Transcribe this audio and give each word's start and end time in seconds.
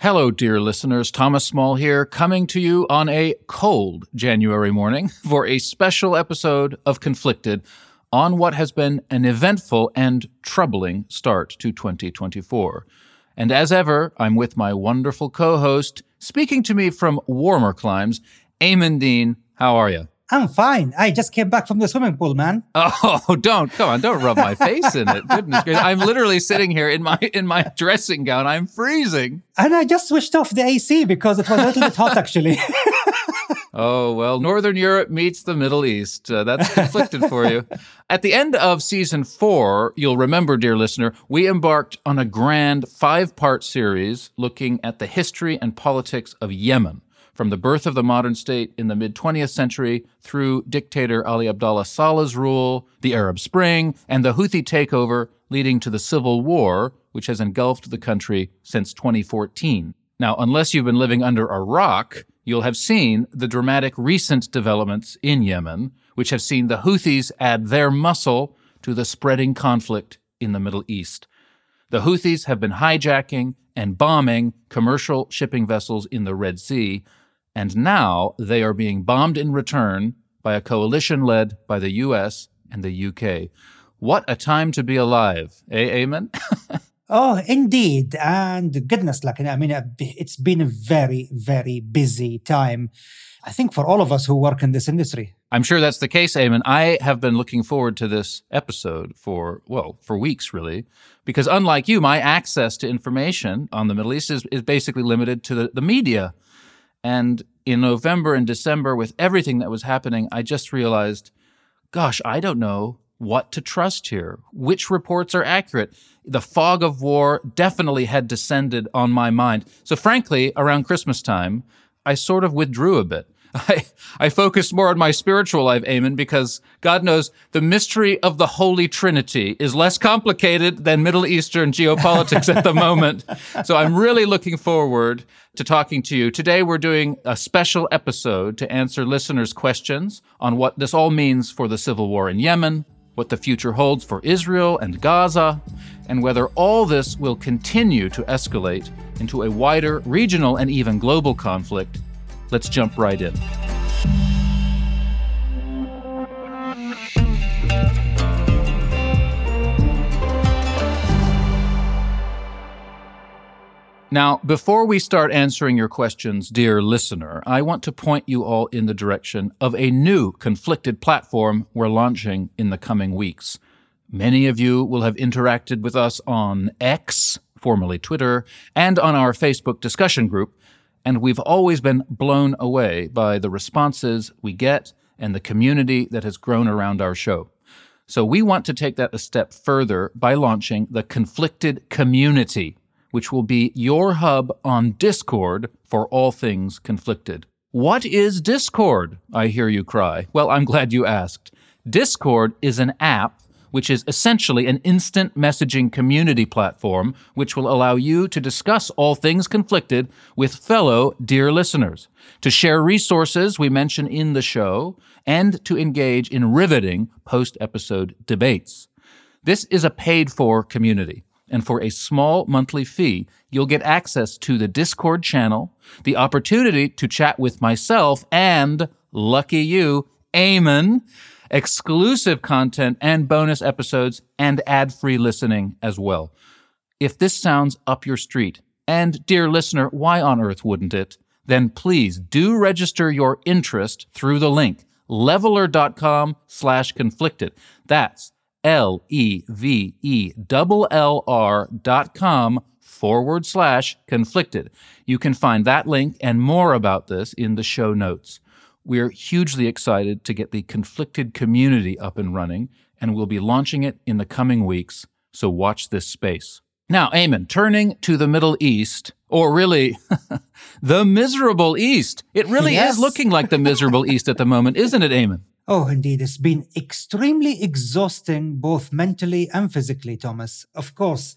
Hello, 0.00 0.30
dear 0.30 0.60
listeners. 0.60 1.10
Thomas 1.10 1.44
Small 1.44 1.74
here, 1.74 2.06
coming 2.06 2.46
to 2.46 2.60
you 2.60 2.86
on 2.88 3.08
a 3.08 3.34
cold 3.48 4.06
January 4.14 4.70
morning 4.70 5.08
for 5.28 5.44
a 5.44 5.58
special 5.58 6.14
episode 6.14 6.78
of 6.86 7.00
Conflicted 7.00 7.62
on 8.12 8.38
what 8.38 8.54
has 8.54 8.70
been 8.70 9.02
an 9.10 9.24
eventful 9.24 9.90
and 9.96 10.28
troubling 10.42 11.04
start 11.08 11.50
to 11.58 11.72
2024. 11.72 12.86
And 13.36 13.50
as 13.50 13.72
ever, 13.72 14.12
I'm 14.18 14.36
with 14.36 14.56
my 14.56 14.72
wonderful 14.72 15.30
co 15.30 15.56
host, 15.56 16.04
speaking 16.20 16.62
to 16.62 16.74
me 16.74 16.90
from 16.90 17.18
warmer 17.26 17.72
climes, 17.72 18.20
Aimen 18.60 19.00
Dean. 19.00 19.34
How 19.54 19.74
are 19.74 19.90
you? 19.90 20.06
I'm 20.30 20.46
fine. 20.46 20.92
I 20.98 21.10
just 21.10 21.32
came 21.32 21.48
back 21.48 21.66
from 21.66 21.78
the 21.78 21.88
swimming 21.88 22.16
pool, 22.16 22.34
man. 22.34 22.62
Oh, 22.74 23.36
don't 23.40 23.72
come 23.72 23.88
on! 23.88 24.00
Don't 24.00 24.22
rub 24.22 24.36
my 24.36 24.54
face 24.54 24.94
in 24.94 25.08
it. 25.08 25.26
Goodness 25.28 25.64
gracious! 25.64 25.82
I'm 25.82 26.00
literally 26.00 26.38
sitting 26.38 26.70
here 26.70 26.90
in 26.90 27.02
my 27.02 27.18
in 27.32 27.46
my 27.46 27.72
dressing 27.76 28.24
gown. 28.24 28.46
I'm 28.46 28.66
freezing. 28.66 29.42
And 29.56 29.74
I 29.74 29.84
just 29.84 30.08
switched 30.08 30.34
off 30.34 30.50
the 30.50 30.62
AC 30.62 31.06
because 31.06 31.38
it 31.38 31.48
was 31.48 31.58
a 31.58 31.66
little 31.66 31.82
bit 31.82 31.96
hot, 31.96 32.18
actually. 32.18 32.58
oh 33.74 34.12
well, 34.12 34.38
Northern 34.38 34.76
Europe 34.76 35.08
meets 35.08 35.44
the 35.44 35.54
Middle 35.54 35.86
East. 35.86 36.30
Uh, 36.30 36.44
that's 36.44 36.74
conflicted 36.74 37.24
for 37.24 37.46
you. 37.46 37.66
At 38.10 38.20
the 38.20 38.34
end 38.34 38.54
of 38.54 38.82
season 38.82 39.24
four, 39.24 39.94
you'll 39.96 40.18
remember, 40.18 40.58
dear 40.58 40.76
listener, 40.76 41.14
we 41.28 41.48
embarked 41.48 41.98
on 42.04 42.18
a 42.18 42.24
grand 42.26 42.86
five-part 42.88 43.64
series 43.64 44.30
looking 44.36 44.78
at 44.84 44.98
the 44.98 45.06
history 45.06 45.58
and 45.60 45.74
politics 45.74 46.34
of 46.42 46.52
Yemen 46.52 47.00
from 47.38 47.50
the 47.50 47.56
birth 47.56 47.86
of 47.86 47.94
the 47.94 48.02
modern 48.02 48.34
state 48.34 48.74
in 48.76 48.88
the 48.88 48.96
mid 48.96 49.14
20th 49.14 49.50
century 49.50 50.04
through 50.20 50.64
dictator 50.68 51.24
Ali 51.24 51.48
Abdullah 51.48 51.84
Saleh's 51.84 52.36
rule, 52.36 52.88
the 53.00 53.14
Arab 53.14 53.38
Spring, 53.38 53.94
and 54.08 54.24
the 54.24 54.32
Houthi 54.34 54.60
takeover 54.60 55.28
leading 55.48 55.78
to 55.78 55.88
the 55.88 56.00
civil 56.00 56.40
war, 56.40 56.94
which 57.12 57.26
has 57.26 57.40
engulfed 57.40 57.90
the 57.90 57.96
country 57.96 58.50
since 58.64 58.92
2014. 58.92 59.94
Now, 60.18 60.34
unless 60.34 60.74
you've 60.74 60.84
been 60.84 60.98
living 60.98 61.22
under 61.22 61.46
a 61.46 61.62
rock, 61.62 62.24
you'll 62.42 62.62
have 62.62 62.76
seen 62.76 63.28
the 63.30 63.46
dramatic 63.46 63.94
recent 63.96 64.50
developments 64.50 65.16
in 65.22 65.44
Yemen, 65.44 65.92
which 66.16 66.30
have 66.30 66.42
seen 66.42 66.66
the 66.66 66.78
Houthis 66.78 67.30
add 67.38 67.68
their 67.68 67.92
muscle 67.92 68.56
to 68.82 68.94
the 68.94 69.04
spreading 69.04 69.54
conflict 69.54 70.18
in 70.40 70.50
the 70.50 70.60
Middle 70.60 70.82
East. 70.88 71.28
The 71.90 72.00
Houthis 72.00 72.46
have 72.46 72.58
been 72.58 72.72
hijacking 72.72 73.54
and 73.76 73.96
bombing 73.96 74.54
commercial 74.70 75.28
shipping 75.30 75.64
vessels 75.64 76.06
in 76.06 76.24
the 76.24 76.34
Red 76.34 76.58
Sea, 76.58 77.04
and 77.58 77.76
now 77.76 78.36
they 78.38 78.62
are 78.62 78.72
being 78.72 79.02
bombed 79.02 79.36
in 79.36 79.50
return 79.50 80.14
by 80.44 80.54
a 80.54 80.60
coalition 80.60 81.22
led 81.22 81.56
by 81.66 81.80
the 81.80 81.90
US 82.06 82.46
and 82.70 82.84
the 82.84 83.06
UK. 83.08 83.50
What 83.98 84.24
a 84.28 84.36
time 84.36 84.70
to 84.70 84.84
be 84.84 84.94
alive, 84.94 85.60
eh, 85.68 85.90
Aimen? 85.90 86.30
oh, 87.10 87.42
indeed. 87.48 88.14
And 88.14 88.86
goodness, 88.86 89.24
like, 89.24 89.40
I 89.40 89.56
mean, 89.56 89.74
it's 89.98 90.36
been 90.36 90.60
a 90.60 90.66
very, 90.66 91.28
very 91.32 91.80
busy 91.80 92.38
time. 92.38 92.90
I 93.42 93.50
think 93.50 93.72
for 93.72 93.84
all 93.84 94.00
of 94.02 94.12
us 94.12 94.26
who 94.26 94.36
work 94.36 94.62
in 94.62 94.70
this 94.70 94.88
industry. 94.88 95.34
I'm 95.50 95.64
sure 95.64 95.80
that's 95.80 95.98
the 95.98 96.06
case, 96.06 96.36
Aimen. 96.36 96.62
I 96.64 96.98
have 97.00 97.20
been 97.20 97.36
looking 97.36 97.64
forward 97.64 97.96
to 97.96 98.06
this 98.06 98.42
episode 98.52 99.14
for, 99.16 99.62
well, 99.66 99.98
for 100.02 100.16
weeks, 100.16 100.54
really, 100.54 100.86
because 101.24 101.48
unlike 101.48 101.88
you, 101.88 102.00
my 102.00 102.20
access 102.20 102.76
to 102.76 102.88
information 102.88 103.68
on 103.72 103.88
the 103.88 103.96
Middle 103.96 104.12
East 104.12 104.30
is, 104.30 104.46
is 104.52 104.62
basically 104.62 105.02
limited 105.02 105.42
to 105.44 105.56
the, 105.56 105.70
the 105.74 105.82
media. 105.82 106.34
And 107.02 107.42
in 107.64 107.80
November 107.80 108.34
and 108.34 108.46
December, 108.46 108.96
with 108.96 109.14
everything 109.18 109.58
that 109.58 109.70
was 109.70 109.82
happening, 109.82 110.28
I 110.32 110.42
just 110.42 110.72
realized, 110.72 111.30
gosh, 111.90 112.20
I 112.24 112.40
don't 112.40 112.58
know 112.58 112.98
what 113.18 113.52
to 113.52 113.60
trust 113.60 114.08
here. 114.08 114.38
Which 114.52 114.90
reports 114.90 115.34
are 115.34 115.44
accurate? 115.44 115.94
The 116.24 116.40
fog 116.40 116.82
of 116.82 117.02
war 117.02 117.40
definitely 117.54 118.06
had 118.06 118.28
descended 118.28 118.88
on 118.94 119.10
my 119.10 119.30
mind. 119.30 119.64
So, 119.84 119.96
frankly, 119.96 120.52
around 120.56 120.84
Christmas 120.84 121.20
time, 121.22 121.64
I 122.06 122.14
sort 122.14 122.44
of 122.44 122.54
withdrew 122.54 122.98
a 122.98 123.04
bit. 123.04 123.28
I, 123.54 123.86
I 124.20 124.28
focused 124.28 124.74
more 124.74 124.88
on 124.88 124.98
my 124.98 125.10
spiritual 125.10 125.64
life, 125.64 125.82
Aimen, 125.86 126.16
because 126.16 126.60
God 126.80 127.02
knows 127.02 127.30
the 127.52 127.60
mystery 127.60 128.22
of 128.22 128.38
the 128.38 128.46
Holy 128.46 128.88
Trinity 128.88 129.56
is 129.58 129.74
less 129.74 129.96
complicated 129.98 130.84
than 130.84 131.02
Middle 131.02 131.26
Eastern 131.26 131.72
geopolitics 131.72 132.54
at 132.54 132.64
the 132.64 132.74
moment. 132.74 133.24
So 133.64 133.76
I'm 133.76 133.94
really 133.94 134.26
looking 134.26 134.56
forward 134.56 135.24
to 135.56 135.64
talking 135.64 136.02
to 136.02 136.16
you. 136.16 136.30
Today, 136.30 136.62
we're 136.62 136.78
doing 136.78 137.16
a 137.24 137.36
special 137.36 137.88
episode 137.90 138.58
to 138.58 138.70
answer 138.70 139.04
listeners' 139.06 139.52
questions 139.52 140.22
on 140.40 140.56
what 140.56 140.78
this 140.78 140.94
all 140.94 141.10
means 141.10 141.50
for 141.50 141.68
the 141.68 141.78
civil 141.78 142.08
war 142.08 142.28
in 142.28 142.38
Yemen, 142.38 142.84
what 143.14 143.30
the 143.30 143.36
future 143.36 143.72
holds 143.72 144.04
for 144.04 144.20
Israel 144.22 144.78
and 144.78 145.00
Gaza, 145.00 145.60
and 146.08 146.22
whether 146.22 146.46
all 146.48 146.86
this 146.86 147.16
will 147.16 147.34
continue 147.34 148.08
to 148.10 148.22
escalate 148.22 148.90
into 149.20 149.42
a 149.42 149.50
wider 149.50 149.98
regional 150.00 150.56
and 150.56 150.70
even 150.70 150.98
global 150.98 151.34
conflict 151.34 151.98
Let's 152.50 152.68
jump 152.68 152.96
right 152.96 153.20
in. 153.20 153.34
Now, 164.10 164.40
before 164.46 164.86
we 164.86 164.98
start 164.98 165.32
answering 165.32 165.76
your 165.76 165.90
questions, 165.90 166.48
dear 166.48 166.80
listener, 166.80 167.42
I 167.44 167.60
want 167.60 167.82
to 167.82 167.92
point 167.92 168.24
you 168.26 168.42
all 168.42 168.66
in 168.68 168.86
the 168.86 168.94
direction 168.94 169.52
of 169.60 169.74
a 169.74 169.90
new 169.90 170.32
conflicted 170.32 171.02
platform 171.02 171.66
we're 171.74 171.88
launching 171.88 172.48
in 172.56 172.70
the 172.70 172.78
coming 172.78 173.14
weeks. 173.14 173.58
Many 174.10 174.46
of 174.46 174.58
you 174.58 174.82
will 174.82 175.02
have 175.02 175.16
interacted 175.16 175.82
with 175.82 175.94
us 175.94 176.22
on 176.26 176.70
X, 176.80 177.38
formerly 177.58 177.98
Twitter, 177.98 178.46
and 178.74 178.98
on 178.98 179.14
our 179.14 179.34
Facebook 179.34 179.82
discussion 179.82 180.26
group, 180.26 180.58
and 181.04 181.20
we've 181.20 181.38
always 181.38 181.80
been 181.80 182.04
blown 182.08 182.54
away 182.58 183.08
by 183.08 183.38
the 183.38 183.50
responses 183.50 184.32
we 184.42 184.52
get 184.52 184.92
and 185.18 185.34
the 185.34 185.40
community 185.40 186.06
that 186.10 186.24
has 186.24 186.36
grown 186.36 186.68
around 186.68 187.00
our 187.00 187.14
show. 187.14 187.50
So 188.06 188.24
we 188.24 188.40
want 188.40 188.64
to 188.66 188.74
take 188.74 188.96
that 188.96 189.14
a 189.14 189.18
step 189.18 189.52
further 189.52 190.10
by 190.14 190.34
launching 190.34 190.88
the 190.90 191.02
Conflicted 191.02 191.90
Community, 191.90 192.76
which 193.10 193.32
will 193.32 193.42
be 193.42 193.72
your 193.74 194.14
hub 194.14 194.50
on 194.64 194.92
Discord 194.92 195.70
for 195.84 196.06
all 196.08 196.32
things 196.32 196.78
conflicted. 196.78 197.46
What 197.70 198.06
is 198.06 198.40
Discord? 198.40 199.18
I 199.34 199.48
hear 199.48 199.68
you 199.68 199.84
cry. 199.84 200.26
Well, 200.32 200.48
I'm 200.50 200.64
glad 200.64 200.92
you 200.92 201.04
asked. 201.04 201.52
Discord 201.88 202.54
is 202.62 202.78
an 202.78 202.94
app 202.98 203.42
which 203.70 203.90
is 203.90 204.04
essentially 204.06 204.66
an 204.66 204.78
instant 204.78 205.34
messaging 205.36 205.92
community 205.92 206.44
platform 206.44 207.14
which 207.34 207.56
will 207.56 207.70
allow 207.70 207.96
you 207.96 208.28
to 208.28 208.40
discuss 208.40 208.90
all 208.90 209.14
things 209.14 209.46
conflicted 209.46 210.08
with 210.36 210.54
fellow 210.54 211.14
dear 211.24 211.52
listeners, 211.52 212.08
to 212.40 212.50
share 212.50 212.82
resources 212.82 213.58
we 213.58 213.68
mention 213.68 214.06
in 214.06 214.32
the 214.32 214.42
show, 214.42 214.96
and 215.26 215.64
to 215.64 215.78
engage 215.78 216.28
in 216.30 216.52
riveting 216.52 217.10
post 217.24 217.56
episode 217.60 218.14
debates. 218.26 218.88
This 219.44 219.64
is 219.64 219.84
a 219.84 219.90
paid 219.90 220.32
for 220.32 220.62
community. 220.62 221.24
And 221.50 221.64
for 221.64 221.82
a 221.82 221.88
small 221.88 222.44
monthly 222.46 222.84
fee, 222.84 223.26
you'll 223.50 223.66
get 223.66 223.82
access 223.82 224.36
to 224.38 224.58
the 224.58 224.68
Discord 224.68 225.22
channel, 225.22 225.74
the 226.04 226.16
opportunity 226.16 226.88
to 226.90 227.08
chat 227.08 227.38
with 227.38 227.62
myself, 227.62 228.24
and 228.30 228.88
lucky 229.12 229.60
you, 229.60 230.08
Aimen, 230.34 231.02
exclusive 231.50 232.42
content 232.42 232.98
and 233.00 233.28
bonus 233.28 233.62
episodes, 233.62 234.22
and 234.38 234.60
ad 234.66 234.92
free 234.92 235.18
listening 235.18 235.76
as 235.82 235.98
well. 235.98 236.32
If 237.00 237.18
this 237.18 237.34
sounds 237.34 237.76
up 237.86 238.06
your 238.06 238.16
street, 238.16 238.60
and 238.86 239.24
dear 239.26 239.48
listener, 239.48 239.88
why 239.88 240.20
on 240.20 240.40
earth 240.40 240.64
wouldn't 240.64 240.94
it? 240.94 241.18
Then 241.46 241.68
please 241.70 242.18
do 242.18 242.56
register 242.56 243.10
your 243.10 243.38
interest 243.44 244.06
through 244.12 244.38
the 244.38 244.50
link 244.50 244.84
levellr.com 245.08 246.36
slash 246.46 246.92
conflicted. 246.92 247.52
That's 247.86 248.32
L 248.64 249.04
E 249.08 249.42
V 249.48 249.94
E 250.02 250.32
L 250.50 250.86
L 250.90 251.24
R 251.26 251.68
dot 251.82 252.14
com 252.14 252.62
forward 252.80 253.46
slash 253.46 253.96
conflicted. 254.06 254.70
You 255.06 255.18
can 255.18 255.34
find 255.34 255.64
that 255.64 255.86
link 255.86 256.16
and 256.20 256.40
more 256.40 256.74
about 256.74 257.06
this 257.06 257.32
in 257.32 257.54
the 257.54 257.62
show 257.62 257.94
notes. 257.94 258.40
We're 258.88 259.10
hugely 259.10 259.66
excited 259.66 260.24
to 260.24 260.32
get 260.32 260.50
the 260.50 260.62
conflicted 260.62 261.34
community 261.34 261.98
up 261.98 262.16
and 262.16 262.34
running, 262.34 262.70
and 262.98 263.14
we'll 263.14 263.26
be 263.26 263.38
launching 263.38 263.82
it 263.82 263.98
in 264.06 264.16
the 264.16 264.24
coming 264.24 264.64
weeks, 264.64 265.06
so 265.30 265.50
watch 265.50 265.90
this 265.90 266.06
space. 266.06 266.62
Now, 266.88 267.10
Aimen, 267.12 267.44
turning 267.44 267.96
to 268.00 268.16
the 268.16 268.26
Middle 268.26 268.56
East, 268.60 269.12
or 269.28 269.52
really 269.52 269.98
the 270.82 271.04
miserable 271.04 271.76
East. 271.76 272.24
It 272.32 272.46
really 272.46 272.72
yes. 272.72 272.94
is 272.94 272.98
looking 273.06 273.28
like 273.28 273.50
the 273.50 273.58
miserable 273.58 274.10
East 274.10 274.26
at 274.26 274.38
the 274.38 274.46
moment, 274.46 274.78
isn't 274.78 275.02
it, 275.02 275.12
Aimen? 275.12 275.44
Oh, 275.68 275.86
indeed. 275.88 276.22
It's 276.22 276.38
been 276.38 276.64
extremely 276.74 277.62
exhausting, 277.62 278.56
both 278.56 278.90
mentally 278.90 279.50
and 279.52 279.70
physically, 279.70 280.16
Thomas. 280.16 280.64
Of 280.74 280.94
course, 280.94 281.36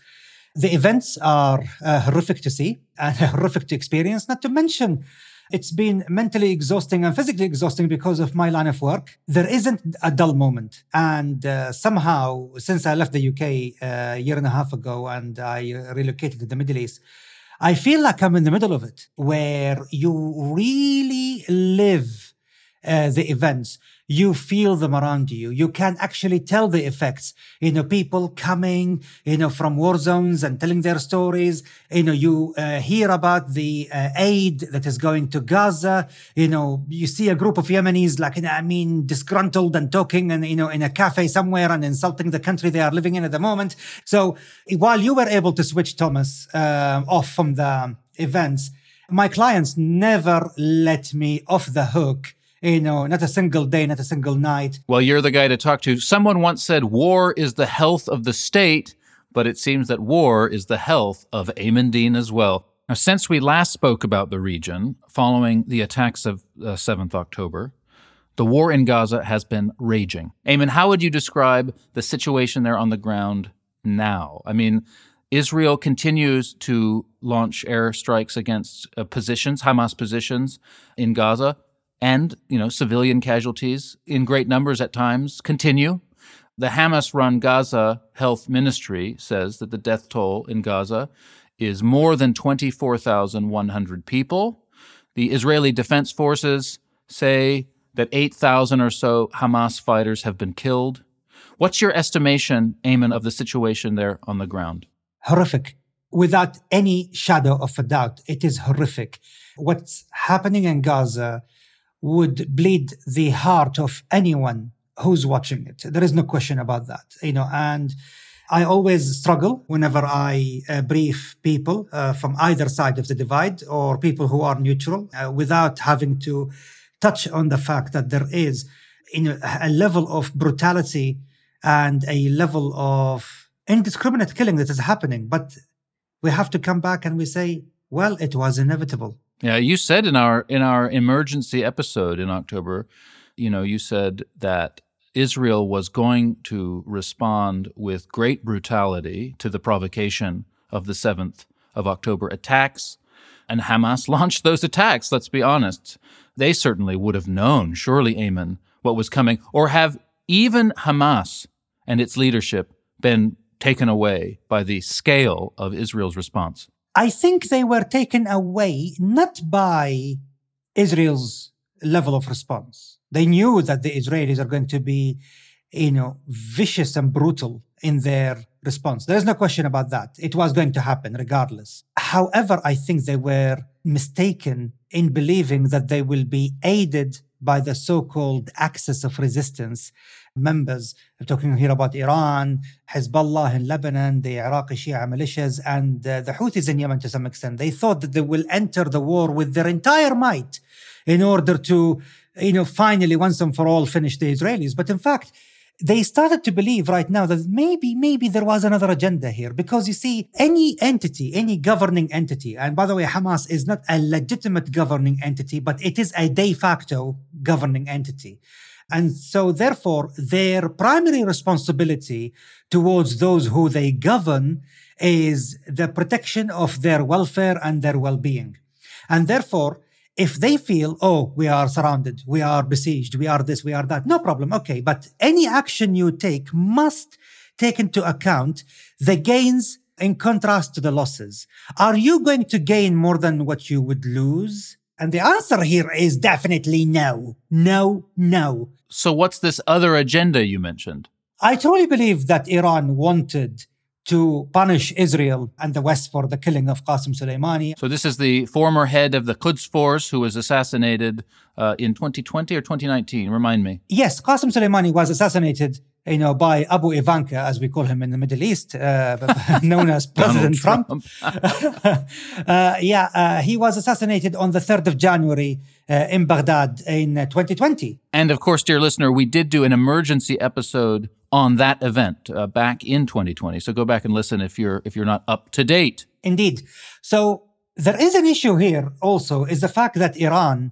the 0.56 0.74
events 0.74 1.18
are 1.18 1.66
uh, 1.84 2.00
horrific 2.00 2.40
to 2.44 2.50
see 2.50 2.80
and 2.98 3.14
horrific 3.18 3.68
to 3.68 3.76
experience, 3.76 4.30
not 4.30 4.42
to 4.44 4.48
mention 4.48 5.04
it's 5.52 5.72
been 5.72 6.04
mentally 6.08 6.52
exhausting 6.52 7.06
and 7.06 7.16
physically 7.16 7.46
exhausting 7.46 7.88
because 7.88 8.20
of 8.20 8.36
my 8.36 8.50
line 8.50 8.68
of 8.68 8.82
work. 8.82 9.20
There 9.28 9.48
isn't 9.48 9.96
a 10.02 10.12
dull 10.12 10.34
moment. 10.34 10.84
And 10.94 11.46
uh, 11.46 11.72
somehow, 11.72 12.50
since 12.58 12.86
I 12.86 12.96
left 12.96 13.14
the 13.14 13.28
UK 13.30 13.82
uh, 13.82 14.16
a 14.16 14.20
year 14.20 14.38
and 14.38 14.48
a 14.48 14.50
half 14.50 14.74
ago 14.74 15.08
and 15.08 15.40
I 15.40 15.72
relocated 15.94 16.40
to 16.40 16.46
the 16.46 16.56
Middle 16.56 16.78
East, 16.78 17.02
I 17.60 17.76
feel 17.76 18.02
like 18.02 18.24
I'm 18.24 18.36
in 18.36 18.44
the 18.44 18.52
middle 18.52 18.74
of 18.74 18.84
it, 18.84 19.08
where 19.16 19.78
you 19.92 20.34
really 20.56 21.46
live 21.48 22.34
uh, 22.84 23.10
the 23.12 23.30
events 23.30 23.78
you 24.12 24.34
feel 24.34 24.76
them 24.76 24.94
around 24.94 25.32
you. 25.32 25.50
You 25.52 25.70
can 25.70 25.96
actually 26.00 26.42
tell 26.42 26.68
the 26.68 26.84
effects. 26.86 27.34
You 27.62 27.72
know, 27.72 27.84
people 27.84 28.24
coming, 28.36 29.04
you 29.24 29.38
know, 29.38 29.50
from 29.50 29.78
war 29.78 29.98
zones 29.98 30.44
and 30.44 30.60
telling 30.60 30.82
their 30.82 31.00
stories. 31.00 31.64
You 31.90 32.04
know, 32.04 32.12
you 32.12 32.54
uh, 32.58 32.80
hear 32.82 33.10
about 33.10 33.54
the 33.54 33.88
uh, 33.92 34.10
aid 34.18 34.60
that 34.74 34.86
is 34.86 34.98
going 34.98 35.30
to 35.30 35.40
Gaza. 35.40 36.10
You 36.36 36.50
know, 36.50 36.84
you 36.90 37.08
see 37.08 37.30
a 37.30 37.36
group 37.36 37.58
of 37.58 37.68
Yemenis, 37.68 38.20
like, 38.20 38.36
you 38.36 38.42
know, 38.42 38.50
I 38.50 38.62
mean, 38.62 39.06
disgruntled 39.06 39.78
and 39.78 39.90
talking 39.90 40.30
and, 40.32 40.46
you 40.46 40.58
know, 40.58 40.68
in 40.68 40.82
a 40.82 40.90
cafe 40.90 41.30
somewhere 41.30 41.72
and 41.72 41.86
insulting 41.86 42.32
the 42.32 42.40
country 42.40 42.70
they 42.70 42.82
are 42.82 42.92
living 42.92 43.16
in 43.16 43.24
at 43.24 43.32
the 43.32 43.40
moment. 43.40 43.78
So 44.04 44.36
while 44.78 45.00
you 45.00 45.14
were 45.16 45.30
able 45.30 45.54
to 45.54 45.64
switch 45.64 45.96
Thomas 45.96 46.48
uh, 46.54 47.04
off 47.08 47.30
from 47.32 47.56
the 47.56 47.96
events, 48.16 48.72
my 49.10 49.30
clients 49.30 49.78
never 49.78 50.52
let 50.58 51.14
me 51.14 51.44
off 51.48 51.66
the 51.68 51.86
hook 51.88 52.36
you 52.62 52.80
know, 52.80 53.08
not 53.08 53.22
a 53.22 53.28
single 53.28 53.66
day, 53.66 53.86
not 53.88 54.00
a 54.00 54.04
single 54.04 54.36
night. 54.36 54.80
Well, 54.88 55.02
you're 55.02 55.22
the 55.22 55.32
guy 55.32 55.48
to 55.48 55.58
talk 55.58 55.82
to. 55.82 56.00
Someone 56.00 56.42
once 56.42 56.64
said 56.64 56.86
war 56.86 57.34
is 57.34 57.56
the 57.56 57.66
health 57.66 58.08
of 58.08 58.24
the 58.24 58.34
state, 58.34 58.96
but 59.32 59.48
it 59.48 59.58
seems 59.58 59.88
that 59.88 60.00
war 60.00 60.48
is 60.48 60.68
the 60.68 60.78
health 60.78 61.26
of 61.34 61.50
Aimen 61.58 61.90
Dean 61.90 62.16
as 62.16 62.32
well. 62.32 62.68
Now, 62.88 62.96
since 62.96 63.30
we 63.30 63.40
last 63.40 63.74
spoke 63.74 64.04
about 64.04 64.30
the 64.30 64.40
region 64.40 64.96
following 65.10 65.64
the 65.68 65.82
attacks 65.82 66.26
of 66.26 66.44
uh, 66.62 66.74
7th 66.74 67.16
October, 67.16 67.74
the 68.36 68.46
war 68.46 68.72
in 68.72 68.86
Gaza 68.86 69.24
has 69.24 69.44
been 69.44 69.72
raging. 69.80 70.32
Aimen, 70.46 70.70
how 70.70 70.90
would 70.90 71.02
you 71.02 71.10
describe 71.10 71.76
the 71.94 72.02
situation 72.02 72.64
there 72.64 72.78
on 72.78 72.90
the 72.90 72.98
ground 72.98 73.52
now? 73.84 74.42
I 74.46 74.54
mean, 74.54 74.86
Israel 75.32 75.78
continues 75.78 76.54
to 76.56 77.06
launch 77.22 77.66
airstrikes 77.68 78.36
against 78.36 78.88
uh, 78.98 79.04
positions, 79.06 79.64
Hamas 79.64 79.98
positions 79.98 80.60
in 80.98 81.14
Gaza 81.14 81.58
and 82.02 82.36
you 82.50 82.58
know 82.58 82.70
civilian 82.70 83.22
casualties 83.22 83.96
in 84.06 84.26
great 84.26 84.48
numbers 84.48 84.82
at 84.82 84.92
times 84.92 85.40
continue. 85.42 86.00
The 86.58 86.68
Hamas-run 86.68 87.40
Gaza 87.40 88.02
Health 88.14 88.50
Ministry 88.50 89.16
says 89.18 89.58
that 89.60 89.72
the 89.72 89.78
death 89.78 90.10
toll 90.10 90.46
in 90.46 90.62
Gaza 90.62 91.10
is 91.58 91.82
more 91.82 92.16
than 92.16 92.34
24,100 92.34 94.06
people. 94.06 94.66
The 95.16 95.32
Israeli 95.32 95.72
Defense 95.72 96.12
Forces 96.12 96.80
say 97.08 97.68
that 97.94 98.10
8,000 98.12 98.82
or 98.82 98.90
so 98.90 99.30
Hamas 99.36 99.80
fighters 99.80 100.24
have 100.24 100.38
been 100.38 100.54
killed. 100.54 101.04
What's 101.58 101.82
your 101.82 101.94
estimation, 101.94 102.76
Aimen, 102.84 103.12
of 103.12 103.24
the 103.24 103.32
situation 103.32 103.96
there 103.96 104.20
on 104.24 104.38
the 104.38 104.48
ground? 104.48 104.88
Horrific. 105.24 105.78
Without 106.12 106.58
any 106.72 107.10
shadow 107.14 107.58
of 107.62 107.78
a 107.78 107.84
doubt, 107.84 108.22
it 108.28 108.44
is 108.44 108.60
horrific. 108.60 109.20
What's 109.56 110.06
happening 110.12 110.66
in 110.66 110.82
Gaza 110.82 111.44
would 112.02 112.56
bleed 112.56 112.94
the 113.06 113.30
heart 113.30 113.80
of 113.80 114.04
anyone 114.12 114.72
who's 115.00 115.26
watching 115.26 115.68
it. 115.68 115.84
There 115.86 116.04
is 116.04 116.14
no 116.14 116.24
question 116.24 116.60
about 116.60 116.88
that, 116.88 117.06
you 117.22 117.34
know, 117.34 117.48
and 117.52 117.94
I 118.50 118.64
always 118.64 119.18
struggle 119.18 119.64
whenever 119.68 120.00
I 120.06 120.62
uh, 120.68 120.82
brief 120.82 121.38
people 121.42 121.88
uh, 121.94 122.12
from 122.12 122.36
either 122.38 122.68
side 122.68 123.00
of 123.00 123.08
the 123.08 123.16
divide 123.16 123.64
or 123.64 123.98
people 123.98 124.28
who 124.28 124.42
are 124.42 124.60
neutral 124.60 125.10
uh, 125.14 125.32
without 125.32 125.80
having 125.80 126.20
to 126.20 126.52
touch 127.00 127.30
on 127.30 127.48
the 127.48 127.58
fact 127.58 127.94
that 127.94 128.10
there 128.10 128.28
is 128.30 128.66
you 129.14 129.22
know, 129.22 129.40
a 129.62 129.70
level 129.70 130.06
of 130.12 130.34
brutality 130.34 131.18
and 131.64 132.04
a 132.10 132.28
level 132.30 132.74
of 132.76 133.50
indiscriminate 133.68 134.36
killing 134.36 134.58
that 134.58 134.70
is 134.70 134.80
happening. 134.80 135.28
But 135.28 135.58
we 136.22 136.32
have 136.32 136.50
to 136.50 136.60
come 136.60 136.82
back 136.82 137.06
and 137.06 137.18
we 137.18 137.26
say, 137.26 137.64
well, 137.90 138.18
it 138.20 138.36
was 138.36 138.58
inevitable. 138.58 139.18
Yeah, 139.42 139.58
you 139.58 139.76
said 139.76 140.06
in 140.06 140.16
our 140.16 140.46
in 140.48 140.62
our 140.62 140.90
emergency 140.90 141.64
episode 141.64 142.20
in 142.20 142.30
October, 142.30 142.88
you 143.36 143.50
know, 143.50 143.64
you 143.64 143.80
said 143.80 144.24
that 144.38 144.82
Israel 145.14 145.68
was 145.68 145.90
going 145.90 146.38
to 146.44 146.84
respond 146.86 147.72
with 147.76 148.12
great 148.12 148.46
brutality 148.46 149.36
to 149.40 149.50
the 149.50 149.60
provocation 149.60 150.46
of 150.70 150.86
the 150.86 150.94
7th 150.94 151.46
of 151.76 151.88
October 151.88 152.28
attacks. 152.28 152.98
And 153.50 153.62
Hamas 153.62 154.08
launched 154.18 154.44
those 154.44 154.64
attacks, 154.64 155.12
let's 155.12 155.28
be 155.30 155.42
honest. 155.42 155.98
They 156.38 156.54
certainly 156.54 156.96
would 156.96 157.16
have 157.16 157.28
known, 157.28 157.74
surely, 157.74 158.18
Aimen, 158.18 158.60
what 158.84 158.96
was 158.96 159.10
coming. 159.10 159.40
Or 159.52 159.70
have 159.70 159.98
even 160.28 160.72
Hamas 160.78 161.48
and 161.86 162.00
its 162.00 162.16
leadership 162.16 162.74
been 163.00 163.36
taken 163.60 163.90
away 163.90 164.40
by 164.48 164.64
the 164.64 164.82
scale 164.82 165.54
of 165.58 165.74
Israel's 165.74 166.16
response? 166.16 166.70
I 166.96 167.10
think 167.10 167.48
they 167.48 167.64
were 167.64 167.84
taken 167.84 168.28
away 168.28 168.96
not 169.00 169.40
by 169.50 170.16
Israel's 170.76 171.52
level 171.82 172.16
of 172.16 172.28
response. 172.28 172.98
They 173.12 173.26
knew 173.26 173.62
that 173.62 173.82
the 173.82 173.92
Israelis 173.92 174.40
are 174.40 174.46
going 174.46 174.68
to 174.68 174.80
be, 174.80 175.20
you 175.72 175.92
know, 175.92 176.18
vicious 176.28 176.96
and 176.96 177.12
brutal 177.12 177.64
in 177.82 178.02
their 178.02 178.46
response. 178.64 179.06
There 179.06 179.18
is 179.18 179.26
no 179.26 179.34
question 179.34 179.66
about 179.66 179.90
that. 179.90 180.16
It 180.20 180.36
was 180.36 180.54
going 180.54 180.72
to 180.74 180.82
happen 180.82 181.14
regardless. 181.14 181.84
However, 181.98 182.62
I 182.64 182.76
think 182.76 183.06
they 183.06 183.16
were 183.16 183.58
mistaken 183.84 184.74
in 184.92 185.14
believing 185.14 185.70
that 185.70 185.88
they 185.88 186.02
will 186.02 186.26
be 186.26 186.54
aided 186.64 187.20
by 187.42 187.60
the 187.60 187.74
so-called 187.74 188.52
axis 188.56 189.04
of 189.04 189.18
resistance 189.18 189.92
members. 190.36 190.96
I'm 191.20 191.26
talking 191.26 191.58
here 191.58 191.72
about 191.72 191.96
Iran, 191.96 192.62
Hezbollah 192.90 193.56
in 193.56 193.68
Lebanon, 193.68 194.22
the 194.22 194.40
Iraqi 194.40 194.76
Shia 194.76 195.08
militias, 195.08 195.60
and 195.66 196.06
uh, 196.08 196.22
the 196.22 196.34
Houthis 196.34 196.70
in 196.70 196.80
Yemen 196.80 197.00
to 197.00 197.10
some 197.10 197.26
extent. 197.26 197.58
They 197.58 197.72
thought 197.72 198.02
that 198.02 198.14
they 198.14 198.22
will 198.22 198.44
enter 198.50 198.86
the 198.86 199.02
war 199.02 199.30
with 199.30 199.54
their 199.54 199.68
entire 199.68 200.16
might 200.16 200.60
in 201.06 201.22
order 201.22 201.58
to, 201.58 202.02
you 202.38 202.54
know, 202.54 202.66
finally 202.66 203.16
once 203.16 203.42
and 203.42 203.56
for 203.56 203.68
all 203.68 203.86
finish 203.86 204.18
the 204.18 204.32
Israelis. 204.32 204.76
But 204.76 204.90
in 204.90 205.00
fact, 205.00 205.32
they 205.84 206.04
started 206.04 206.44
to 206.44 206.52
believe 206.52 206.88
right 206.88 207.10
now 207.10 207.26
that 207.26 207.48
maybe, 207.48 207.96
maybe 207.96 208.30
there 208.30 208.46
was 208.46 208.64
another 208.64 208.90
agenda 208.92 209.32
here. 209.32 209.52
Because 209.52 209.88
you 209.88 209.94
see, 209.94 210.30
any 210.38 210.78
entity, 210.80 211.34
any 211.34 211.58
governing 211.58 212.12
entity, 212.14 212.56
and 212.56 212.76
by 212.76 212.86
the 212.86 212.96
way, 212.96 213.04
Hamas 213.04 213.50
is 213.50 213.66
not 213.66 213.82
a 213.90 214.00
legitimate 214.00 214.72
governing 214.72 215.20
entity, 215.24 215.60
but 215.60 215.84
it 215.84 216.00
is 216.00 216.14
a 216.16 216.30
de 216.30 216.54
facto 216.54 217.18
governing 217.42 217.90
entity. 217.90 218.40
And 218.92 219.12
so, 219.12 219.52
therefore, 219.52 220.12
their 220.18 220.70
primary 220.70 221.24
responsibility 221.24 222.34
towards 222.70 223.18
those 223.18 223.48
who 223.48 223.70
they 223.70 223.92
govern 223.92 224.62
is 225.00 225.58
the 225.68 225.88
protection 225.88 226.50
of 226.50 226.82
their 226.82 227.04
welfare 227.04 227.60
and 227.64 227.82
their 227.82 227.98
well 227.98 228.18
being. 228.18 228.58
And 229.10 229.28
therefore, 229.28 229.82
if 230.18 230.36
they 230.36 230.58
feel, 230.58 230.98
oh, 231.02 231.34
we 231.36 231.48
are 231.48 231.68
surrounded, 231.68 232.22
we 232.28 232.42
are 232.42 232.64
besieged, 232.64 233.16
we 233.16 233.28
are 233.28 233.44
this, 233.44 233.64
we 233.64 233.74
are 233.74 233.86
that, 233.88 234.06
no 234.06 234.20
problem. 234.20 234.54
Okay. 234.54 234.82
But 234.82 235.08
any 235.20 235.48
action 235.48 235.96
you 235.96 236.12
take 236.12 236.54
must 236.54 237.18
take 237.58 237.80
into 237.80 238.08
account 238.08 238.64
the 239.00 239.16
gains 239.16 239.80
in 240.00 240.16
contrast 240.16 240.76
to 240.76 240.82
the 240.82 240.92
losses. 240.92 241.48
Are 241.78 241.96
you 241.96 242.22
going 242.22 242.46
to 242.46 242.60
gain 242.60 242.96
more 242.96 243.18
than 243.18 243.46
what 243.46 243.70
you 243.70 243.82
would 243.82 244.06
lose? 244.06 244.78
And 245.02 245.12
the 245.12 245.20
answer 245.20 245.64
here 245.64 245.90
is 245.90 246.16
definitely 246.16 246.86
no. 246.86 247.36
No, 247.50 248.06
no. 248.16 248.70
So, 248.88 249.12
what's 249.12 249.40
this 249.40 249.60
other 249.66 249.96
agenda 249.96 250.46
you 250.46 250.60
mentioned? 250.60 251.10
I 251.42 251.56
truly 251.56 251.88
believe 251.88 252.28
that 252.28 252.48
Iran 252.48 252.98
wanted 252.98 253.66
to 254.06 254.48
punish 254.54 254.94
Israel 254.96 255.52
and 255.58 255.74
the 255.74 255.82
West 255.82 256.12
for 256.12 256.28
the 256.28 256.38
killing 256.38 256.70
of 256.70 256.86
Qasem 256.86 257.16
Soleimani. 257.20 257.74
So, 257.80 257.88
this 257.88 258.06
is 258.06 258.18
the 258.18 258.46
former 258.46 258.86
head 258.86 259.16
of 259.16 259.26
the 259.26 259.34
Quds 259.34 259.66
Force 259.66 260.12
who 260.12 260.20
was 260.20 260.36
assassinated 260.36 261.24
uh, 261.58 261.74
in 261.80 261.96
2020 261.96 262.56
or 262.56 262.62
2019. 262.62 263.32
Remind 263.32 263.64
me. 263.64 263.82
Yes, 263.90 264.22
Qasem 264.22 264.52
Soleimani 264.52 264.94
was 264.94 265.10
assassinated 265.10 265.80
you 266.06 266.18
know, 266.18 266.34
by 266.34 266.64
Abu 266.64 266.92
Ivanka, 266.92 267.38
as 267.38 267.60
we 267.60 267.70
call 267.70 267.84
him 267.84 268.02
in 268.02 268.10
the 268.10 268.18
Middle 268.18 268.42
East, 268.42 268.74
uh, 268.74 269.18
known 269.64 269.90
as 269.90 270.08
President 270.08 270.56
Trump. 270.56 270.88
Trump. 270.88 271.06
uh, 272.48 272.76
yeah, 272.82 273.10
uh, 273.14 273.42
he 273.42 273.56
was 273.56 273.78
assassinated 273.78 274.36
on 274.36 274.52
the 274.52 274.60
3rd 274.60 274.88
of 274.88 274.98
January 274.98 275.60
uh, 275.90 276.08
in 276.10 276.26
Baghdad 276.26 276.82
in 276.88 277.16
2020. 277.16 278.00
And 278.14 278.32
of 278.32 278.40
course, 278.40 278.64
dear 278.64 278.80
listener, 278.80 279.12
we 279.12 279.26
did 279.26 279.50
do 279.50 279.64
an 279.64 279.72
emergency 279.72 280.40
episode 280.42 281.10
on 281.32 281.58
that 281.58 281.82
event 281.84 282.30
uh, 282.30 282.48
back 282.48 282.84
in 282.84 283.06
2020. 283.06 283.60
So 283.60 283.72
go 283.72 283.86
back 283.86 284.04
and 284.04 284.14
listen 284.14 284.42
if 284.42 284.58
you're 284.58 284.82
if 284.84 284.96
you're 284.96 285.06
not 285.06 285.24
up 285.28 285.52
to 285.52 285.64
date. 285.64 286.06
Indeed. 286.24 286.64
So 287.02 287.44
there 287.76 288.00
is 288.00 288.16
an 288.16 288.26
issue 288.26 288.56
here 288.58 288.92
also 289.02 289.46
is 289.46 289.62
the 289.62 289.70
fact 289.70 289.96
that 289.96 290.18
Iran 290.18 290.72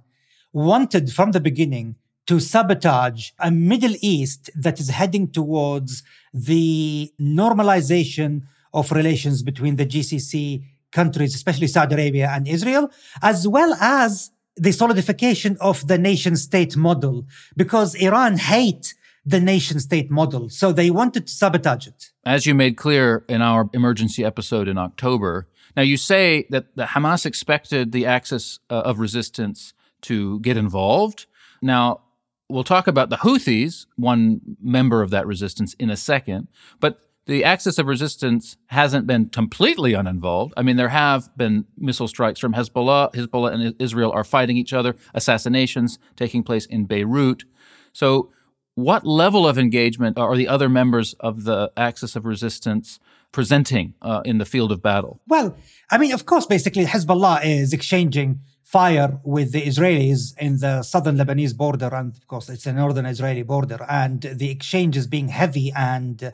wanted 0.51 1.12
from 1.12 1.31
the 1.31 1.39
beginning 1.39 1.95
to 2.29 2.39
sabotage 2.39 3.31
a 3.39 3.50
Middle 3.50 3.95
East 4.01 4.51
that 4.55 4.79
is 4.79 4.89
heading 4.89 5.27
towards 5.27 6.03
the 6.31 7.12
normalization 7.19 8.43
of 8.71 8.91
relations 8.91 9.41
between 9.41 9.77
the 9.77 9.86
GCC 9.93 10.63
countries, 10.91 11.33
especially 11.33 11.65
Saudi 11.65 11.95
Arabia 11.95 12.29
and 12.31 12.48
Israel, 12.48 12.91
as 13.24 13.48
well 13.48 13.74
as 13.81 14.29
the 14.55 14.71
solidification 14.71 15.57
of 15.59 15.88
the 15.88 15.98
nation 15.98 16.36
state 16.36 16.77
model, 16.77 17.25
because 17.57 17.95
Iran 17.95 18.38
hate 18.38 18.93
the 19.25 19.39
nation 19.39 19.79
state 19.79 20.12
model. 20.12 20.50
So 20.50 20.71
they 20.71 20.91
wanted 20.91 21.25
to 21.25 21.33
sabotage 21.33 21.88
it. 21.88 22.12
As 22.24 22.45
you 22.45 22.53
made 22.53 22.77
clear 22.77 23.25
in 23.27 23.41
our 23.41 23.71
emergency 23.74 24.24
episode 24.24 24.67
in 24.67 24.77
October, 24.77 25.48
Now, 25.75 25.83
you 25.83 25.98
say 25.98 26.45
that 26.50 26.65
the 26.75 26.88
Hamas 26.93 27.25
expected 27.25 27.91
the 27.91 28.05
axis 28.05 28.59
uh, 28.69 28.89
of 28.89 29.00
resistance 29.00 29.74
to 30.01 30.39
get 30.41 30.57
involved. 30.57 31.25
Now, 31.62 32.01
we'll 32.50 32.63
talk 32.63 32.88
about 32.88 33.10
the 33.10 33.18
Houthis, 33.18 33.86
one 33.96 34.41
member 34.62 35.01
of 35.01 35.12
that 35.12 35.27
resistance, 35.27 35.74
in 35.75 35.89
a 35.89 35.98
second. 35.98 36.48
But 36.79 37.00
the 37.25 37.44
axis 37.44 37.77
of 37.77 37.86
resistance 37.86 38.58
hasn't 38.68 39.06
been 39.06 39.29
completely 39.29 39.94
uninvolved. 39.94 40.53
I 40.58 40.63
mean, 40.63 40.77
there 40.77 40.89
have 40.89 41.29
been 41.38 41.65
missile 41.77 42.08
strikes 42.08 42.39
from 42.39 42.53
Hezbollah. 42.53 43.13
Hezbollah 43.13 43.53
and 43.53 43.75
Israel 43.79 44.12
are 44.12 44.24
fighting 44.24 44.58
each 44.58 44.74
other, 44.74 44.96
assassinations 45.13 46.00
taking 46.15 46.41
place 46.44 46.65
in 46.65 46.86
Beirut. 46.86 47.44
So, 47.94 48.32
what 48.74 49.06
level 49.06 49.48
of 49.48 49.60
engagement 49.60 50.18
are 50.18 50.36
the 50.36 50.48
other 50.48 50.70
members 50.70 51.13
of 51.20 51.44
the 51.44 51.72
axis 51.75 52.15
of 52.15 52.25
resistance 52.25 53.00
presenting 53.32 53.94
uh, 54.01 54.22
in 54.25 54.38
the 54.38 54.46
field 54.46 54.72
of 54.72 54.82
battle? 54.82 55.20
Well, 55.27 55.56
I 55.91 55.98
mean, 55.98 56.13
of 56.13 56.25
course, 56.25 56.46
basically, 56.46 56.86
Hezbollah 56.86 57.46
is 57.46 57.74
exchanging 57.74 58.39
fire 58.69 59.19
with 59.23 59.51
the 59.51 59.63
Israelis 59.63 60.38
in 60.38 60.59
the 60.59 60.83
southern 60.83 61.17
Lebanese 61.17 61.57
border, 61.57 61.89
and 61.91 62.15
of 62.15 62.27
course, 62.27 62.49
it's 62.49 62.67
a 62.67 62.73
northern 62.73 63.07
Israeli 63.07 63.41
border, 63.41 63.79
and 63.89 64.21
the 64.21 64.51
exchange 64.51 64.95
is 64.95 65.07
being 65.07 65.29
heavy. 65.29 65.71
And 65.75 66.23
uh, 66.23 66.31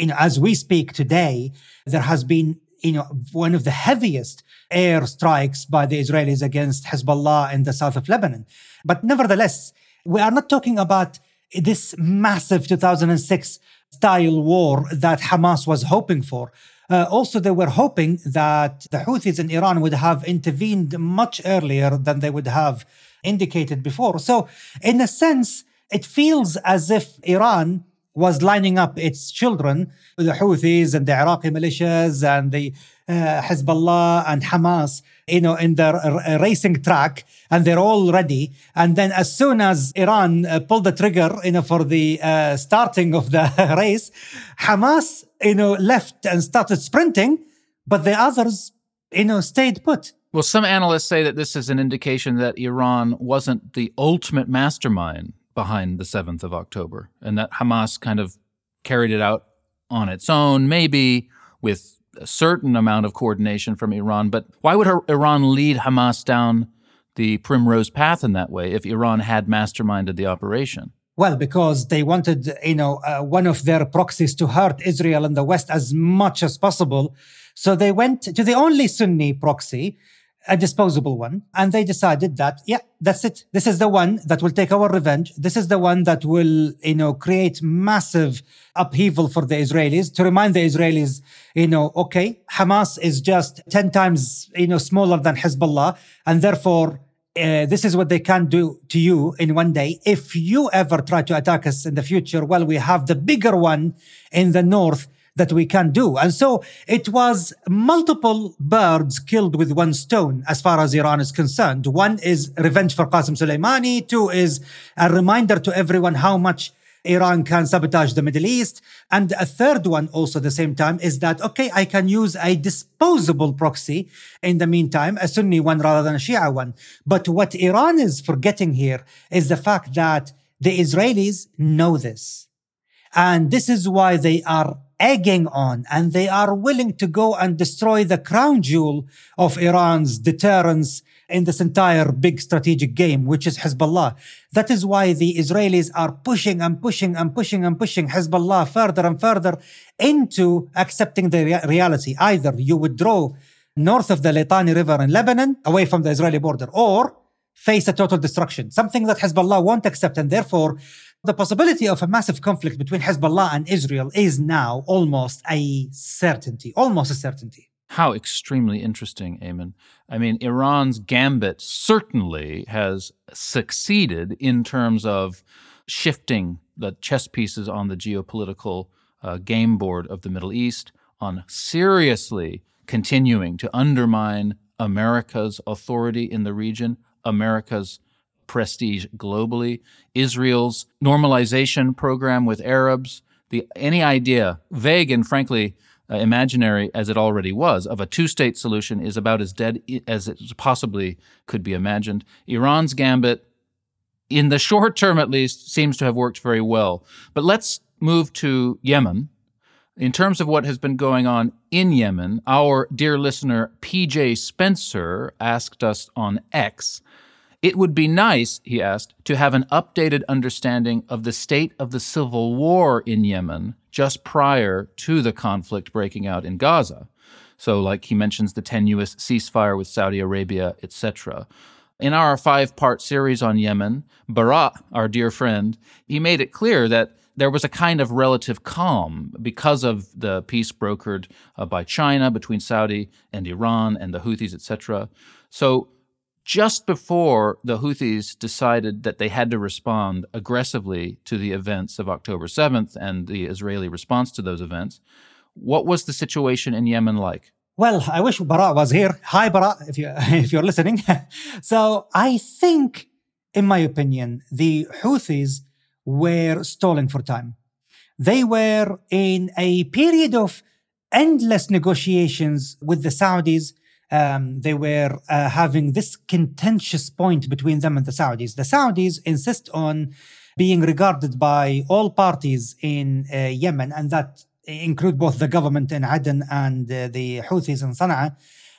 you 0.00 0.06
know, 0.06 0.16
as 0.18 0.40
we 0.40 0.54
speak 0.54 0.94
today, 0.94 1.52
there 1.84 2.06
has 2.12 2.24
been 2.24 2.60
you 2.82 2.92
know 2.92 3.06
one 3.32 3.54
of 3.54 3.64
the 3.64 3.76
heaviest 3.88 4.42
air 4.70 5.06
strikes 5.06 5.66
by 5.66 5.84
the 5.84 6.00
Israelis 6.00 6.42
against 6.42 6.86
Hezbollah 6.86 7.52
in 7.52 7.64
the 7.64 7.74
south 7.74 7.96
of 7.96 8.08
Lebanon. 8.08 8.46
But 8.82 9.04
nevertheless, 9.04 9.74
we 10.06 10.22
are 10.22 10.30
not 10.30 10.48
talking 10.48 10.78
about 10.78 11.18
this 11.54 11.94
massive 11.98 12.66
2006 12.66 13.58
style 13.90 14.42
war 14.42 14.86
that 14.92 15.20
Hamas 15.20 15.66
was 15.66 15.82
hoping 15.84 16.22
for. 16.22 16.52
Uh, 16.88 17.06
also, 17.10 17.40
they 17.40 17.50
were 17.50 17.70
hoping 17.70 18.20
that 18.24 18.86
the 18.90 18.98
Houthis 18.98 19.38
in 19.38 19.50
Iran 19.50 19.80
would 19.80 19.94
have 19.94 20.24
intervened 20.24 20.98
much 20.98 21.40
earlier 21.44 21.96
than 21.96 22.20
they 22.20 22.30
would 22.30 22.46
have 22.46 22.86
indicated 23.24 23.82
before. 23.82 24.18
So, 24.18 24.48
in 24.82 25.00
a 25.00 25.08
sense, 25.08 25.64
it 25.90 26.04
feels 26.04 26.56
as 26.58 26.90
if 26.90 27.18
Iran 27.24 27.84
was 28.16 28.42
lining 28.42 28.78
up 28.78 28.98
its 28.98 29.30
children, 29.30 29.92
the 30.16 30.32
Houthis 30.32 30.94
and 30.94 31.06
the 31.06 31.14
Iraqi 31.14 31.50
militias 31.50 32.26
and 32.26 32.50
the 32.50 32.72
uh, 33.06 33.42
Hezbollah 33.42 34.24
and 34.26 34.42
Hamas, 34.42 35.02
you 35.28 35.42
know, 35.42 35.54
in 35.54 35.74
their 35.74 35.94
uh, 35.94 36.38
racing 36.40 36.82
track, 36.82 37.24
and 37.50 37.64
they're 37.64 37.78
all 37.78 38.10
ready. 38.10 38.52
And 38.74 38.96
then, 38.96 39.12
as 39.12 39.36
soon 39.36 39.60
as 39.60 39.92
Iran 39.94 40.46
uh, 40.46 40.60
pulled 40.60 40.84
the 40.84 40.92
trigger, 40.92 41.38
you 41.44 41.52
know, 41.52 41.62
for 41.62 41.84
the 41.84 42.18
uh, 42.22 42.56
starting 42.56 43.14
of 43.14 43.30
the 43.30 43.74
race, 43.78 44.10
Hamas, 44.60 45.25
you 45.42 45.54
know, 45.54 45.72
left 45.72 46.24
and 46.26 46.42
started 46.42 46.76
sprinting, 46.76 47.44
but 47.86 48.04
the 48.04 48.18
others, 48.18 48.72
you 49.12 49.24
know, 49.24 49.40
stayed 49.40 49.82
put. 49.84 50.12
Well, 50.32 50.42
some 50.42 50.64
analysts 50.64 51.04
say 51.04 51.22
that 51.22 51.36
this 51.36 51.56
is 51.56 51.70
an 51.70 51.78
indication 51.78 52.36
that 52.36 52.58
Iran 52.58 53.16
wasn't 53.18 53.72
the 53.72 53.92
ultimate 53.96 54.48
mastermind 54.48 55.32
behind 55.54 55.98
the 55.98 56.04
7th 56.04 56.42
of 56.42 56.52
October, 56.52 57.10
and 57.22 57.38
that 57.38 57.52
Hamas 57.52 57.98
kind 57.98 58.20
of 58.20 58.36
carried 58.84 59.10
it 59.10 59.20
out 59.20 59.46
on 59.88 60.08
its 60.08 60.28
own, 60.28 60.68
maybe 60.68 61.30
with 61.62 61.98
a 62.18 62.26
certain 62.26 62.76
amount 62.76 63.06
of 63.06 63.14
coordination 63.14 63.76
from 63.76 63.92
Iran. 63.92 64.30
But 64.30 64.46
why 64.60 64.74
would 64.74 64.88
Iran 65.08 65.54
lead 65.54 65.78
Hamas 65.78 66.24
down 66.24 66.68
the 67.14 67.38
primrose 67.38 67.88
path 67.88 68.22
in 68.22 68.32
that 68.34 68.50
way 68.50 68.72
if 68.72 68.84
Iran 68.84 69.20
had 69.20 69.46
masterminded 69.46 70.16
the 70.16 70.26
operation? 70.26 70.92
Well, 71.16 71.36
because 71.36 71.88
they 71.88 72.02
wanted, 72.02 72.52
you 72.62 72.74
know, 72.74 72.96
uh, 72.96 73.22
one 73.22 73.46
of 73.46 73.64
their 73.64 73.86
proxies 73.86 74.34
to 74.34 74.48
hurt 74.48 74.86
Israel 74.86 75.24
and 75.24 75.34
the 75.34 75.44
West 75.44 75.70
as 75.70 75.94
much 75.94 76.42
as 76.42 76.58
possible. 76.58 77.14
So 77.54 77.74
they 77.74 77.90
went 77.90 78.22
to 78.22 78.44
the 78.44 78.52
only 78.52 78.86
Sunni 78.86 79.32
proxy, 79.32 79.96
a 80.46 80.58
disposable 80.58 81.16
one, 81.16 81.42
and 81.54 81.72
they 81.72 81.84
decided 81.84 82.36
that, 82.36 82.60
yeah, 82.66 82.80
that's 83.00 83.24
it. 83.24 83.44
This 83.52 83.66
is 83.66 83.78
the 83.78 83.88
one 83.88 84.20
that 84.26 84.42
will 84.42 84.50
take 84.50 84.70
our 84.72 84.90
revenge. 84.90 85.32
This 85.36 85.56
is 85.56 85.68
the 85.68 85.78
one 85.78 86.04
that 86.04 86.24
will, 86.26 86.72
you 86.82 86.94
know, 86.94 87.14
create 87.14 87.62
massive 87.62 88.42
upheaval 88.74 89.28
for 89.28 89.46
the 89.46 89.56
Israelis 89.56 90.12
to 90.14 90.22
remind 90.22 90.52
the 90.52 90.66
Israelis, 90.66 91.22
you 91.54 91.66
know, 91.66 91.92
okay, 91.96 92.42
Hamas 92.52 92.98
is 93.00 93.22
just 93.22 93.62
10 93.70 93.90
times, 93.90 94.50
you 94.54 94.66
know, 94.66 94.78
smaller 94.78 95.18
than 95.18 95.36
Hezbollah. 95.36 95.96
And 96.26 96.42
therefore, 96.42 97.00
uh, 97.36 97.66
this 97.66 97.84
is 97.84 97.96
what 97.96 98.08
they 98.08 98.18
can 98.18 98.46
do 98.46 98.80
to 98.88 98.98
you 98.98 99.34
in 99.38 99.54
one 99.54 99.72
day. 99.72 100.00
If 100.04 100.34
you 100.34 100.70
ever 100.72 100.98
try 100.98 101.22
to 101.22 101.36
attack 101.36 101.66
us 101.66 101.84
in 101.84 101.94
the 101.94 102.02
future, 102.02 102.44
well, 102.44 102.64
we 102.64 102.76
have 102.76 103.06
the 103.06 103.14
bigger 103.14 103.56
one 103.56 103.94
in 104.32 104.52
the 104.52 104.62
north 104.62 105.08
that 105.36 105.52
we 105.52 105.66
can 105.66 105.92
do. 105.92 106.16
And 106.16 106.32
so 106.32 106.64
it 106.88 107.10
was 107.10 107.52
multiple 107.68 108.56
birds 108.58 109.18
killed 109.18 109.56
with 109.56 109.70
one 109.72 109.92
stone 109.92 110.44
as 110.48 110.62
far 110.62 110.80
as 110.80 110.94
Iran 110.94 111.20
is 111.20 111.30
concerned. 111.30 111.86
One 111.86 112.18
is 112.20 112.52
revenge 112.56 112.96
for 112.96 113.06
Qasem 113.06 113.36
Soleimani. 113.36 114.08
Two 114.08 114.30
is 114.30 114.60
a 114.96 115.12
reminder 115.12 115.58
to 115.58 115.76
everyone 115.76 116.14
how 116.14 116.38
much 116.38 116.72
Iran 117.06 117.44
can 117.44 117.66
sabotage 117.66 118.14
the 118.14 118.22
Middle 118.22 118.46
East. 118.46 118.82
And 119.10 119.32
a 119.32 119.46
third 119.46 119.86
one 119.86 120.08
also 120.08 120.38
at 120.38 120.42
the 120.42 120.50
same 120.50 120.74
time 120.74 120.98
is 121.00 121.18
that, 121.20 121.40
okay, 121.40 121.70
I 121.74 121.84
can 121.84 122.08
use 122.08 122.36
a 122.36 122.56
disposable 122.56 123.52
proxy 123.52 124.08
in 124.42 124.58
the 124.58 124.66
meantime, 124.66 125.18
a 125.20 125.28
Sunni 125.28 125.60
one 125.60 125.78
rather 125.78 126.02
than 126.02 126.16
a 126.16 126.18
Shia 126.18 126.52
one. 126.52 126.74
But 127.06 127.28
what 127.28 127.54
Iran 127.54 127.98
is 127.98 128.20
forgetting 128.20 128.74
here 128.74 129.04
is 129.30 129.48
the 129.48 129.56
fact 129.56 129.94
that 129.94 130.32
the 130.60 130.78
Israelis 130.78 131.48
know 131.58 131.96
this. 131.96 132.48
And 133.14 133.50
this 133.50 133.68
is 133.68 133.88
why 133.88 134.16
they 134.16 134.42
are 134.42 134.78
egging 134.98 135.46
on 135.48 135.84
and 135.90 136.12
they 136.12 136.28
are 136.28 136.54
willing 136.54 136.94
to 136.94 137.06
go 137.06 137.34
and 137.34 137.58
destroy 137.58 138.04
the 138.04 138.18
crown 138.18 138.62
jewel 138.62 139.06
of 139.36 139.58
Iran's 139.58 140.18
deterrence 140.18 141.02
in 141.28 141.44
this 141.44 141.60
entire 141.60 142.12
big 142.12 142.40
strategic 142.40 142.94
game, 142.94 143.24
which 143.24 143.46
is 143.46 143.58
Hezbollah. 143.58 144.14
That 144.52 144.70
is 144.70 144.86
why 144.86 145.12
the 145.12 145.34
Israelis 145.36 145.90
are 145.94 146.12
pushing 146.12 146.60
and 146.60 146.80
pushing 146.80 147.16
and 147.16 147.34
pushing 147.34 147.64
and 147.64 147.78
pushing 147.78 148.08
Hezbollah 148.08 148.68
further 148.68 149.06
and 149.06 149.20
further 149.20 149.58
into 149.98 150.70
accepting 150.76 151.30
the 151.30 151.44
rea- 151.44 151.66
reality. 151.66 152.14
Either 152.18 152.54
you 152.56 152.76
withdraw 152.76 153.30
north 153.76 154.10
of 154.10 154.22
the 154.22 154.30
Litani 154.30 154.74
River 154.74 155.02
in 155.02 155.10
Lebanon, 155.10 155.56
away 155.64 155.84
from 155.84 156.02
the 156.02 156.10
Israeli 156.10 156.38
border, 156.38 156.68
or 156.72 157.16
face 157.54 157.88
a 157.88 157.92
total 157.92 158.18
destruction, 158.18 158.70
something 158.70 159.04
that 159.06 159.18
Hezbollah 159.18 159.62
won't 159.62 159.86
accept. 159.86 160.18
And 160.18 160.30
therefore, 160.30 160.78
the 161.24 161.34
possibility 161.34 161.88
of 161.88 162.02
a 162.02 162.06
massive 162.06 162.40
conflict 162.40 162.78
between 162.78 163.00
Hezbollah 163.00 163.50
and 163.52 163.68
Israel 163.68 164.10
is 164.14 164.38
now 164.38 164.84
almost 164.86 165.42
a 165.50 165.88
certainty, 165.90 166.72
almost 166.76 167.10
a 167.10 167.14
certainty. 167.14 167.70
How 167.90 168.12
extremely 168.12 168.80
interesting, 168.80 169.38
Aimen. 169.40 169.74
I 170.08 170.18
mean, 170.18 170.38
Iran's 170.40 170.98
gambit 170.98 171.60
certainly 171.60 172.64
has 172.68 173.12
succeeded 173.32 174.36
in 174.40 174.64
terms 174.64 175.06
of 175.06 175.42
shifting 175.86 176.58
the 176.76 176.96
chess 177.00 177.28
pieces 177.28 177.68
on 177.68 177.88
the 177.88 177.96
geopolitical 177.96 178.88
uh, 179.22 179.38
game 179.38 179.78
board 179.78 180.06
of 180.08 180.22
the 180.22 180.28
Middle 180.28 180.52
East, 180.52 180.92
on 181.20 181.44
seriously 181.46 182.62
continuing 182.86 183.56
to 183.56 183.70
undermine 183.74 184.56
America's 184.78 185.60
authority 185.66 186.24
in 186.24 186.44
the 186.44 186.52
region, 186.52 186.98
America's 187.24 188.00
prestige 188.46 189.06
globally, 189.16 189.80
Israel's 190.14 190.86
normalization 191.02 191.96
program 191.96 192.44
with 192.44 192.60
Arabs, 192.60 193.22
the 193.50 193.66
any 193.74 194.02
idea, 194.02 194.60
vague 194.70 195.10
and 195.10 195.26
frankly 195.26 195.76
uh, 196.10 196.16
imaginary 196.16 196.90
as 196.94 197.08
it 197.08 197.16
already 197.16 197.52
was, 197.52 197.86
of 197.86 198.00
a 198.00 198.06
two 198.06 198.28
state 198.28 198.56
solution 198.56 199.00
is 199.00 199.16
about 199.16 199.40
as 199.40 199.52
dead 199.52 199.82
as 200.06 200.28
it 200.28 200.40
possibly 200.56 201.18
could 201.46 201.62
be 201.62 201.72
imagined. 201.72 202.24
Iran's 202.46 202.94
gambit, 202.94 203.46
in 204.28 204.48
the 204.48 204.58
short 204.58 204.96
term 204.96 205.18
at 205.18 205.30
least, 205.30 205.72
seems 205.72 205.96
to 205.98 206.04
have 206.04 206.16
worked 206.16 206.40
very 206.40 206.60
well. 206.60 207.04
But 207.34 207.44
let's 207.44 207.80
move 208.00 208.32
to 208.34 208.78
Yemen. 208.82 209.28
In 209.96 210.12
terms 210.12 210.42
of 210.42 210.46
what 210.46 210.66
has 210.66 210.76
been 210.76 210.96
going 210.96 211.26
on 211.26 211.52
in 211.70 211.90
Yemen, 211.90 212.42
our 212.46 212.86
dear 212.94 213.18
listener 213.18 213.72
PJ 213.80 214.36
Spencer 214.36 215.32
asked 215.40 215.82
us 215.82 216.10
on 216.14 216.40
X 216.52 217.00
it 217.66 217.74
would 217.74 217.96
be 217.96 218.06
nice, 218.06 218.60
he 218.62 218.80
asked, 218.80 219.12
to 219.24 219.34
have 219.34 219.52
an 219.52 219.66
updated 219.72 220.22
understanding 220.28 221.02
of 221.08 221.24
the 221.24 221.32
state 221.32 221.72
of 221.80 221.90
the 221.90 221.98
civil 221.98 222.54
war 222.54 223.02
in 223.06 223.24
Yemen 223.24 223.74
just 223.90 224.22
prior 224.22 224.84
to 224.98 225.20
the 225.20 225.32
conflict 225.32 225.92
breaking 225.92 226.28
out 226.28 226.44
in 226.44 226.58
Gaza. 226.58 227.08
So, 227.56 227.80
like 227.80 228.04
he 228.04 228.14
mentions 228.14 228.52
the 228.52 228.62
tenuous 228.62 229.16
ceasefire 229.16 229.76
with 229.76 229.88
Saudi 229.88 230.20
Arabia, 230.20 230.76
etc. 230.80 231.48
In 231.98 232.12
our 232.12 232.36
five 232.36 232.76
part 232.76 233.02
series 233.02 233.42
on 233.42 233.58
Yemen, 233.58 234.04
Baraa, 234.30 234.80
our 234.92 235.08
dear 235.08 235.32
friend, 235.32 235.76
he 236.06 236.20
made 236.20 236.40
it 236.40 236.52
clear 236.52 236.86
that 236.86 237.16
there 237.36 237.50
was 237.50 237.64
a 237.64 237.68
kind 237.68 238.00
of 238.00 238.12
relative 238.12 238.62
calm 238.62 239.34
because 239.42 239.82
of 239.82 240.08
the 240.14 240.42
peace 240.42 240.70
brokered 240.70 241.28
uh, 241.58 241.66
by 241.66 241.82
China 241.82 242.30
between 242.30 242.60
Saudi 242.60 243.10
and 243.32 243.44
Iran 243.48 243.96
and 243.96 244.14
the 244.14 244.20
Houthis, 244.20 244.54
etc. 244.54 245.08
So 245.50 245.88
just 246.46 246.86
before 246.86 247.58
the 247.64 247.78
Houthis 247.78 248.38
decided 248.38 249.02
that 249.02 249.18
they 249.18 249.28
had 249.28 249.50
to 249.50 249.58
respond 249.58 250.24
aggressively 250.32 251.18
to 251.24 251.36
the 251.36 251.50
events 251.50 251.98
of 251.98 252.08
October 252.08 252.46
7th 252.46 252.94
and 252.94 253.26
the 253.26 253.46
Israeli 253.46 253.88
response 253.88 254.30
to 254.32 254.42
those 254.42 254.60
events, 254.60 255.00
what 255.54 255.84
was 255.84 256.04
the 256.04 256.12
situation 256.12 256.72
in 256.72 256.86
Yemen 256.86 257.16
like? 257.16 257.52
Well, 257.76 258.04
I 258.10 258.20
wish 258.20 258.38
Baraa 258.38 258.74
was 258.76 258.92
here. 258.92 259.18
Hi, 259.24 259.50
Baraa, 259.50 259.88
if 259.88 259.98
you 259.98 260.08
if 260.44 260.52
you're 260.52 260.62
listening. 260.62 261.02
so 261.62 262.06
I 262.14 262.38
think, 262.38 263.08
in 263.52 263.66
my 263.66 263.78
opinion, 263.78 264.42
the 264.50 264.86
Houthis 265.02 265.62
were 266.04 266.62
stalling 266.62 267.08
for 267.08 267.22
time. 267.22 267.56
They 268.18 268.44
were 268.44 269.00
in 269.10 269.50
a 269.58 269.84
period 269.84 270.34
of 270.34 270.62
endless 271.10 271.70
negotiations 271.70 272.76
with 272.80 273.02
the 273.02 273.10
Saudis. 273.10 273.72
Um, 274.10 274.60
they 274.60 274.74
were 274.74 275.18
uh, 275.28 275.48
having 275.48 275.92
this 275.92 276.16
contentious 276.16 277.10
point 277.10 277.48
between 277.48 277.80
them 277.80 277.96
and 277.96 278.06
the 278.06 278.12
Saudis. 278.12 278.54
The 278.54 278.62
Saudis 278.62 279.18
insist 279.24 279.68
on 279.74 280.14
being 280.56 280.80
regarded 280.80 281.38
by 281.38 281.84
all 281.88 282.10
parties 282.10 282.76
in 282.80 283.26
uh, 283.32 283.48
Yemen, 283.48 283.92
and 283.92 284.10
that 284.10 284.44
include 284.64 285.18
both 285.18 285.38
the 285.38 285.48
government 285.48 285.92
in 285.92 286.04
Aden 286.04 286.44
and 286.50 286.90
uh, 286.90 287.08
the 287.08 287.40
Houthis 287.40 287.82
in 287.82 287.90
Sana'a, 287.90 288.36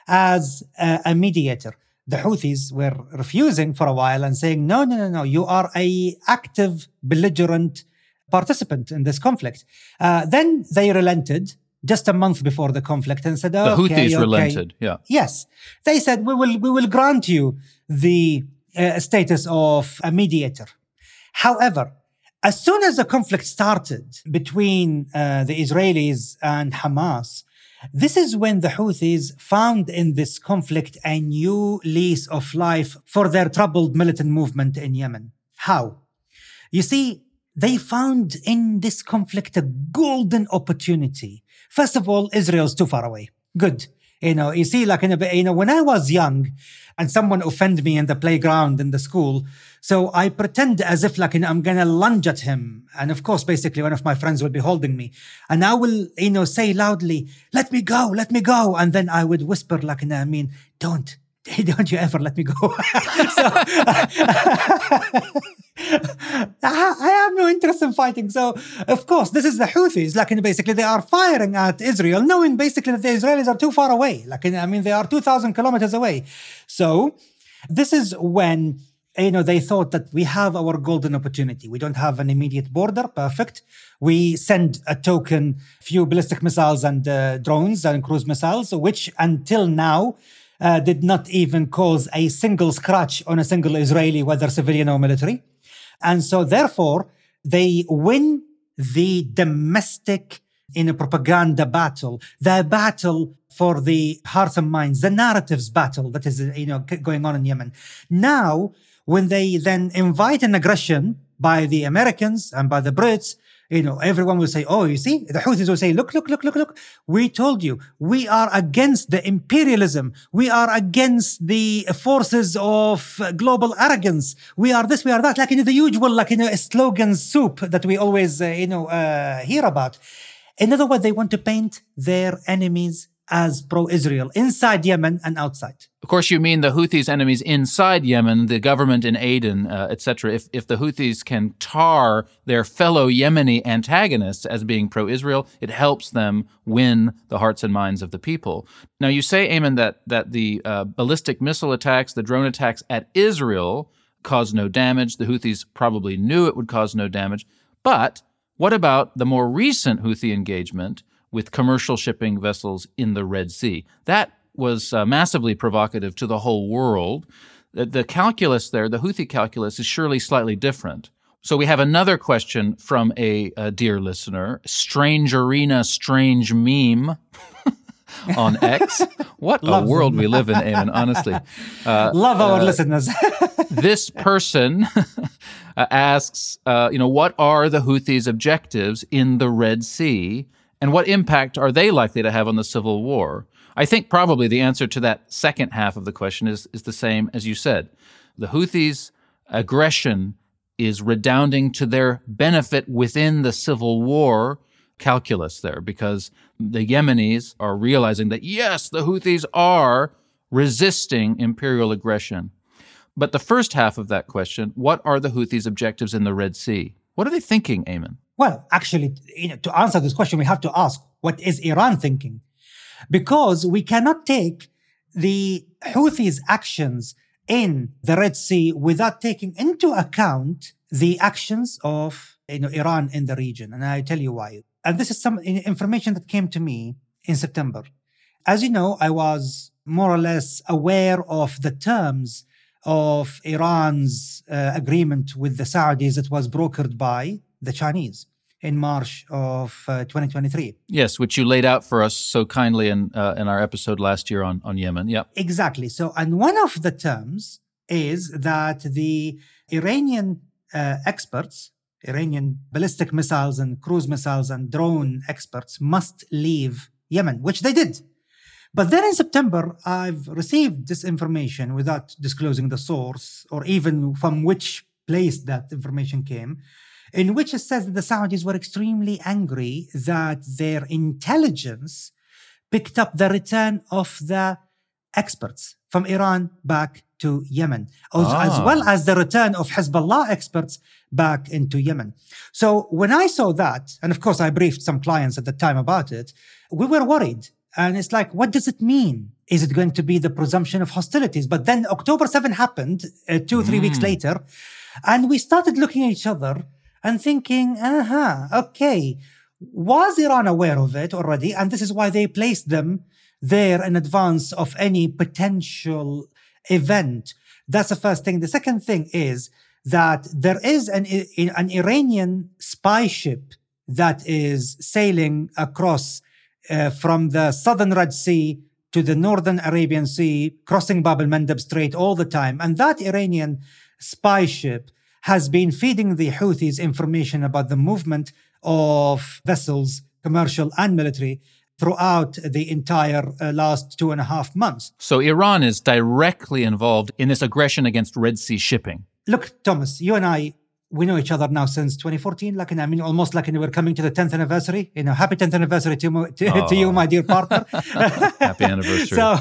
as 0.08 0.64
uh, 0.80 1.00
a 1.06 1.14
mediator. 1.14 1.78
The 2.08 2.18
Houthis 2.18 2.72
were 2.72 2.96
refusing 3.12 3.74
for 3.74 3.86
a 3.86 3.94
while 3.94 4.24
and 4.24 4.36
saying, 4.36 4.66
no, 4.66 4.86
no, 4.86 4.96
no, 4.96 5.10
no, 5.10 5.24
you 5.24 5.46
are 5.46 5.70
a 5.76 6.16
active, 6.28 6.88
belligerent 7.04 7.84
participant 8.32 8.92
in 8.92 9.04
this 9.04 9.20
conflict. 9.20 9.66
Uh, 10.00 10.26
then 10.26 10.66
they 10.74 10.92
relented 10.92 11.54
just 11.86 12.08
a 12.08 12.14
month 12.14 12.44
before 12.44 12.72
the 12.72 12.82
conflict 12.82 13.26
and 13.26 13.38
said, 13.38 13.56
okay, 13.56 13.70
the 13.70 13.82
Houthis 13.82 14.08
okay. 14.08 14.18
relented, 14.18 14.74
yeah. 14.80 14.98
Yes. 15.08 15.46
They 15.86 16.00
said, 16.00 16.26
we 16.26 16.34
will, 16.34 16.58
we 16.58 16.70
will 16.70 16.88
grant 16.88 17.28
you 17.28 17.58
the 17.88 18.44
uh, 18.76 19.00
status 19.00 19.48
of 19.50 20.00
a 20.04 20.12
mediator. 20.12 20.68
However, 21.34 21.94
as 22.44 22.60
soon 22.64 22.84
as 22.84 22.98
the 22.98 23.06
conflict 23.06 23.46
started 23.46 24.18
between 24.30 25.08
uh, 25.14 25.44
the 25.44 25.60
Israelis 25.62 26.38
and 26.42 26.74
Hamas, 26.74 27.44
this 27.94 28.18
is 28.18 28.36
when 28.36 28.62
the 28.62 28.70
Houthis 28.70 29.40
found 29.40 29.90
in 29.90 30.16
this 30.16 30.40
conflict 30.40 30.98
a 31.06 31.20
new 31.20 31.80
lease 31.84 32.28
of 32.28 32.54
life 32.56 32.98
for 33.06 33.28
their 33.30 33.50
troubled 33.50 33.96
militant 33.96 34.32
movement 34.32 34.78
in 34.78 34.96
Yemen. 34.96 35.32
How? 35.58 35.98
You 36.72 36.82
see, 36.82 37.24
they 37.56 37.78
found 37.78 38.36
in 38.46 38.82
this 38.82 39.02
conflict 39.02 39.58
a 39.58 39.62
golden 39.62 40.48
opportunity. 40.52 41.44
First 41.70 41.96
of 41.96 42.08
all, 42.08 42.30
Israel's 42.34 42.76
too 42.76 42.86
far 42.86 43.06
away. 43.06 43.30
Good. 43.58 43.88
You 44.22 44.34
know, 44.34 44.52
you 44.52 44.66
see, 44.66 44.86
like 44.86 45.04
in 45.04 45.12
a, 45.12 45.34
you 45.34 45.44
know, 45.44 45.54
when 45.54 45.70
I 45.70 45.82
was 45.82 46.10
young 46.10 46.52
and 46.98 47.12
someone 47.12 47.44
offended 47.44 47.86
me 47.86 47.98
in 47.98 48.08
the 48.08 48.16
playground 48.16 48.82
in 48.82 48.90
the 48.90 48.98
school, 48.98 49.46
so 49.80 50.12
I 50.12 50.30
pretend 50.30 50.82
as 50.82 51.04
if 51.04 51.20
like 51.20 51.36
I'm 51.36 51.62
gonna 51.62 51.86
lunge 51.86 52.26
at 52.26 52.40
him. 52.40 52.88
And 53.00 53.12
of 53.12 53.22
course, 53.22 53.44
basically 53.44 53.84
one 53.84 53.94
of 53.94 54.04
my 54.04 54.16
friends 54.16 54.42
would 54.42 54.52
be 54.52 54.60
holding 54.60 54.98
me 54.98 55.12
and 55.50 55.64
I 55.64 55.76
will, 55.76 56.08
you 56.18 56.32
know, 56.32 56.46
say 56.46 56.74
loudly, 56.74 57.30
let 57.54 57.72
me 57.72 57.84
go, 57.84 58.12
let 58.14 58.32
me 58.32 58.42
go. 58.42 58.76
And 58.76 58.92
then 58.92 59.08
I 59.08 59.24
would 59.24 59.44
whisper 59.44 59.78
like, 59.78 60.04
I 60.12 60.26
mean, 60.26 60.52
don't, 60.80 61.16
don't 61.64 61.92
you 61.92 61.98
ever 61.98 62.20
let 62.20 62.38
me 62.38 62.44
go. 62.44 62.54
so, 62.54 62.64
I 66.64 67.24
have 67.24 67.34
no 67.36 67.48
interest 67.48 67.82
in 67.82 67.94
fighting. 67.94 68.30
So, 68.30 68.56
of 68.88 69.08
course, 69.08 69.32
this 69.32 69.46
is 69.46 69.58
the 69.58 69.66
Houthis. 69.66 70.16
Like, 70.16 70.42
basically, 70.42 70.74
they 70.74 70.84
are 70.84 71.02
firing 71.02 71.56
at 71.56 71.82
Israel, 71.82 72.22
knowing 72.22 72.58
basically 72.58 72.94
that 72.94 73.02
the 73.02 73.10
Israelis 73.10 73.48
are 73.48 73.58
too 73.58 73.72
far 73.72 73.92
away. 73.92 74.24
Like, 74.28 74.46
I 74.46 74.66
mean, 74.66 74.84
they 74.84 74.92
are 74.92 75.08
2,000 75.08 75.54
kilometers 75.54 75.94
away. 75.94 76.26
So, 76.68 77.16
this 77.70 77.94
is 77.94 78.16
when 78.18 78.80
you 79.18 79.32
know 79.32 79.42
they 79.42 79.60
thought 79.60 79.92
that 79.92 80.14
we 80.14 80.24
have 80.24 80.56
our 80.56 80.78
golden 80.78 81.16
opportunity 81.16 81.68
we 81.68 81.80
don't 81.80 81.98
have 81.98 82.20
an 82.20 82.30
immediate 82.30 82.72
border 82.72 83.08
perfect 83.08 83.64
we 84.00 84.36
send 84.36 84.80
a 84.86 84.96
token 84.96 85.58
few 85.82 86.06
ballistic 86.06 86.44
missiles 86.44 86.84
and 86.84 87.08
uh, 87.08 87.40
drones 87.40 87.84
and 87.84 88.04
cruise 88.04 88.28
missiles 88.28 88.72
which 88.74 89.12
until 89.18 89.66
now 89.66 90.16
uh, 90.60 90.80
did 90.80 91.04
not 91.04 91.30
even 91.30 91.68
cause 91.68 92.08
a 92.14 92.30
single 92.30 92.72
scratch 92.72 93.24
on 93.28 93.40
a 93.40 93.44
single 93.44 93.76
israeli 93.76 94.24
whether 94.24 94.50
civilian 94.50 94.90
or 94.90 95.00
military 95.00 95.44
and 96.02 96.24
so, 96.24 96.44
therefore, 96.44 97.08
they 97.44 97.86
win 97.88 98.44
the 98.78 99.28
domestic 99.34 100.42
in 100.76 100.90
a 100.90 100.94
propaganda 100.94 101.66
battle, 101.66 102.22
the 102.40 102.66
battle 102.68 103.36
for 103.50 103.82
the 103.82 104.20
hearts 104.26 104.58
and 104.58 104.70
minds, 104.70 105.02
the 105.02 105.10
narratives 105.10 105.70
battle 105.70 106.12
that 106.12 106.26
is, 106.26 106.40
you 106.56 106.66
know, 106.66 106.80
going 106.80 107.26
on 107.26 107.36
in 107.36 107.46
Yemen. 107.46 107.74
Now, 108.10 108.74
when 109.06 109.30
they 109.30 109.58
then 109.58 109.92
invite 109.96 110.44
an 110.44 110.54
aggression 110.54 111.20
by 111.40 111.66
the 111.66 111.84
Americans 111.84 112.52
and 112.54 112.70
by 112.70 112.82
the 112.82 112.92
Brits, 112.92 113.36
you 113.70 113.84
know, 113.84 114.00
everyone 114.00 114.38
will 114.38 114.48
say, 114.48 114.64
oh, 114.66 114.86
you 114.86 114.98
see, 114.98 115.26
the 115.28 115.40
Houthis 115.40 115.68
will 115.68 115.78
say, 115.78 115.92
look, 115.92 116.14
look, 116.14 116.30
look, 116.30 116.44
look, 116.44 116.56
look. 116.56 116.78
We 117.06 117.30
told 117.30 117.64
you, 117.64 117.80
we 118.00 118.28
are 118.28 118.50
against 118.54 119.12
the 119.12 119.26
imperialism. 119.28 120.14
We 120.32 120.50
are 120.50 120.74
against 120.74 121.46
the 121.46 121.86
forces 121.94 122.56
of 122.60 123.20
global 123.36 123.76
arrogance. 123.78 124.36
We 124.56 124.72
are 124.72 124.88
this, 124.88 125.04
we 125.04 125.12
are 125.12 125.22
that, 125.22 125.38
like 125.38 125.52
in 125.52 125.64
the 125.66 125.74
usual, 125.74 126.10
like 126.10 126.32
in 126.32 126.42
a 126.42 126.56
slogan 126.56 127.16
soup 127.16 127.60
that 127.60 127.86
we 127.86 127.98
always, 127.98 128.42
uh, 128.42 128.48
you 128.48 128.68
know, 128.68 128.88
uh, 128.88 129.40
hear 129.40 129.66
about. 129.66 129.98
In 130.58 130.72
other 130.72 130.86
words, 130.86 131.04
they 131.04 131.12
want 131.12 131.32
to 131.32 131.38
paint 131.38 131.82
their 131.96 132.40
enemies 132.48 133.10
as 133.30 133.62
pro-Israel 133.62 134.32
inside 134.36 134.86
Yemen 134.86 135.20
and 135.24 135.38
outside. 135.38 135.86
Of 136.04 136.10
course, 136.10 136.32
you 136.32 136.40
mean 136.40 136.62
the 136.62 136.72
Houthis' 136.72 137.10
enemies 137.10 137.42
inside 137.42 138.06
Yemen, 138.06 138.46
the 138.46 138.60
government 138.60 139.04
in 139.04 139.18
Aden, 139.18 139.68
uh, 139.68 139.88
etc. 139.90 140.34
If 140.34 140.48
if 140.54 140.68
the 140.68 140.78
Houthis 140.78 141.26
can 141.26 141.54
tar 141.60 142.28
their 142.46 142.64
fellow 142.64 143.10
Yemeni 143.10 143.66
antagonists 143.66 144.46
as 144.46 144.64
being 144.64 144.88
pro-Israel, 144.88 145.48
it 145.60 145.70
helps 145.70 146.10
them 146.10 146.48
win 146.66 147.14
the 147.28 147.40
hearts 147.40 147.64
and 147.64 147.74
minds 147.74 148.02
of 148.02 148.12
the 148.12 148.20
people. 148.20 148.68
Now, 149.00 149.10
you 149.10 149.22
say, 149.22 149.50
Aimen, 149.50 149.76
that 149.76 150.02
that 150.08 150.32
the 150.32 150.62
uh, 150.64 150.86
ballistic 150.86 151.42
missile 151.42 151.74
attacks, 151.74 152.14
the 152.14 152.24
drone 152.24 152.46
attacks 152.46 152.84
at 152.90 153.10
Israel, 153.14 153.92
caused 154.24 154.56
no 154.56 154.70
damage. 154.70 155.18
The 155.18 155.26
Houthis 155.26 155.66
probably 155.74 156.16
knew 156.16 156.48
it 156.48 156.56
would 156.56 156.68
cause 156.68 156.96
no 156.96 157.08
damage, 157.08 157.46
but 157.84 158.22
what 158.58 158.74
about 158.74 159.18
the 159.18 159.26
more 159.26 159.50
recent 159.50 160.02
Houthi 160.04 160.34
engagement? 160.34 161.04
With 161.32 161.52
commercial 161.52 161.98
shipping 161.98 162.40
vessels 162.40 162.88
in 162.98 163.14
the 163.14 163.26
Red 163.26 163.52
Sea. 163.52 163.86
That 164.06 164.32
was 164.56 164.94
uh, 164.94 165.06
massively 165.06 165.56
provocative 165.56 166.16
to 166.16 166.28
the 166.28 166.40
whole 166.40 166.70
world. 166.70 167.26
The, 167.74 167.86
the 167.86 168.04
calculus 168.04 168.70
there, 168.70 168.90
the 168.90 169.00
Houthi 169.00 169.28
calculus, 169.30 169.80
is 169.80 169.86
surely 169.86 170.20
slightly 170.20 170.56
different. 170.56 171.10
So 171.42 171.56
we 171.56 171.66
have 171.66 171.80
another 171.80 172.18
question 172.18 172.76
from 172.76 173.14
a, 173.18 173.52
a 173.56 173.72
dear 173.72 174.02
listener, 174.02 174.60
Strange 174.66 175.34
Arena, 175.34 175.84
Strange 175.84 176.54
Meme. 176.54 177.18
on 178.38 178.58
X. 178.64 179.02
What 179.38 179.60
a 179.64 179.86
world 179.86 180.14
them. 180.14 180.20
we 180.20 180.28
live 180.28 180.50
in, 180.50 180.56
Aimen, 180.56 180.90
honestly. 180.90 181.36
Uh, 181.86 182.12
Love 182.16 182.42
our 182.42 182.60
uh, 182.60 182.64
listeners. 182.64 183.10
this 183.70 184.10
person 184.10 184.88
asks, 185.78 186.58
uh, 186.66 186.90
you 186.92 186.98
know, 186.98 187.08
what 187.08 187.36
are 187.38 187.70
the 187.70 187.82
Houthis' 187.82 188.28
objectives 188.28 189.06
in 189.12 189.38
the 189.38 189.50
Red 189.50 189.84
Sea? 189.84 190.48
And 190.80 190.94
what 190.94 191.08
impact 191.08 191.58
are 191.58 191.72
they 191.72 191.92
likely 191.92 192.22
to 192.22 192.32
have 192.32 192.48
on 192.48 192.56
the 192.56 192.64
Civil 192.64 193.04
War? 193.04 193.48
I 193.76 193.86
think 193.86 194.10
probably 194.10 194.48
the 194.48 194.62
answer 194.62 194.88
to 194.88 195.00
that 195.02 195.32
second 195.32 195.72
half 195.72 195.98
of 195.98 196.06
the 196.06 196.12
question 196.12 196.48
is, 196.48 196.68
is 196.74 196.84
the 196.84 196.94
same 196.94 197.30
as 197.34 197.46
you 197.48 197.56
said. 197.56 197.90
The 198.38 198.48
Houthis' 198.48 199.12
aggression 199.50 200.36
is 200.78 201.02
redounding 201.02 201.72
to 201.74 201.86
their 201.86 202.22
benefit 202.28 202.88
within 202.88 203.42
the 203.42 203.54
Civil 203.54 204.04
War 204.04 204.60
calculus 205.00 205.62
there 205.62 205.82
because 205.82 206.32
the 206.60 206.86
Yemenis 206.86 207.56
are 207.60 207.76
realizing 207.76 208.30
that, 208.30 208.44
yes, 208.44 208.90
the 208.90 209.04
Houthis 209.04 209.46
are 209.54 210.12
resisting 210.52 211.40
imperial 211.40 211.92
aggression. 211.92 212.52
But 213.16 213.32
the 213.32 213.40
first 213.40 213.74
half 213.74 213.98
of 213.98 214.08
that 214.10 214.28
question, 214.28 214.72
what 214.76 215.02
are 215.04 215.20
the 215.20 215.30
Houthis' 215.30 215.66
objectives 215.66 216.14
in 216.14 216.24
the 216.24 216.34
Red 216.34 216.56
Sea? 216.56 216.96
What 217.16 217.26
are 217.28 217.32
they 217.32 217.40
thinking, 217.40 217.84
Aimen? 217.88 218.18
Well, 218.38 218.68
actually, 218.72 219.16
you 219.36 219.50
know, 219.50 219.56
to 219.58 219.78
answer 219.78 220.00
this 220.00 220.14
question, 220.14 220.40
we 220.40 220.46
have 220.46 220.62
to 220.62 220.72
ask 220.76 221.02
what 221.22 221.40
is 221.42 221.60
Iran 221.60 221.98
thinking? 221.98 222.42
Because 223.10 223.66
we 223.66 223.82
cannot 223.82 224.26
take 224.26 224.70
the 225.14 225.66
Houthis' 225.84 226.40
actions 226.48 227.16
in 227.48 227.94
the 228.04 228.16
Red 228.16 228.36
Sea 228.36 228.72
without 228.74 229.22
taking 229.22 229.56
into 229.58 229.92
account 229.92 230.74
the 230.92 231.20
actions 231.20 231.80
of 231.84 232.38
you 232.48 232.60
know, 232.60 232.70
Iran 232.70 233.10
in 233.12 233.26
the 233.26 233.36
region. 233.36 233.74
And 233.74 233.84
I 233.84 234.02
tell 234.02 234.20
you 234.20 234.34
why. 234.34 234.64
And 234.86 235.00
this 235.00 235.12
is 235.12 235.22
some 235.22 235.40
information 235.40 236.14
that 236.14 236.28
came 236.28 236.48
to 236.50 236.60
me 236.60 236.96
in 237.24 237.36
September. 237.36 237.84
As 238.46 238.64
you 238.64 238.70
know, 238.70 238.98
I 239.02 239.10
was 239.10 239.72
more 239.86 240.12
or 240.12 240.18
less 240.18 240.62
aware 240.68 241.24
of 241.30 241.62
the 241.62 241.72
terms 241.72 242.46
of 242.86 243.42
Iran's 243.44 244.44
uh, 244.50 244.72
agreement 244.76 245.36
with 245.36 245.58
the 245.58 245.64
Saudis 245.64 246.16
that 246.16 246.32
was 246.32 246.48
brokered 246.48 246.98
by 246.98 247.42
the 247.62 247.74
Chinese 247.74 248.28
in 248.62 248.78
March 248.78 249.26
of 249.30 249.84
uh, 249.88 250.04
2023. 250.06 250.76
Yes, 250.88 251.20
which 251.20 251.38
you 251.38 251.46
laid 251.46 251.66
out 251.66 251.84
for 251.84 252.02
us 252.02 252.16
so 252.16 252.46
kindly 252.46 252.90
in 252.90 253.12
uh, 253.14 253.36
in 253.38 253.48
our 253.48 253.62
episode 253.62 254.00
last 254.00 254.30
year 254.32 254.44
on 254.44 254.62
on 254.64 254.78
Yemen. 254.78 255.08
Yeah, 255.10 255.24
exactly. 255.36 255.90
So, 255.90 256.14
and 256.16 256.40
one 256.40 256.58
of 256.58 256.82
the 256.82 256.92
terms 256.92 257.60
is 257.90 258.32
that 258.32 258.82
the 258.82 259.40
Iranian 259.72 260.42
uh, 260.74 260.98
experts, 261.06 261.72
Iranian 262.08 262.60
ballistic 262.72 263.14
missiles 263.14 263.60
and 263.60 263.82
cruise 263.82 264.08
missiles 264.08 264.50
and 264.50 264.72
drone 264.72 265.22
experts, 265.28 265.80
must 265.80 266.26
leave 266.32 266.90
Yemen, 267.10 267.42
which 267.42 267.62
they 267.62 267.74
did. 267.74 268.02
But 268.74 268.90
then 268.92 269.06
in 269.06 269.14
September, 269.14 269.78
I've 269.86 270.28
received 270.28 270.88
this 270.88 271.04
information 271.04 271.74
without 271.74 272.16
disclosing 272.20 272.70
the 272.70 272.78
source 272.78 273.46
or 273.50 273.66
even 273.66 274.14
from 274.16 274.44
which 274.44 274.86
place 275.08 275.40
that 275.44 275.72
information 275.72 276.24
came, 276.24 276.60
in 277.14 277.34
which 277.34 277.54
it 277.54 277.60
says 277.60 277.86
that 277.86 277.94
the 277.94 278.02
Saudis 278.02 278.44
were 278.44 278.56
extremely 278.56 279.20
angry 279.26 279.88
that 279.94 280.44
their 280.58 280.86
intelligence 280.86 282.12
picked 282.72 283.00
up 283.00 283.18
the 283.18 283.30
return 283.30 283.82
of 283.92 284.18
the 284.22 284.58
experts 285.16 285.76
from 285.90 286.06
Iran 286.06 286.50
back 286.64 287.04
to 287.20 287.44
Yemen, 287.50 287.90
as, 288.14 288.26
ah. 288.28 288.42
as, 288.42 288.62
well 288.62 288.84
as 288.84 289.06
the 289.06 289.16
return 289.16 289.56
of 289.56 289.70
Hezbollah 289.70 290.30
experts 290.30 290.80
back 291.12 291.50
into 291.50 291.82
Yemen. 291.82 292.14
So 292.52 292.88
when 292.92 293.12
I 293.12 293.28
saw 293.28 293.54
that, 293.54 293.92
and 294.04 294.12
of 294.12 294.20
course 294.20 294.40
I 294.40 294.50
briefed 294.50 294.82
some 294.82 295.00
clients 295.00 295.38
at 295.38 295.46
the 295.46 295.54
time 295.54 295.78
about 295.78 296.12
it, 296.12 296.34
we 296.72 296.86
were 296.86 297.04
worried. 297.04 297.48
And 297.76 297.98
it's 297.98 298.12
like, 298.12 298.34
what 298.34 298.52
does 298.52 298.68
it 298.68 298.82
mean? 298.82 299.32
Is 299.48 299.64
it 299.64 299.74
going 299.74 299.92
to 299.92 300.04
be 300.04 300.18
the 300.18 300.30
presumption 300.30 300.82
of 300.82 300.92
hostilities? 300.92 301.48
But 301.48 301.66
then 301.66 301.86
October 301.90 302.28
7 302.28 302.52
happened 302.54 303.06
uh, 303.30 303.40
two, 303.40 303.64
three 303.64 303.80
mm. 303.80 303.84
weeks 303.84 304.02
later. 304.02 304.44
And 305.06 305.30
we 305.30 305.38
started 305.38 305.78
looking 305.78 306.04
at 306.04 306.12
each 306.12 306.28
other 306.28 306.66
and 307.04 307.22
thinking, 307.22 307.78
uh-huh, 307.78 308.48
okay, 308.54 309.18
was 309.60 310.20
Iran 310.20 310.48
aware 310.48 310.78
of 310.78 310.96
it 310.96 311.14
already? 311.14 311.54
And 311.54 311.72
this 311.72 311.82
is 311.82 311.94
why 311.94 312.10
they 312.10 312.28
placed 312.28 312.70
them 312.70 313.04
there 313.42 313.84
in 313.84 313.96
advance 313.96 314.52
of 314.54 314.76
any 314.78 315.08
potential 315.08 316.28
event. 316.70 317.34
That's 317.68 317.90
the 317.90 317.96
first 317.96 318.24
thing. 318.26 318.40
The 318.40 318.48
second 318.48 318.84
thing 318.84 319.10
is 319.14 319.50
that 319.86 320.28
there 320.34 320.60
is 320.64 320.90
an, 320.90 321.06
an 321.56 321.70
Iranian 321.72 322.52
spy 322.60 323.08
ship 323.08 323.54
that 323.88 324.28
is 324.28 324.76
sailing 324.80 325.50
across 325.58 326.22
uh, 326.70 326.90
from 326.90 327.30
the 327.30 327.52
southern 327.52 327.94
Red 327.94 328.14
Sea 328.14 328.60
to 328.92 329.02
the 329.02 329.16
northern 329.16 329.60
Arabian 329.64 330.06
Sea, 330.06 330.56
crossing 330.66 331.04
Bab 331.04 331.22
el 331.22 331.28
Mandeb 331.28 331.60
Strait 331.60 331.96
all 331.96 332.16
the 332.16 332.26
time. 332.26 332.60
And 332.60 332.78
that 332.78 333.02
Iranian 333.02 333.60
spy 334.00 334.46
ship 334.46 334.92
has 335.28 335.50
been 335.50 335.72
feeding 335.72 336.16
the 336.16 336.32
Houthis 336.32 336.80
information 336.80 337.44
about 337.44 337.68
the 337.68 337.76
movement 337.76 338.32
of 338.64 339.42
vessels, 339.46 340.02
commercial 340.24 340.72
and 340.78 340.96
military, 340.96 341.42
throughout 341.78 342.38
the 342.46 342.72
entire 342.72 343.34
uh, 343.42 343.52
last 343.52 344.00
two 344.00 344.14
and 344.14 344.22
a 344.22 344.24
half 344.24 344.56
months. 344.56 344.94
So 344.98 345.20
Iran 345.20 345.64
is 345.64 345.82
directly 345.82 346.64
involved 346.64 347.12
in 347.18 347.28
this 347.28 347.42
aggression 347.42 347.86
against 347.86 348.16
Red 348.16 348.40
Sea 348.40 348.58
shipping. 348.58 349.04
Look, 349.28 349.62
Thomas, 349.66 350.00
you 350.00 350.16
and 350.16 350.26
I, 350.26 350.54
we 350.90 351.06
know 351.06 351.18
each 351.18 351.32
other 351.32 351.48
now 351.50 351.66
since 351.66 351.98
2014. 351.98 352.56
Like, 352.56 352.72
I 352.72 352.86
mean, 352.86 353.02
almost 353.02 353.36
like 353.36 353.48
we're 353.48 353.70
coming 353.70 353.94
to 353.96 354.02
the 354.02 354.12
10th 354.12 354.34
anniversary. 354.34 354.92
You 354.96 355.04
know, 355.04 355.14
happy 355.14 355.36
10th 355.36 355.54
anniversary 355.54 355.98
to, 355.98 356.32
to, 356.32 356.64
oh. 356.64 356.68
to 356.68 356.76
you, 356.76 356.92
my 356.94 357.06
dear 357.06 357.24
partner. 357.24 357.66
happy 357.72 358.66
anniversary. 358.66 359.08
so, 359.08 359.38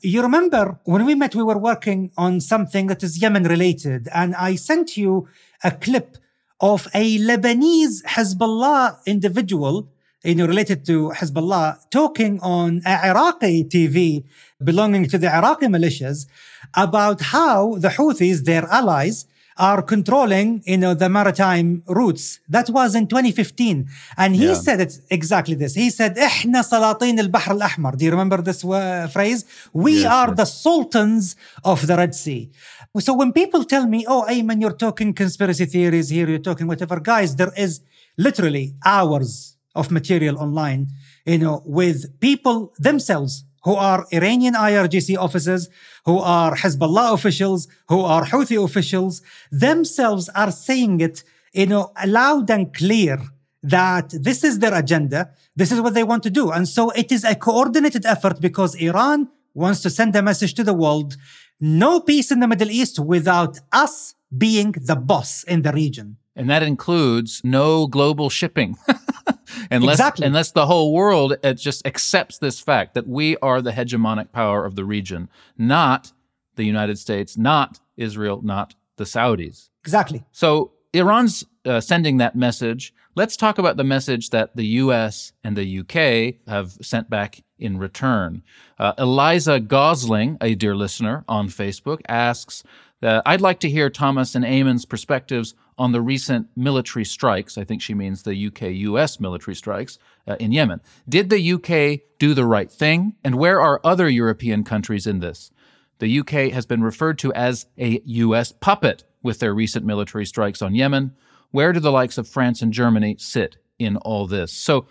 you 0.00 0.22
remember 0.22 0.78
when 0.84 1.04
we 1.04 1.14
met, 1.14 1.34
we 1.34 1.42
were 1.42 1.58
working 1.58 2.12
on 2.16 2.40
something 2.40 2.86
that 2.86 3.02
is 3.02 3.20
Yemen 3.20 3.44
related, 3.44 4.08
and 4.14 4.34
I 4.36 4.54
sent 4.54 4.96
you 4.96 5.28
a 5.64 5.72
clip 5.72 6.18
of 6.60 6.88
a 6.94 7.18
Lebanese 7.18 8.04
Hezbollah 8.04 9.04
individual 9.06 9.88
you 10.24 10.34
know, 10.34 10.46
related 10.46 10.84
to 10.86 11.10
Hezbollah, 11.10 11.88
talking 11.90 12.40
on 12.40 12.82
Iraqi 12.84 13.62
TV 13.64 14.24
belonging 14.62 15.08
to 15.08 15.18
the 15.18 15.32
Iraqi 15.32 15.66
militias 15.66 16.26
about 16.74 17.20
how 17.20 17.76
the 17.76 17.88
Houthis, 17.88 18.44
their 18.44 18.64
allies, 18.64 19.26
are 19.58 19.82
controlling, 19.82 20.62
you 20.66 20.76
know, 20.76 20.94
the 20.94 21.08
maritime 21.08 21.82
routes. 21.86 22.40
That 22.48 22.68
was 22.70 22.94
in 22.94 23.06
2015. 23.06 23.88
And 24.16 24.36
he 24.36 24.48
yeah. 24.48 24.54
said 24.54 24.80
it 24.80 24.98
exactly 25.10 25.54
this. 25.54 25.74
He 25.74 25.90
said, 25.90 26.16
إحنا 26.18 26.62
سلاطين 26.62 27.20
البحر 27.20 27.52
الأحمر. 27.52 27.96
Do 27.96 28.04
you 28.04 28.10
remember 28.10 28.42
this 28.42 28.64
uh, 28.64 29.08
phrase? 29.12 29.44
We 29.72 30.04
are 30.04 30.34
the 30.34 30.44
sultans 30.44 31.36
of 31.64 31.86
the 31.86 31.96
Red 31.96 32.14
Sea. 32.14 32.50
So 32.98 33.14
when 33.14 33.32
people 33.32 33.64
tell 33.64 33.86
me, 33.86 34.04
oh, 34.08 34.26
Aimen, 34.28 34.60
you're 34.60 34.72
talking 34.72 35.12
conspiracy 35.12 35.66
theories 35.66 36.08
here, 36.08 36.28
you're 36.28 36.38
talking 36.38 36.66
whatever, 36.66 36.98
guys, 37.00 37.36
there 37.36 37.52
is 37.56 37.80
literally 38.16 38.74
hours 38.84 39.56
of 39.74 39.90
material 39.90 40.38
online, 40.38 40.88
you 41.26 41.38
know, 41.38 41.62
with 41.66 42.18
people 42.20 42.72
themselves 42.78 43.44
who 43.66 43.74
are 43.74 44.06
Iranian 44.12 44.54
IRGC 44.54 45.18
officers, 45.18 45.68
who 46.04 46.18
are 46.20 46.54
Hezbollah 46.54 47.12
officials, 47.12 47.66
who 47.88 48.00
are 48.00 48.24
Houthi 48.24 48.56
officials, 48.64 49.22
themselves 49.50 50.28
are 50.42 50.52
saying 50.52 51.00
it, 51.00 51.24
you 51.52 51.66
know, 51.66 51.92
loud 52.06 52.48
and 52.48 52.72
clear 52.72 53.18
that 53.64 54.14
this 54.26 54.44
is 54.44 54.60
their 54.60 54.72
agenda. 54.72 55.30
This 55.56 55.72
is 55.72 55.80
what 55.80 55.94
they 55.94 56.04
want 56.04 56.22
to 56.22 56.30
do. 56.30 56.52
And 56.52 56.68
so 56.68 56.90
it 56.90 57.10
is 57.10 57.24
a 57.24 57.34
coordinated 57.34 58.06
effort 58.06 58.40
because 58.40 58.76
Iran 58.76 59.28
wants 59.52 59.80
to 59.82 59.90
send 59.90 60.14
a 60.14 60.22
message 60.22 60.54
to 60.54 60.62
the 60.62 60.74
world. 60.74 61.16
No 61.58 61.98
peace 61.98 62.30
in 62.30 62.38
the 62.38 62.46
Middle 62.46 62.70
East 62.70 63.00
without 63.00 63.58
us 63.72 64.14
being 64.36 64.76
the 64.80 64.94
boss 64.94 65.42
in 65.42 65.62
the 65.62 65.72
region. 65.72 66.18
And 66.36 66.48
that 66.50 66.62
includes 66.62 67.40
no 67.42 67.88
global 67.88 68.30
shipping. 68.30 68.76
unless, 69.70 69.94
exactly. 69.94 70.26
unless 70.26 70.52
the 70.52 70.66
whole 70.66 70.92
world 70.92 71.36
uh, 71.42 71.52
just 71.52 71.86
accepts 71.86 72.38
this 72.38 72.60
fact 72.60 72.94
that 72.94 73.06
we 73.06 73.36
are 73.38 73.60
the 73.62 73.72
hegemonic 73.72 74.32
power 74.32 74.64
of 74.64 74.76
the 74.76 74.84
region, 74.84 75.28
not 75.56 76.12
the 76.56 76.64
United 76.64 76.98
States, 76.98 77.36
not 77.36 77.80
Israel, 77.96 78.40
not 78.42 78.74
the 78.96 79.04
Saudis. 79.04 79.68
Exactly. 79.82 80.24
So 80.32 80.72
Iran's 80.92 81.44
uh, 81.64 81.80
sending 81.80 82.18
that 82.18 82.34
message. 82.34 82.94
Let's 83.14 83.36
talk 83.36 83.58
about 83.58 83.76
the 83.76 83.84
message 83.84 84.30
that 84.30 84.56
the 84.56 84.66
US 84.66 85.32
and 85.42 85.56
the 85.56 85.80
UK 85.80 86.48
have 86.48 86.72
sent 86.82 87.08
back 87.08 87.42
in 87.58 87.78
return. 87.78 88.42
Uh, 88.78 88.92
Eliza 88.98 89.60
Gosling, 89.60 90.36
a 90.40 90.54
dear 90.54 90.76
listener 90.76 91.24
on 91.28 91.48
Facebook, 91.48 92.00
asks, 92.08 92.62
uh, 93.02 93.22
I'd 93.26 93.40
like 93.40 93.60
to 93.60 93.70
hear 93.70 93.90
Thomas 93.90 94.34
and 94.34 94.44
Aimen's 94.44 94.84
perspectives 94.84 95.54
on 95.78 95.92
the 95.92 96.00
recent 96.00 96.48
military 96.56 97.04
strikes. 97.04 97.58
I 97.58 97.64
think 97.64 97.82
she 97.82 97.94
means 97.94 98.22
the 98.22 98.46
UK 98.46 98.62
US 98.72 99.20
military 99.20 99.54
strikes 99.54 99.98
uh, 100.26 100.36
in 100.40 100.52
Yemen. 100.52 100.80
Did 101.08 101.30
the 101.30 101.52
UK 101.52 102.00
do 102.18 102.34
the 102.34 102.46
right 102.46 102.70
thing? 102.70 103.14
And 103.22 103.36
where 103.36 103.60
are 103.60 103.80
other 103.84 104.08
European 104.08 104.64
countries 104.64 105.06
in 105.06 105.20
this? 105.20 105.50
The 105.98 106.20
UK 106.20 106.52
has 106.52 106.66
been 106.66 106.82
referred 106.82 107.18
to 107.20 107.32
as 107.32 107.66
a 107.78 108.00
US 108.04 108.52
puppet 108.52 109.04
with 109.22 109.38
their 109.38 109.54
recent 109.54 109.84
military 109.84 110.26
strikes 110.26 110.62
on 110.62 110.74
Yemen. 110.74 111.14
Where 111.50 111.72
do 111.72 111.80
the 111.80 111.92
likes 111.92 112.18
of 112.18 112.28
France 112.28 112.62
and 112.62 112.72
Germany 112.72 113.16
sit 113.18 113.56
in 113.78 113.96
all 113.98 114.26
this? 114.26 114.52
So, 114.52 114.86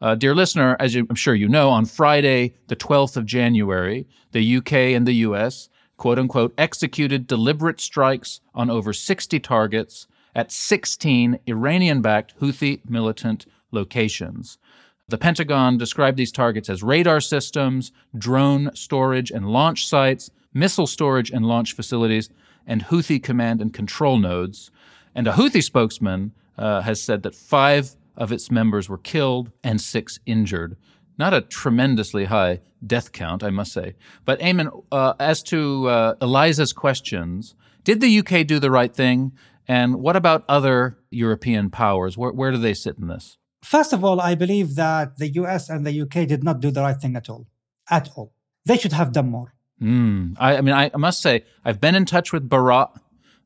uh, 0.00 0.14
dear 0.14 0.34
listener, 0.34 0.76
as 0.78 0.94
you, 0.94 1.06
I'm 1.10 1.16
sure 1.16 1.34
you 1.34 1.48
know, 1.48 1.70
on 1.70 1.84
Friday, 1.84 2.54
the 2.68 2.76
12th 2.76 3.16
of 3.16 3.26
January, 3.26 4.06
the 4.30 4.56
UK 4.56 4.72
and 4.72 5.06
the 5.06 5.14
US, 5.14 5.68
quote 5.96 6.18
unquote, 6.18 6.54
executed 6.56 7.26
deliberate 7.26 7.80
strikes 7.80 8.40
on 8.54 8.70
over 8.70 8.92
60 8.92 9.40
targets 9.40 10.06
at 10.38 10.52
16 10.52 11.40
Iranian 11.48 12.00
backed 12.00 12.38
Houthi 12.38 12.80
militant 12.88 13.44
locations. 13.72 14.56
The 15.08 15.18
Pentagon 15.18 15.76
described 15.78 16.16
these 16.16 16.30
targets 16.30 16.70
as 16.70 16.80
radar 16.80 17.20
systems, 17.20 17.90
drone 18.16 18.70
storage 18.72 19.32
and 19.32 19.48
launch 19.48 19.88
sites, 19.88 20.30
missile 20.54 20.86
storage 20.86 21.32
and 21.32 21.44
launch 21.44 21.72
facilities, 21.72 22.30
and 22.68 22.84
Houthi 22.84 23.20
command 23.20 23.60
and 23.60 23.74
control 23.74 24.16
nodes. 24.16 24.70
And 25.12 25.26
a 25.26 25.32
Houthi 25.32 25.60
spokesman 25.60 26.30
uh, 26.56 26.82
has 26.82 27.02
said 27.02 27.24
that 27.24 27.34
five 27.34 27.96
of 28.16 28.30
its 28.30 28.48
members 28.48 28.88
were 28.88 28.98
killed 28.98 29.50
and 29.64 29.80
six 29.80 30.20
injured. 30.24 30.76
Not 31.18 31.34
a 31.34 31.40
tremendously 31.40 32.26
high 32.26 32.60
death 32.86 33.10
count, 33.10 33.42
I 33.42 33.50
must 33.50 33.72
say. 33.72 33.96
But 34.24 34.40
Aimen, 34.40 34.70
uh, 34.92 35.14
as 35.18 35.42
to 35.44 35.88
uh, 35.88 36.14
Eliza's 36.20 36.72
questions, 36.72 37.56
did 37.82 38.00
the 38.00 38.18
UK 38.20 38.46
do 38.46 38.60
the 38.60 38.70
right 38.70 38.94
thing? 38.94 39.32
And 39.68 39.96
what 39.96 40.16
about 40.16 40.44
other 40.48 40.98
European 41.10 41.70
powers? 41.70 42.16
Where, 42.16 42.32
where 42.32 42.50
do 42.50 42.56
they 42.56 42.74
sit 42.74 42.96
in 42.98 43.08
this? 43.08 43.36
First 43.62 43.92
of 43.92 44.02
all, 44.04 44.20
I 44.20 44.34
believe 44.34 44.76
that 44.76 45.18
the 45.18 45.28
US 45.42 45.68
and 45.68 45.86
the 45.86 46.00
UK 46.00 46.26
did 46.26 46.42
not 46.42 46.60
do 46.60 46.70
the 46.70 46.80
right 46.80 46.98
thing 46.98 47.16
at 47.16 47.28
all. 47.28 47.46
At 47.90 48.08
all. 48.16 48.32
They 48.64 48.78
should 48.78 48.92
have 48.92 49.12
done 49.12 49.30
more. 49.30 49.54
Mm. 49.80 50.36
I, 50.38 50.56
I, 50.56 50.60
mean, 50.60 50.74
I, 50.74 50.90
must 50.96 51.20
say, 51.20 51.44
I've 51.64 51.80
been 51.80 51.94
in 51.94 52.04
touch 52.04 52.32
with 52.32 52.48
Baraa 52.48 52.88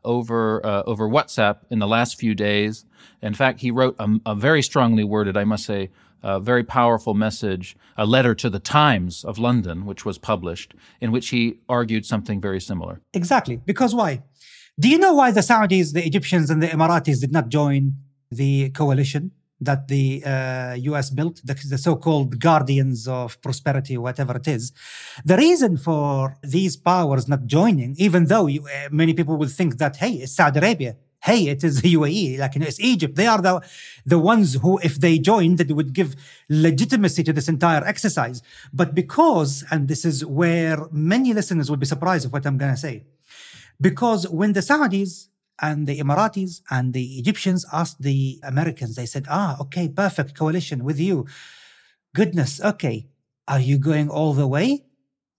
over 0.05 0.65
uh, 0.67 0.83
over 0.85 1.09
WhatsApp 1.09 1.59
in 1.71 1.79
the 1.79 1.87
last 1.87 2.19
few 2.19 2.35
days. 2.35 2.85
In 3.21 3.35
fact, 3.35 3.61
he 3.61 3.71
wrote 3.71 3.95
a, 3.99 4.09
a 4.27 4.35
very 4.35 4.63
strongly 4.63 5.05
worded, 5.05 5.37
I 5.37 5.45
must 5.45 5.65
say, 5.65 5.91
a 6.23 6.41
very 6.41 6.65
powerful 6.65 7.15
message, 7.15 7.77
a 7.97 8.07
letter 8.07 8.35
to 8.35 8.49
the 8.49 8.59
Times 8.59 9.25
of 9.25 9.39
London, 9.39 9.85
which 9.85 10.05
was 10.05 10.19
published, 10.19 10.75
in 11.01 11.13
which 11.13 11.29
he 11.29 11.59
argued 11.69 12.07
something 12.07 12.41
very 12.41 12.61
similar. 12.61 13.01
Exactly. 13.13 13.61
Because 13.65 13.95
why? 13.95 14.23
Do 14.79 14.89
you 14.89 14.99
know 14.99 15.13
why 15.13 15.31
the 15.31 15.41
Saudis, 15.41 15.93
the 15.93 16.05
Egyptians, 16.05 16.49
and 16.51 16.63
the 16.63 16.69
Emiratis 16.69 17.21
did 17.21 17.33
not 17.33 17.49
join 17.51 17.95
the 18.31 18.71
coalition 18.71 19.33
that 19.61 19.87
the 19.89 20.25
uh, 20.25 20.75
US 20.93 21.11
built, 21.11 21.41
the, 21.45 21.55
the 21.69 21.79
so 21.79 21.95
called 21.95 22.41
guardians 22.41 23.07
of 23.07 23.41
prosperity, 23.43 23.99
whatever 23.99 24.37
it 24.37 24.49
is? 24.49 24.73
The 25.25 25.37
reason 25.37 25.77
for 25.77 26.39
these 26.43 26.77
powers 26.77 27.29
not 27.29 27.47
joining, 27.47 27.95
even 27.99 28.27
though 28.27 28.47
you, 28.47 28.67
uh, 28.67 28.89
many 28.91 29.13
people 29.13 29.37
would 29.37 29.51
think 29.51 29.77
that, 29.77 29.97
hey, 29.97 30.15
it's 30.15 30.35
Saudi 30.35 30.59
Arabia, 30.59 30.97
hey, 31.23 31.49
it 31.49 31.63
is 31.63 31.83
the 31.83 31.95
UAE, 31.95 32.39
like 32.39 32.55
you 32.55 32.61
know, 32.61 32.67
it's 32.67 32.81
Egypt. 32.81 33.15
They 33.15 33.27
are 33.27 33.41
the 33.41 33.61
the 34.05 34.19
ones 34.19 34.55
who, 34.55 34.79
if 34.83 34.99
they 34.99 35.19
joined, 35.19 35.59
that 35.59 35.71
would 35.71 35.93
give 35.93 36.17
legitimacy 36.49 37.23
to 37.25 37.33
this 37.33 37.49
entire 37.49 37.85
exercise. 37.85 38.43
But 38.73 38.95
because, 38.95 39.65
and 39.71 39.87
this 39.87 40.05
is 40.05 40.25
where 40.25 40.79
many 40.91 41.33
listeners 41.33 41.71
will 41.71 41.77
be 41.77 41.87
surprised 41.87 42.25
of 42.27 42.33
what 42.33 42.47
I'm 42.47 42.59
gonna 42.59 42.77
say, 42.77 43.05
because 43.83 44.29
when 44.29 44.53
the 44.53 44.61
Saudis 44.61 45.29
and 45.61 45.87
the 45.87 45.99
Emiratis 45.99 46.63
and 46.71 46.95
the 46.95 47.19
Egyptians 47.19 47.67
asked 47.73 48.01
the 48.01 48.41
Americans, 48.45 48.95
they 48.95 49.07
said, 49.07 49.27
ah, 49.29 49.57
okay, 49.61 49.89
perfect 49.89 50.37
coalition 50.39 50.85
with 50.85 50.99
you. 50.99 51.27
Goodness, 52.15 52.61
okay. 52.63 53.09
Are 53.49 53.61
you 53.61 53.79
going 53.79 54.09
all 54.09 54.35
the 54.35 54.47
way? 54.47 54.85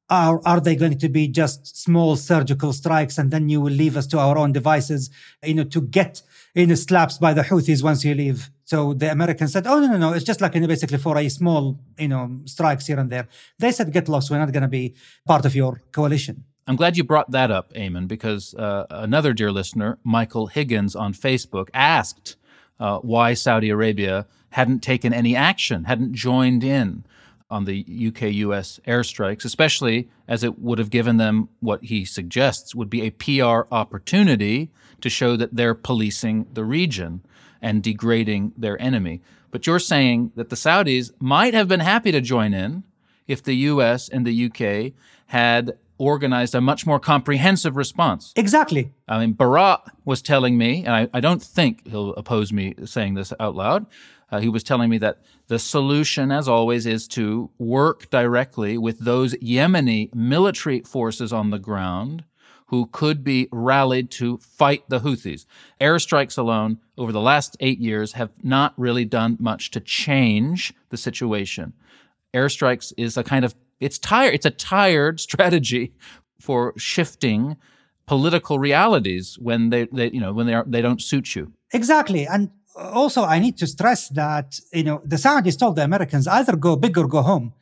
Or 0.09 0.45
are 0.45 0.59
they 0.59 0.75
going 0.75 0.97
to 0.99 1.09
be 1.09 1.27
just 1.29 1.77
small 1.81 2.17
surgical 2.17 2.73
strikes 2.73 3.17
and 3.17 3.31
then 3.31 3.47
you 3.47 3.61
will 3.61 3.71
leave 3.71 3.95
us 3.95 4.05
to 4.07 4.19
our 4.19 4.37
own 4.37 4.51
devices, 4.51 5.09
you 5.43 5.53
know, 5.53 5.63
to 5.63 5.81
get 5.81 6.21
in 6.53 6.61
you 6.61 6.67
know, 6.67 6.75
slaps 6.75 7.17
by 7.17 7.33
the 7.33 7.43
Houthis 7.43 7.81
once 7.81 8.03
you 8.03 8.13
leave? 8.13 8.49
So 8.65 8.93
the 8.93 9.09
Americans 9.09 9.53
said, 9.53 9.65
oh, 9.65 9.79
no, 9.79 9.87
no, 9.87 9.97
no. 9.97 10.13
It's 10.13 10.25
just 10.25 10.41
like, 10.41 10.53
you 10.55 10.61
know, 10.61 10.67
basically 10.67 10.97
for 10.97 11.17
a 11.17 11.29
small, 11.29 11.79
you 11.97 12.09
know, 12.09 12.41
strikes 12.45 12.85
here 12.87 12.99
and 12.99 13.09
there. 13.09 13.27
They 13.57 13.71
said, 13.71 13.93
get 13.93 14.09
lost. 14.09 14.29
We're 14.29 14.39
not 14.39 14.51
going 14.51 14.63
to 14.63 14.67
be 14.67 14.95
part 15.25 15.45
of 15.45 15.55
your 15.55 15.81
coalition. 15.93 16.43
I'm 16.65 16.77
glad 16.77 16.95
you 16.95 17.03
brought 17.03 17.31
that 17.31 17.51
up, 17.51 17.71
Aimen, 17.75 18.07
because 18.07 18.53
uh, 18.55 18.85
another 18.89 19.33
dear 19.33 19.51
listener, 19.51 19.97
Michael 20.03 20.47
Higgins 20.47 20.95
on 20.95 21.13
Facebook, 21.13 21.67
asked 21.73 22.37
uh, 22.79 22.99
why 22.99 23.33
Saudi 23.33 23.69
Arabia 23.69 24.27
hadn't 24.51 24.79
taken 24.79 25.13
any 25.13 25.35
action, 25.35 25.85
hadn't 25.85 26.13
joined 26.13 26.63
in 26.63 27.03
on 27.49 27.65
the 27.65 27.85
UK 28.07 28.33
US 28.33 28.79
airstrikes, 28.87 29.43
especially 29.43 30.09
as 30.27 30.43
it 30.43 30.57
would 30.57 30.79
have 30.79 30.89
given 30.89 31.17
them 31.17 31.49
what 31.59 31.83
he 31.83 32.05
suggests 32.05 32.73
would 32.73 32.89
be 32.89 33.01
a 33.01 33.11
PR 33.11 33.67
opportunity 33.71 34.71
to 35.01 35.09
show 35.09 35.35
that 35.35 35.55
they're 35.55 35.75
policing 35.75 36.47
the 36.53 36.63
region 36.63 37.21
and 37.61 37.83
degrading 37.83 38.53
their 38.57 38.81
enemy. 38.81 39.21
But 39.51 39.67
you're 39.67 39.79
saying 39.79 40.31
that 40.35 40.49
the 40.49 40.55
Saudis 40.55 41.11
might 41.19 41.53
have 41.53 41.67
been 41.67 41.81
happy 41.81 42.11
to 42.11 42.21
join 42.21 42.53
in 42.53 42.83
if 43.27 43.43
the 43.43 43.55
US 43.55 44.09
and 44.09 44.25
the 44.25 44.45
UK 44.45 44.93
had 45.27 45.77
organized 45.97 46.55
a 46.55 46.61
much 46.61 46.85
more 46.85 46.99
comprehensive 46.99 47.75
response. 47.75 48.33
Exactly. 48.35 48.91
I 49.07 49.19
mean, 49.19 49.33
Baraa 49.35 49.81
was 50.05 50.21
telling 50.21 50.57
me, 50.57 50.83
and 50.85 50.93
I, 50.93 51.09
I 51.13 51.19
don't 51.19 51.41
think 51.41 51.87
he'll 51.87 52.13
oppose 52.15 52.51
me 52.51 52.75
saying 52.85 53.13
this 53.13 53.33
out 53.39 53.55
loud. 53.55 53.85
Uh, 54.31 54.39
he 54.39 54.49
was 54.49 54.63
telling 54.63 54.89
me 54.89 54.97
that 54.97 55.19
the 55.47 55.59
solution, 55.59 56.31
as 56.31 56.47
always, 56.47 56.85
is 56.87 57.07
to 57.09 57.51
work 57.59 58.09
directly 58.09 58.77
with 58.77 58.99
those 58.99 59.35
Yemeni 59.35 60.13
military 60.15 60.81
forces 60.81 61.31
on 61.31 61.51
the 61.51 61.59
ground 61.59 62.23
who 62.67 62.87
could 62.87 63.23
be 63.23 63.47
rallied 63.51 64.09
to 64.09 64.37
fight 64.37 64.83
the 64.89 65.01
Houthis. 65.01 65.45
Airstrikes 65.79 66.39
alone 66.39 66.79
over 66.97 67.11
the 67.11 67.21
last 67.21 67.55
eight 67.59 67.77
years 67.77 68.13
have 68.13 68.31
not 68.41 68.73
really 68.77 69.05
done 69.05 69.37
much 69.39 69.69
to 69.71 69.79
change 69.79 70.73
the 70.89 70.97
situation. 70.97 71.73
Airstrikes 72.33 72.91
is 72.97 73.15
a 73.15 73.23
kind 73.23 73.45
of 73.45 73.53
it's 73.79 73.99
tired. 73.99 74.33
It's 74.33 74.45
a 74.45 74.51
tired 74.51 75.19
strategy 75.19 75.93
for 76.39 76.73
shifting 76.77 77.57
political 78.05 78.59
realities 78.59 79.37
when 79.39 79.69
they, 79.69 79.85
they 79.91 80.09
you 80.11 80.19
know 80.19 80.33
when 80.33 80.45
they 80.47 80.53
are 80.53 80.65
they 80.67 80.81
don't 80.81 81.01
suit 81.01 81.35
you. 81.35 81.53
Exactly, 81.71 82.27
and 82.27 82.49
also 82.75 83.23
I 83.23 83.39
need 83.39 83.57
to 83.57 83.67
stress 83.67 84.09
that 84.09 84.59
you 84.73 84.83
know 84.83 85.01
the 85.05 85.15
Saudis 85.15 85.57
told 85.57 85.75
the 85.75 85.83
Americans 85.83 86.27
either 86.27 86.55
go 86.55 86.75
big 86.75 86.97
or 86.97 87.07
go 87.07 87.21
home. 87.21 87.53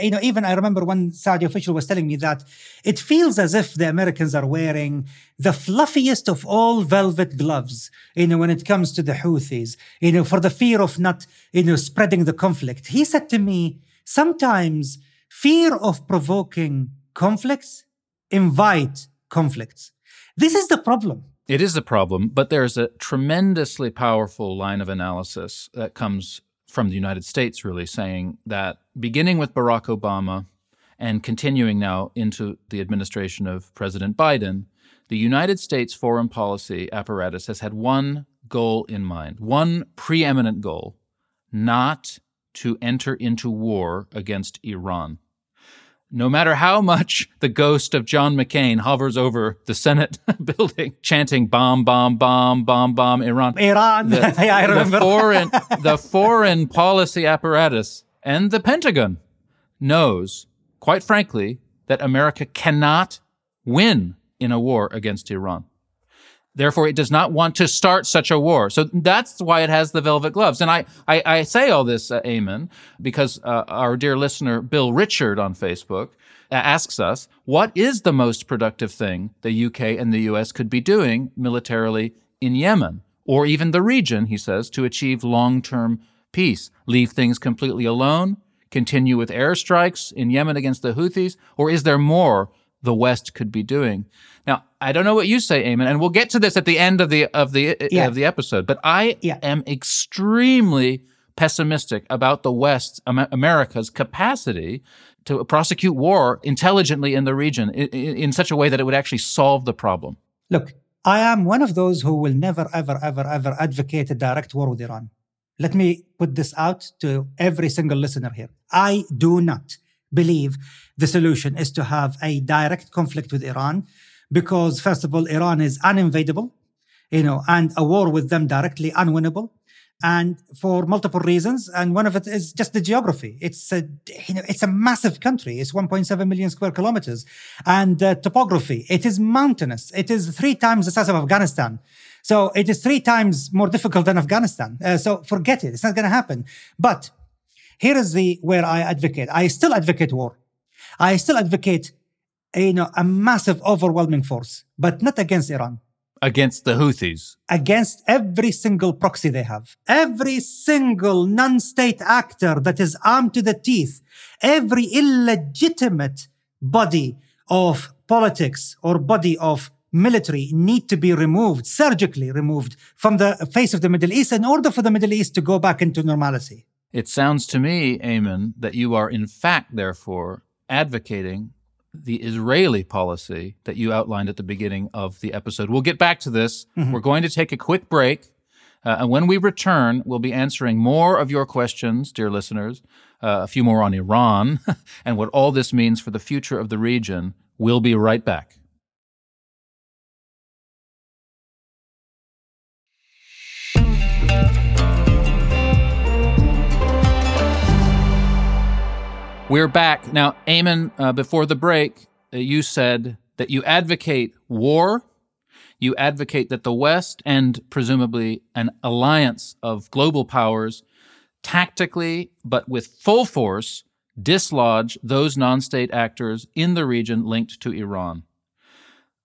You 0.00 0.10
know, 0.10 0.18
even 0.22 0.44
I 0.44 0.54
remember 0.54 0.84
one 0.84 1.12
Saudi 1.12 1.44
official 1.44 1.74
was 1.74 1.86
telling 1.86 2.06
me 2.06 2.16
that 2.16 2.42
it 2.82 2.98
feels 2.98 3.38
as 3.38 3.54
if 3.54 3.74
the 3.74 3.88
Americans 3.88 4.34
are 4.34 4.46
wearing 4.46 5.06
the 5.38 5.52
fluffiest 5.52 6.28
of 6.28 6.46
all 6.46 6.82
velvet 6.82 7.36
gloves, 7.36 7.90
you 8.16 8.26
know, 8.26 8.38
when 8.38 8.50
it 8.50 8.64
comes 8.64 8.92
to 8.92 9.02
the 9.02 9.12
Houthis, 9.12 9.76
you 10.00 10.10
know, 10.10 10.24
for 10.24 10.40
the 10.40 10.50
fear 10.50 10.80
of 10.80 10.98
not, 10.98 11.26
you 11.52 11.62
know, 11.62 11.76
spreading 11.76 12.24
the 12.24 12.32
conflict. 12.32 12.86
He 12.86 13.04
said 13.04 13.28
to 13.28 13.38
me, 13.38 13.80
sometimes 14.04 14.98
fear 15.32 15.74
of 15.74 16.06
provoking 16.06 16.90
conflicts 17.14 17.84
invite 18.30 19.08
conflicts. 19.30 19.92
This 20.36 20.54
is 20.54 20.68
the 20.68 20.76
problem. 20.76 21.24
It 21.48 21.62
is 21.62 21.72
the 21.72 21.80
problem, 21.80 22.28
but 22.28 22.50
there's 22.50 22.76
a 22.76 22.88
tremendously 22.98 23.90
powerful 23.90 24.56
line 24.56 24.82
of 24.82 24.90
analysis 24.90 25.70
that 25.72 25.94
comes 25.94 26.42
from 26.68 26.90
the 26.90 26.94
United 26.94 27.24
States, 27.24 27.64
really 27.64 27.86
saying 27.86 28.36
that 28.44 28.76
beginning 28.98 29.38
with 29.38 29.54
Barack 29.54 29.86
Obama 29.86 30.44
and 30.98 31.22
continuing 31.22 31.78
now 31.78 32.12
into 32.14 32.58
the 32.68 32.82
administration 32.82 33.46
of 33.46 33.74
President 33.74 34.18
Biden, 34.18 34.66
the 35.08 35.16
United 35.16 35.58
States 35.58 35.94
foreign 35.94 36.28
policy 36.28 36.92
apparatus 36.92 37.46
has 37.46 37.60
had 37.60 37.72
one 37.72 38.26
goal 38.48 38.84
in 38.84 39.02
mind, 39.02 39.40
one 39.40 39.86
preeminent 39.96 40.60
goal 40.60 40.98
not 41.52 42.18
to 42.54 42.78
enter 42.80 43.14
into 43.14 43.50
war 43.50 44.06
against 44.12 44.58
Iran 44.62 45.18
no 46.12 46.28
matter 46.28 46.54
how 46.56 46.82
much 46.82 47.28
the 47.40 47.48
ghost 47.48 47.94
of 47.94 48.04
John 48.04 48.36
McCain 48.36 48.80
hovers 48.80 49.16
over 49.16 49.58
the 49.64 49.74
Senate 49.74 50.18
building, 50.44 50.94
chanting 51.00 51.46
"bomb, 51.46 51.84
bomb, 51.84 52.18
bomb, 52.18 52.64
bomb, 52.64 52.94
bomb, 52.94 53.22
Iran." 53.22 53.58
Iran. 53.58 54.10
The, 54.10 54.18
yeah, 54.38 54.56
I 54.56 54.66
remember. 54.66 54.98
The 54.98 55.00
foreign, 55.00 55.50
the 55.80 55.98
foreign 55.98 56.68
policy 56.68 57.26
apparatus 57.26 58.04
and 58.22 58.50
the 58.50 58.60
Pentagon 58.60 59.18
knows, 59.80 60.46
quite 60.78 61.02
frankly, 61.02 61.58
that 61.86 62.02
America 62.02 62.44
cannot 62.44 63.18
win 63.64 64.16
in 64.38 64.52
a 64.52 64.60
war 64.60 64.90
against 64.92 65.30
Iran. 65.30 65.64
Therefore, 66.54 66.86
it 66.86 66.96
does 66.96 67.10
not 67.10 67.32
want 67.32 67.54
to 67.56 67.68
start 67.68 68.06
such 68.06 68.30
a 68.30 68.38
war. 68.38 68.68
So 68.68 68.84
that's 68.92 69.40
why 69.40 69.62
it 69.62 69.70
has 69.70 69.92
the 69.92 70.02
velvet 70.02 70.32
gloves. 70.32 70.60
And 70.60 70.70
I, 70.70 70.84
I, 71.08 71.22
I 71.24 71.42
say 71.44 71.70
all 71.70 71.84
this, 71.84 72.10
uh, 72.10 72.20
Aimen, 72.24 72.68
because 73.00 73.40
uh, 73.42 73.64
our 73.68 73.96
dear 73.96 74.18
listener, 74.18 74.60
Bill 74.60 74.92
Richard 74.92 75.38
on 75.38 75.54
Facebook, 75.54 76.10
uh, 76.50 76.56
asks 76.56 77.00
us, 77.00 77.28
what 77.46 77.72
is 77.74 78.02
the 78.02 78.12
most 78.12 78.46
productive 78.46 78.92
thing 78.92 79.30
the 79.40 79.66
UK 79.66 79.80
and 79.80 80.12
the 80.12 80.20
US 80.22 80.52
could 80.52 80.68
be 80.68 80.82
doing 80.82 81.30
militarily 81.36 82.12
in 82.42 82.54
Yemen, 82.54 83.00
or 83.24 83.46
even 83.46 83.70
the 83.70 83.82
region, 83.82 84.26
he 84.26 84.36
says, 84.36 84.68
to 84.70 84.84
achieve 84.84 85.24
long 85.24 85.62
term 85.62 86.00
peace? 86.32 86.70
Leave 86.86 87.12
things 87.12 87.38
completely 87.38 87.86
alone? 87.86 88.36
Continue 88.70 89.16
with 89.16 89.30
airstrikes 89.30 90.12
in 90.12 90.30
Yemen 90.30 90.56
against 90.56 90.82
the 90.82 90.92
Houthis? 90.92 91.36
Or 91.56 91.70
is 91.70 91.84
there 91.84 91.98
more 91.98 92.50
the 92.82 92.94
West 92.94 93.34
could 93.34 93.50
be 93.52 93.62
doing? 93.62 94.06
Now, 94.46 94.64
I 94.80 94.92
don't 94.92 95.04
know 95.04 95.14
what 95.14 95.28
you 95.28 95.40
say, 95.40 95.64
Aimen, 95.64 95.86
and 95.86 96.00
we'll 96.00 96.10
get 96.10 96.30
to 96.30 96.38
this 96.38 96.56
at 96.56 96.64
the 96.64 96.78
end 96.78 97.00
of 97.00 97.10
the 97.10 97.26
of 97.26 97.52
the 97.52 97.70
uh, 97.70 97.88
yeah. 97.90 98.06
of 98.06 98.14
the 98.14 98.24
episode. 98.24 98.66
But 98.66 98.78
I 98.82 99.16
yeah. 99.20 99.38
am 99.42 99.62
extremely 99.66 101.04
pessimistic 101.36 102.04
about 102.10 102.42
the 102.42 102.52
West, 102.52 103.00
America's 103.06 103.90
capacity 103.90 104.82
to 105.24 105.44
prosecute 105.44 105.94
war 105.94 106.40
intelligently 106.42 107.14
in 107.14 107.24
the 107.24 107.34
region 107.34 107.70
in, 107.70 108.16
in 108.16 108.32
such 108.32 108.50
a 108.50 108.56
way 108.56 108.68
that 108.68 108.80
it 108.80 108.84
would 108.84 108.94
actually 108.94 109.18
solve 109.18 109.64
the 109.64 109.72
problem. 109.72 110.16
Look, 110.50 110.74
I 111.04 111.20
am 111.20 111.44
one 111.44 111.62
of 111.62 111.74
those 111.74 112.02
who 112.02 112.14
will 112.14 112.34
never, 112.34 112.68
ever, 112.72 112.98
ever, 113.02 113.26
ever 113.26 113.56
advocate 113.58 114.10
a 114.10 114.14
direct 114.14 114.54
war 114.54 114.68
with 114.68 114.80
Iran. 114.80 115.10
Let 115.58 115.74
me 115.74 116.04
put 116.18 116.34
this 116.34 116.54
out 116.56 116.90
to 117.00 117.28
every 117.38 117.68
single 117.68 117.98
listener 117.98 118.30
here. 118.30 118.50
I 118.70 119.04
do 119.16 119.40
not 119.40 119.76
believe 120.12 120.56
the 120.96 121.06
solution 121.06 121.56
is 121.56 121.70
to 121.72 121.84
have 121.84 122.16
a 122.22 122.40
direct 122.40 122.90
conflict 122.90 123.32
with 123.32 123.42
Iran 123.42 123.86
because 124.30 124.80
first 124.80 125.04
of 125.04 125.14
all, 125.14 125.26
Iran 125.26 125.60
is 125.60 125.78
uninvadable, 125.80 126.50
you 127.10 127.22
know, 127.22 127.42
and 127.46 127.72
a 127.76 127.84
war 127.84 128.08
with 128.10 128.30
them 128.30 128.46
directly 128.46 128.90
unwinnable. 128.92 129.50
And 130.04 130.38
for 130.60 130.84
multiple 130.84 131.20
reasons, 131.20 131.68
and 131.68 131.94
one 131.94 132.08
of 132.08 132.16
it 132.16 132.26
is 132.26 132.52
just 132.52 132.72
the 132.72 132.80
geography. 132.80 133.38
It's 133.40 133.70
a, 133.70 133.88
you 134.26 134.34
know, 134.34 134.42
it's 134.48 134.64
a 134.64 134.66
massive 134.66 135.20
country. 135.20 135.60
It's 135.60 135.70
1.7 135.70 136.26
million 136.26 136.50
square 136.50 136.72
kilometers, 136.72 137.24
and 137.66 138.00
topography. 138.00 138.84
It 138.88 139.06
is 139.06 139.20
mountainous. 139.20 139.92
It 139.94 140.10
is 140.10 140.36
three 140.36 140.56
times 140.56 140.86
the 140.86 140.92
size 140.92 141.08
of 141.08 141.14
Afghanistan. 141.14 141.78
So 142.22 142.50
it 142.56 142.68
is 142.68 142.82
three 142.82 143.00
times 143.00 143.52
more 143.52 143.68
difficult 143.68 144.06
than 144.06 144.18
Afghanistan. 144.18 144.78
Uh, 144.84 144.96
so 144.96 145.22
forget 145.22 145.62
it. 145.62 145.68
It's 145.68 145.84
not 145.84 145.94
going 145.94 146.04
to 146.04 146.08
happen. 146.08 146.46
But 146.80 147.10
here 147.84 147.98
is 148.02 148.12
the 148.12 148.38
where 148.42 148.64
I 148.64 148.78
advocate. 148.94 149.28
I 149.42 149.48
still 149.48 149.74
advocate 149.74 150.12
war. 150.12 150.38
I 151.00 151.16
still 151.16 151.36
advocate 151.36 151.86
you 152.54 152.74
know, 152.74 152.88
a 152.96 153.02
massive, 153.02 153.60
overwhelming 153.62 154.22
force, 154.22 154.64
but 154.78 155.02
not 155.02 155.18
against 155.18 155.50
Iran. 155.50 155.80
Against 156.30 156.64
the 156.64 156.74
Houthis. 156.74 157.36
Against 157.48 158.04
every 158.06 158.52
single 158.52 158.92
proxy 158.92 159.30
they 159.30 159.42
have. 159.42 159.76
Every 159.88 160.38
single 160.38 161.26
non 161.26 161.58
state 161.58 162.00
actor 162.00 162.60
that 162.60 162.78
is 162.78 162.96
armed 163.04 163.34
to 163.34 163.42
the 163.42 163.54
teeth. 163.54 164.00
Every 164.40 164.84
illegitimate 164.84 166.28
body 166.60 167.16
of 167.48 167.92
politics 168.06 168.76
or 168.82 169.00
body 169.00 169.36
of 169.38 169.72
military 169.90 170.50
need 170.52 170.88
to 170.88 170.96
be 170.96 171.12
removed, 171.12 171.66
surgically 171.66 172.30
removed 172.30 172.76
from 172.94 173.16
the 173.16 173.30
face 173.52 173.74
of 173.74 173.80
the 173.80 173.88
Middle 173.88 174.12
East 174.12 174.30
in 174.32 174.44
order 174.44 174.70
for 174.70 174.82
the 174.82 174.90
Middle 174.92 175.12
East 175.12 175.34
to 175.34 175.40
go 175.40 175.58
back 175.58 175.82
into 175.82 176.04
normality. 176.04 176.64
It 176.92 177.08
sounds 177.08 177.46
to 177.48 177.58
me, 177.58 177.98
Aimen, 178.02 178.54
that 178.58 178.74
you 178.74 178.94
are 178.94 179.08
in 179.08 179.26
fact, 179.26 179.74
therefore, 179.74 180.42
advocating 180.68 181.50
the 181.94 182.16
Israeli 182.16 182.84
policy 182.84 183.56
that 183.64 183.76
you 183.76 183.92
outlined 183.92 184.28
at 184.28 184.36
the 184.36 184.42
beginning 184.42 184.88
of 184.94 185.20
the 185.20 185.32
episode. 185.32 185.70
We'll 185.70 185.82
get 185.82 185.98
back 185.98 186.20
to 186.20 186.30
this. 186.30 186.66
Mm-hmm. 186.76 186.92
We're 186.92 187.00
going 187.00 187.22
to 187.22 187.28
take 187.28 187.52
a 187.52 187.56
quick 187.56 187.88
break. 187.88 188.32
Uh, 188.84 188.96
and 189.00 189.10
when 189.10 189.26
we 189.26 189.36
return, 189.36 190.02
we'll 190.04 190.18
be 190.18 190.32
answering 190.32 190.78
more 190.78 191.18
of 191.18 191.30
your 191.30 191.46
questions, 191.46 192.12
dear 192.12 192.30
listeners, 192.30 192.82
uh, 193.22 193.40
a 193.42 193.46
few 193.46 193.62
more 193.62 193.82
on 193.82 193.94
Iran 193.94 194.60
and 195.04 195.16
what 195.16 195.28
all 195.30 195.52
this 195.52 195.72
means 195.72 196.00
for 196.00 196.10
the 196.10 196.18
future 196.18 196.58
of 196.58 196.68
the 196.68 196.78
region. 196.78 197.34
We'll 197.58 197.80
be 197.80 197.94
right 197.94 198.24
back. 198.24 198.58
We're 209.52 209.68
back. 209.68 210.14
Now, 210.14 210.36
Aimen, 210.46 210.92
uh, 210.96 211.12
before 211.12 211.44
the 211.44 211.54
break, 211.54 212.06
uh, 212.32 212.38
you 212.38 212.62
said 212.62 213.18
that 213.36 213.50
you 213.50 213.62
advocate 213.64 214.34
war. 214.48 215.04
You 215.78 215.94
advocate 215.96 216.48
that 216.48 216.62
the 216.62 216.72
West 216.72 217.22
and 217.26 217.60
presumably 217.68 218.40
an 218.54 218.70
alliance 218.82 219.56
of 219.62 219.90
global 219.90 220.24
powers 220.24 220.84
tactically, 221.42 222.30
but 222.42 222.66
with 222.66 222.96
full 222.98 223.26
force, 223.26 223.84
dislodge 224.18 224.96
those 225.02 225.36
non 225.36 225.60
state 225.60 225.92
actors 225.92 226.46
in 226.54 226.72
the 226.72 226.86
region 226.86 227.26
linked 227.26 227.60
to 227.60 227.72
Iran. 227.72 228.22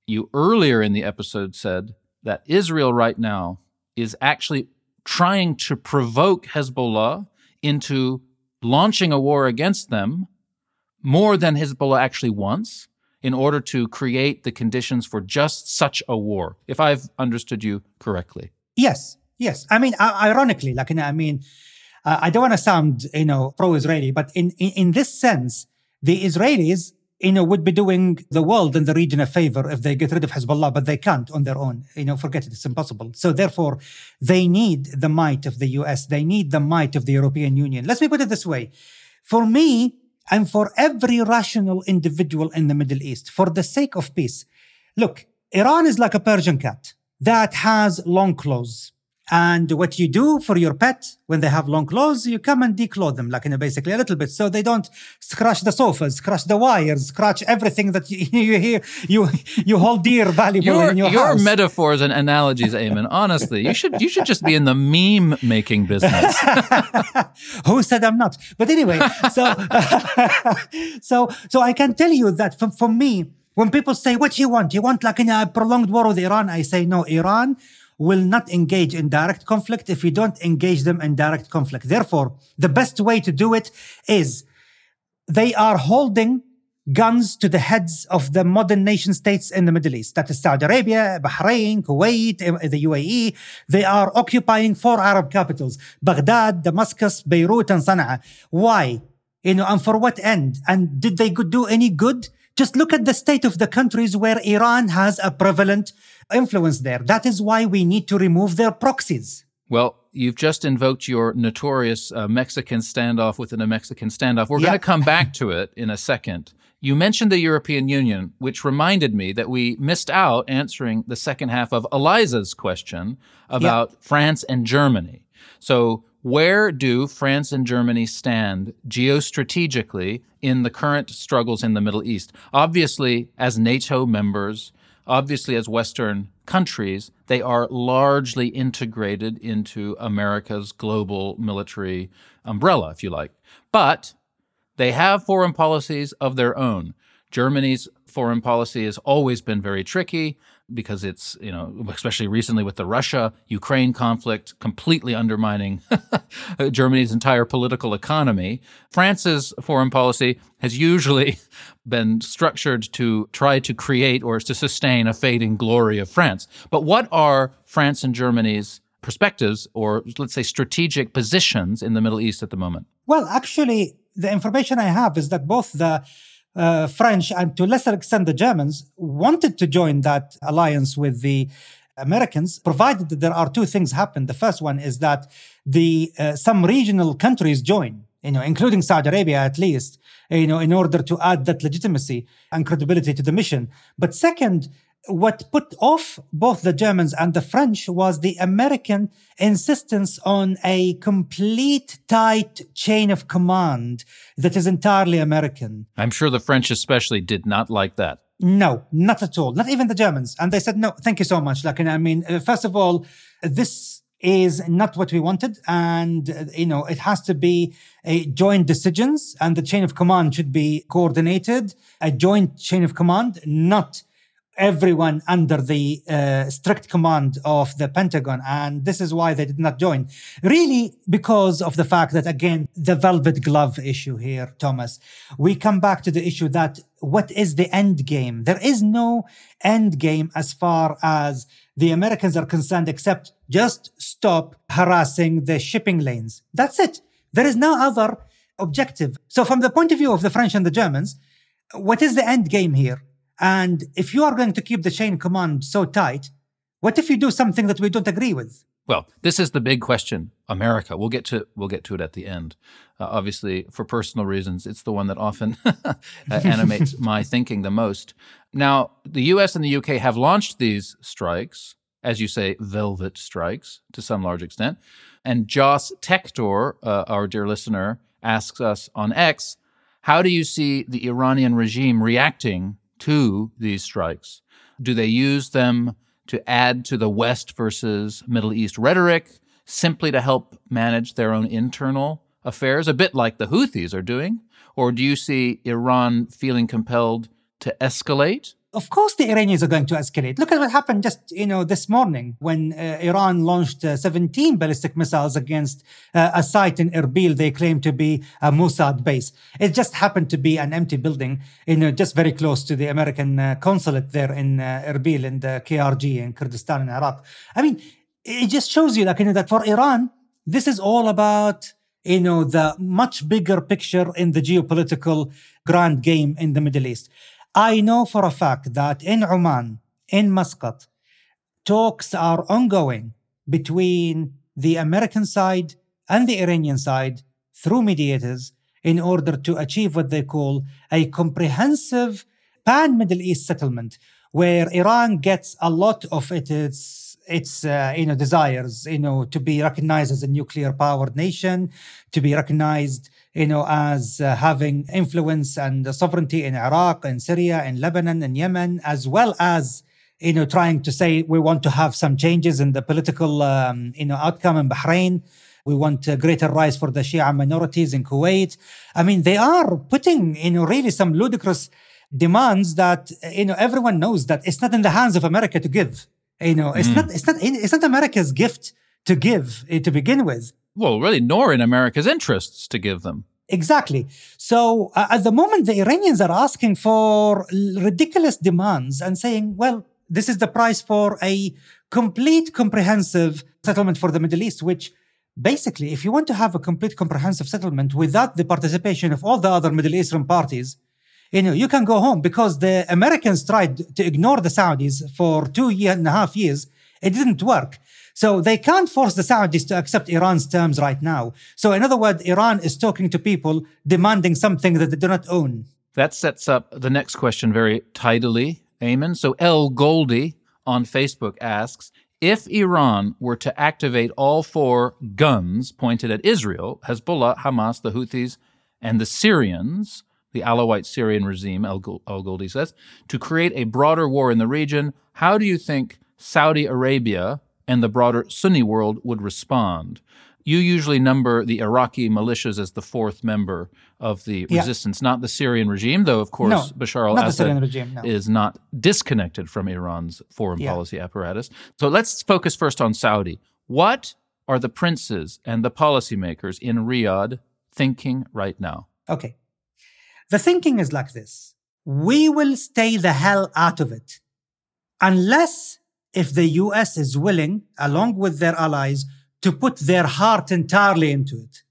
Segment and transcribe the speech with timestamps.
[0.07, 3.61] You earlier in the episode said that Israel right now
[3.95, 4.67] is actually
[5.05, 7.27] trying to provoke Hezbollah
[7.61, 8.23] into
[8.61, 10.27] launching a war against them
[11.01, 12.87] more than Hezbollah actually wants
[13.21, 17.81] in order to create the conditions for just such a war, if I've understood you
[17.99, 18.51] correctly.
[18.75, 19.65] Yes, yes.
[19.69, 21.43] I mean, ironically, like, I mean,
[22.05, 25.67] uh, I don't want to sound, you know, pro-Israeli, but in, in, in this sense,
[26.01, 29.81] the Israelis you know, would be doing the world and the region a favor if
[29.81, 31.85] they get rid of Hezbollah, but they can't on their own.
[31.95, 33.11] You know, forget it, it's impossible.
[33.15, 33.79] So therefore,
[34.21, 36.05] they need the might of the US.
[36.05, 37.85] They need the might of the European Union.
[37.85, 38.71] Let me put it this way.
[39.23, 39.95] For me,
[40.29, 44.45] and for every rational individual in the Middle East, for the sake of peace,
[44.95, 48.91] look, Iran is like a Persian cat that has long claws.
[49.29, 52.77] And what you do for your pet when they have long claws, you come and
[52.77, 56.15] declaw them, like in a basically a little bit, so they don't scratch the sofas,
[56.15, 59.27] scratch the wires, scratch everything that you you hear, you
[59.65, 61.43] you hold dear, valuable your, in your, your house.
[61.43, 63.05] metaphors and analogies, Aimen.
[63.11, 66.39] Honestly, you should you should just be in the meme making business.
[67.65, 68.37] Who said I'm not?
[68.57, 68.99] But anyway,
[69.33, 69.53] so
[71.01, 74.41] so so I can tell you that for, for me, when people say, "What do
[74.41, 74.73] you want?
[74.73, 77.57] You want like in a prolonged war with Iran?" I say, "No, Iran."
[77.97, 81.87] Will not engage in direct conflict if we don't engage them in direct conflict.
[81.87, 83.71] Therefore, the best way to do it
[84.07, 84.45] is
[85.27, 86.43] they are holding
[86.93, 90.15] guns to the heads of the modern nation states in the Middle East.
[90.15, 93.35] That is Saudi Arabia, Bahrain, Kuwait, eh, the UAE.
[93.67, 98.21] They are occupying four Arab capitals, Baghdad, Damascus, Beirut, and Sana'a.
[98.51, 99.01] Why?
[99.43, 100.59] You know, and for what end?
[100.67, 102.29] And did they do any good?
[102.55, 105.93] Just look at the state of the countries where Iran has a prevalent
[106.33, 106.99] influence there.
[106.99, 109.45] That is why we need to remove their proxies.
[109.69, 114.49] Well, you've just invoked your notorious uh, Mexican standoff within a Mexican standoff.
[114.49, 114.67] We're yeah.
[114.67, 116.53] going to come back to it in a second.
[116.79, 121.49] You mentioned the European Union, which reminded me that we missed out answering the second
[121.49, 123.17] half of Eliza's question
[123.49, 123.97] about yeah.
[123.99, 125.25] France and Germany.
[125.59, 132.03] So, where do France and Germany stand geostrategically in the current struggles in the Middle
[132.03, 132.33] East?
[132.53, 134.71] Obviously, as NATO members,
[135.07, 142.09] obviously, as Western countries, they are largely integrated into America's global military
[142.45, 143.31] umbrella, if you like.
[143.71, 144.13] But
[144.77, 146.93] they have foreign policies of their own.
[147.31, 150.37] Germany's foreign policy has always been very tricky
[150.73, 155.81] because it's, you know, especially recently with the Russia Ukraine conflict completely undermining
[156.71, 158.61] Germany's entire political economy.
[158.89, 161.37] France's foreign policy has usually
[161.87, 166.47] been structured to try to create or to sustain a fading glory of France.
[166.69, 172.19] But what are France and Germany's perspectives or let's say strategic positions in the Middle
[172.19, 172.87] East at the moment?
[173.05, 176.03] Well, actually, the information I have is that both the
[176.57, 181.21] uh, French and to a lesser extent the Germans wanted to join that alliance with
[181.21, 181.47] the
[181.97, 184.27] Americans, provided that there are two things happen.
[184.27, 185.31] The first one is that
[185.65, 190.59] the uh, some regional countries join, you know, including Saudi Arabia at least, you know,
[190.59, 193.69] in order to add that legitimacy and credibility to the mission.
[193.97, 194.69] But second,
[195.07, 200.95] what put off both the Germans and the French was the American insistence on a
[200.95, 204.05] complete tight chain of command
[204.37, 205.87] that is entirely American.
[205.97, 208.19] I'm sure the French especially did not like that.
[208.39, 209.53] No, not at all.
[209.53, 210.35] Not even the Germans.
[210.39, 211.65] And they said, no, thank you so much.
[211.65, 213.05] Like, I mean, uh, first of all,
[213.41, 215.57] this is not what we wanted.
[215.67, 219.95] And, uh, you know, it has to be a joint decisions and the chain of
[219.95, 224.03] command should be coordinated, a joint chain of command, not
[224.57, 228.41] everyone under the uh, strict command of the Pentagon.
[228.45, 230.09] And this is why they did not join.
[230.43, 234.99] Really, because of the fact that, again, the velvet glove issue here, Thomas.
[235.37, 238.43] We come back to the issue that what is the end game?
[238.45, 239.25] There is no
[239.61, 241.45] end game as far as
[241.75, 246.41] the Americans are concerned, except just stop harassing the shipping lanes.
[246.53, 247.01] That's it.
[247.33, 248.17] There is no other
[248.57, 249.17] objective.
[249.27, 251.17] So, from the point of view of the French and the Germans,
[251.73, 253.03] what is the end game here?
[253.39, 256.31] And if you are going to keep the chain command so tight,
[256.79, 258.63] what if you do something that we don't agree with?
[258.87, 260.31] Well, this is the big question.
[260.47, 260.95] America.
[260.95, 262.55] We'll get to we'll get to it at the end.
[262.99, 265.95] Uh, obviously, for personal reasons, it's the one that often uh,
[266.31, 268.13] animates my thinking the most.
[268.53, 269.55] Now, the U.S.
[269.55, 269.97] and the U.K.
[269.97, 274.77] have launched these strikes, as you say, velvet strikes to some large extent.
[275.25, 279.57] And Joss Tector, uh, our dear listener, asks us on X,
[280.01, 284.41] how do you see the Iranian regime reacting to these strikes?
[284.81, 285.95] Do they use them
[286.27, 291.45] to add to the West versus Middle East rhetoric, simply to help manage their own
[291.45, 294.41] internal affairs, a bit like the Houthis are doing?
[294.75, 297.29] Or do you see Iran feeling compelled
[297.61, 300.37] to escalate of course the Iranians are going to escalate.
[300.37, 304.57] Look at what happened just you know this morning when uh, Iran launched uh, 17
[304.57, 309.31] ballistic missiles against uh, a site in Erbil they claim to be a Mossad base.
[309.59, 312.87] It just happened to be an empty building, you know, just very close to the
[312.87, 317.25] American uh, consulate there in uh, Erbil in the KRG in Kurdistan in Iraq.
[317.55, 317.81] I mean,
[318.23, 320.09] it just shows you like you know that for Iran
[320.45, 325.31] this is all about you know the much bigger picture in the geopolitical
[325.65, 327.09] grand game in the Middle East.
[327.57, 329.79] I know for a fact that in Oman,
[330.09, 330.85] in Muscat,
[331.65, 333.15] talks are ongoing
[333.49, 335.73] between the American side
[336.07, 337.23] and the Iranian side
[337.55, 338.51] through mediators
[338.83, 342.27] in order to achieve what they call a comprehensive
[342.63, 343.97] pan Middle East settlement
[344.31, 349.39] where Iran gets a lot of its its uh, you know desires you know to
[349.39, 351.71] be recognized as a nuclear powered nation
[352.11, 357.57] to be recognized you know, as uh, having influence and sovereignty in Iraq and Syria
[357.65, 359.83] and Lebanon and Yemen, as well as
[360.19, 363.93] you know, trying to say we want to have some changes in the political, um,
[363.95, 365.21] you know, outcome in Bahrain.
[365.63, 368.57] We want a greater rise for the Shia minorities in Kuwait.
[368.95, 371.69] I mean, they are putting, you know, really some ludicrous
[372.15, 375.67] demands that, you know, everyone knows that it's not in the hands of America to
[375.67, 376.07] give.
[376.41, 376.95] You know, it's mm.
[376.95, 378.73] not, it's not, it's not America's gift
[379.05, 383.25] to give eh, to begin with well, really, nor in America's interests to give them.
[383.49, 384.07] Exactly.
[384.37, 389.85] So uh, at the moment, the Iranians are asking for ridiculous demands and saying, well,
[390.09, 391.53] this is the price for a
[391.89, 394.91] complete comprehensive settlement for the Middle East, which
[395.39, 399.39] basically, if you want to have a complete comprehensive settlement without the participation of all
[399.39, 400.77] the other Middle Eastern parties,
[401.31, 405.45] you know, you can go home because the Americans tried to ignore the Saudis for
[405.47, 406.67] two year and a half years.
[407.01, 407.79] It didn't work.
[408.17, 411.33] So they can't force the Saudis to accept Iran's terms right now.
[411.55, 415.29] So, in other words, Iran is talking to people demanding something that they do not
[415.29, 415.65] own.
[415.93, 419.13] That sets up the next question very tidily, Aimen.
[419.13, 419.69] So, L.
[419.69, 426.81] Goldie on Facebook asks If Iran were to activate all four guns pointed at Israel,
[426.87, 428.37] Hezbollah, Hamas, the Houthis,
[428.81, 430.03] and the Syrians,
[430.33, 432.73] the Alawite Syrian regime, Al Goldie says,
[433.09, 437.83] to create a broader war in the region, how do you think Saudi Arabia and
[437.83, 440.01] the broader Sunni world would respond.
[440.43, 444.59] You usually number the Iraqi militias as the fourth member of the yeah.
[444.59, 448.01] resistance, not the Syrian regime, though, of course, no, Bashar al Assad no.
[448.03, 450.71] is not disconnected from Iran's foreign yeah.
[450.71, 451.49] policy apparatus.
[451.77, 453.41] So let's focus first on Saudi.
[453.65, 454.15] What
[454.47, 457.39] are the princes and the policymakers in Riyadh
[457.73, 458.87] thinking right now?
[459.09, 459.35] Okay.
[460.29, 461.55] The thinking is like this
[461.87, 464.19] we will stay the hell out of it
[464.99, 465.76] unless
[466.13, 469.05] if the US is willing, along with their allies,
[469.41, 471.61] to put their heart entirely into it.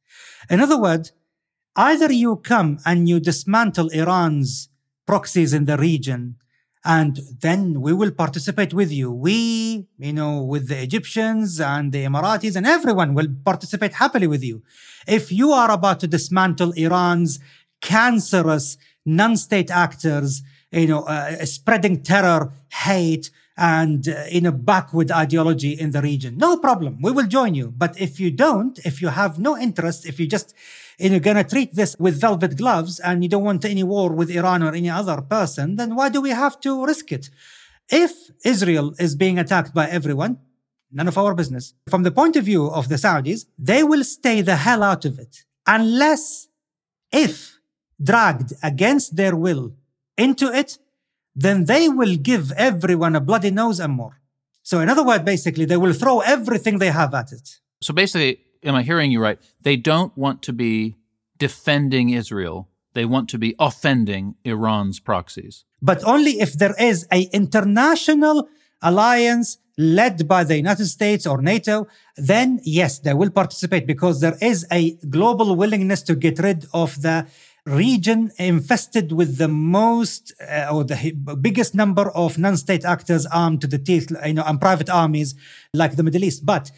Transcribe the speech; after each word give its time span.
In 0.48 0.60
other 0.60 0.80
words, 0.80 1.12
either 1.74 2.12
you 2.12 2.36
come 2.36 2.78
and 2.84 3.08
you 3.08 3.20
dismantle 3.20 3.88
Iran's 3.88 4.68
proxies 5.06 5.52
in 5.52 5.64
the 5.64 5.76
region, 5.76 6.36
and 6.84 7.18
then 7.40 7.80
we 7.80 7.92
will 7.92 8.12
participate 8.12 8.72
with 8.72 8.92
you. 8.92 9.10
We, 9.10 9.88
you 9.98 10.12
know, 10.12 10.42
with 10.42 10.68
the 10.68 10.80
Egyptians 10.80 11.60
and 11.60 11.92
the 11.92 12.04
Emiratis 12.04 12.54
and 12.54 12.64
everyone 12.64 13.12
will 13.14 13.26
participate 13.44 13.94
happily 13.94 14.28
with 14.28 14.44
you. 14.44 14.62
If 15.08 15.32
you 15.32 15.50
are 15.50 15.70
about 15.70 15.98
to 16.00 16.06
dismantle 16.06 16.72
Iran's 16.72 17.40
cancerous 17.80 18.76
non-state 19.04 19.70
actors, 19.70 20.42
you 20.70 20.86
know, 20.86 21.02
uh, 21.02 21.44
spreading 21.44 22.02
terror, 22.02 22.52
hate, 22.72 23.30
and 23.56 24.08
uh, 24.08 24.24
in 24.30 24.44
a 24.46 24.52
backward 24.52 25.10
ideology 25.10 25.72
in 25.72 25.90
the 25.90 26.02
region. 26.02 26.36
No 26.36 26.58
problem. 26.58 26.98
We 27.00 27.12
will 27.12 27.26
join 27.26 27.54
you. 27.54 27.72
But 27.76 27.98
if 28.00 28.20
you 28.20 28.30
don't, 28.30 28.78
if 28.84 29.00
you 29.00 29.08
have 29.08 29.38
no 29.38 29.56
interest, 29.56 30.06
if 30.06 30.20
you 30.20 30.26
just 30.26 30.54
you 30.98 31.10
know, 31.10 31.18
gonna 31.18 31.44
treat 31.44 31.74
this 31.74 31.96
with 31.98 32.20
velvet 32.20 32.56
gloves 32.56 33.00
and 33.00 33.22
you 33.22 33.28
don't 33.28 33.44
want 33.44 33.64
any 33.64 33.82
war 33.82 34.12
with 34.12 34.30
Iran 34.30 34.62
or 34.62 34.74
any 34.74 34.90
other 34.90 35.20
person, 35.22 35.76
then 35.76 35.94
why 35.94 36.08
do 36.08 36.20
we 36.20 36.30
have 36.30 36.60
to 36.60 36.84
risk 36.84 37.12
it? 37.12 37.30
If 37.90 38.12
Israel 38.44 38.94
is 38.98 39.14
being 39.14 39.38
attacked 39.38 39.72
by 39.74 39.86
everyone, 39.88 40.38
none 40.90 41.08
of 41.08 41.16
our 41.16 41.34
business. 41.34 41.74
From 41.88 42.02
the 42.02 42.10
point 42.10 42.36
of 42.36 42.44
view 42.44 42.66
of 42.66 42.88
the 42.88 42.96
Saudis, 42.96 43.46
they 43.58 43.82
will 43.82 44.04
stay 44.04 44.40
the 44.42 44.56
hell 44.56 44.82
out 44.82 45.04
of 45.04 45.18
it 45.18 45.44
unless 45.66 46.48
if 47.12 47.58
dragged 48.02 48.52
against 48.62 49.16
their 49.16 49.34
will 49.34 49.72
into 50.16 50.52
it, 50.52 50.78
then 51.36 51.66
they 51.66 51.88
will 51.88 52.16
give 52.16 52.50
everyone 52.52 53.14
a 53.14 53.20
bloody 53.20 53.50
nose 53.50 53.78
and 53.78 53.92
more. 53.92 54.20
So, 54.62 54.80
in 54.80 54.88
other 54.88 55.04
words, 55.04 55.22
basically, 55.22 55.66
they 55.66 55.76
will 55.76 55.92
throw 55.92 56.20
everything 56.20 56.78
they 56.78 56.90
have 56.90 57.14
at 57.14 57.30
it. 57.30 57.60
So, 57.82 57.92
basically, 57.94 58.40
am 58.64 58.74
I 58.74 58.82
hearing 58.82 59.12
you 59.12 59.20
right? 59.20 59.38
They 59.60 59.76
don't 59.76 60.16
want 60.16 60.42
to 60.42 60.52
be 60.52 60.96
defending 61.38 62.10
Israel. 62.10 62.68
They 62.94 63.04
want 63.04 63.28
to 63.28 63.38
be 63.38 63.54
offending 63.58 64.34
Iran's 64.44 64.98
proxies. 64.98 65.64
But 65.82 66.02
only 66.04 66.40
if 66.40 66.54
there 66.54 66.74
is 66.80 67.06
an 67.12 67.26
international 67.32 68.48
alliance 68.82 69.58
led 69.78 70.26
by 70.26 70.42
the 70.42 70.56
United 70.56 70.86
States 70.86 71.26
or 71.26 71.42
NATO, 71.42 71.86
then 72.16 72.60
yes, 72.62 72.98
they 72.98 73.12
will 73.12 73.30
participate 73.30 73.86
because 73.86 74.20
there 74.20 74.38
is 74.40 74.66
a 74.72 74.92
global 75.10 75.54
willingness 75.54 76.02
to 76.04 76.14
get 76.14 76.38
rid 76.38 76.66
of 76.72 77.02
the 77.02 77.26
region 77.66 78.30
infested 78.38 79.12
with 79.12 79.38
the 79.38 79.48
most 79.48 80.32
uh, 80.40 80.68
or 80.72 80.84
the 80.84 81.12
biggest 81.40 81.74
number 81.74 82.10
of 82.12 82.38
non-state 82.38 82.84
actors 82.84 83.26
armed 83.26 83.60
to 83.60 83.66
the 83.66 83.78
teeth, 83.78 84.12
you 84.24 84.34
know, 84.34 84.44
and 84.46 84.60
private 84.60 84.88
armies 84.88 85.34
like 85.74 85.96
the 85.96 86.02
Middle 86.02 86.24
East. 86.24 86.46
But 86.46 86.70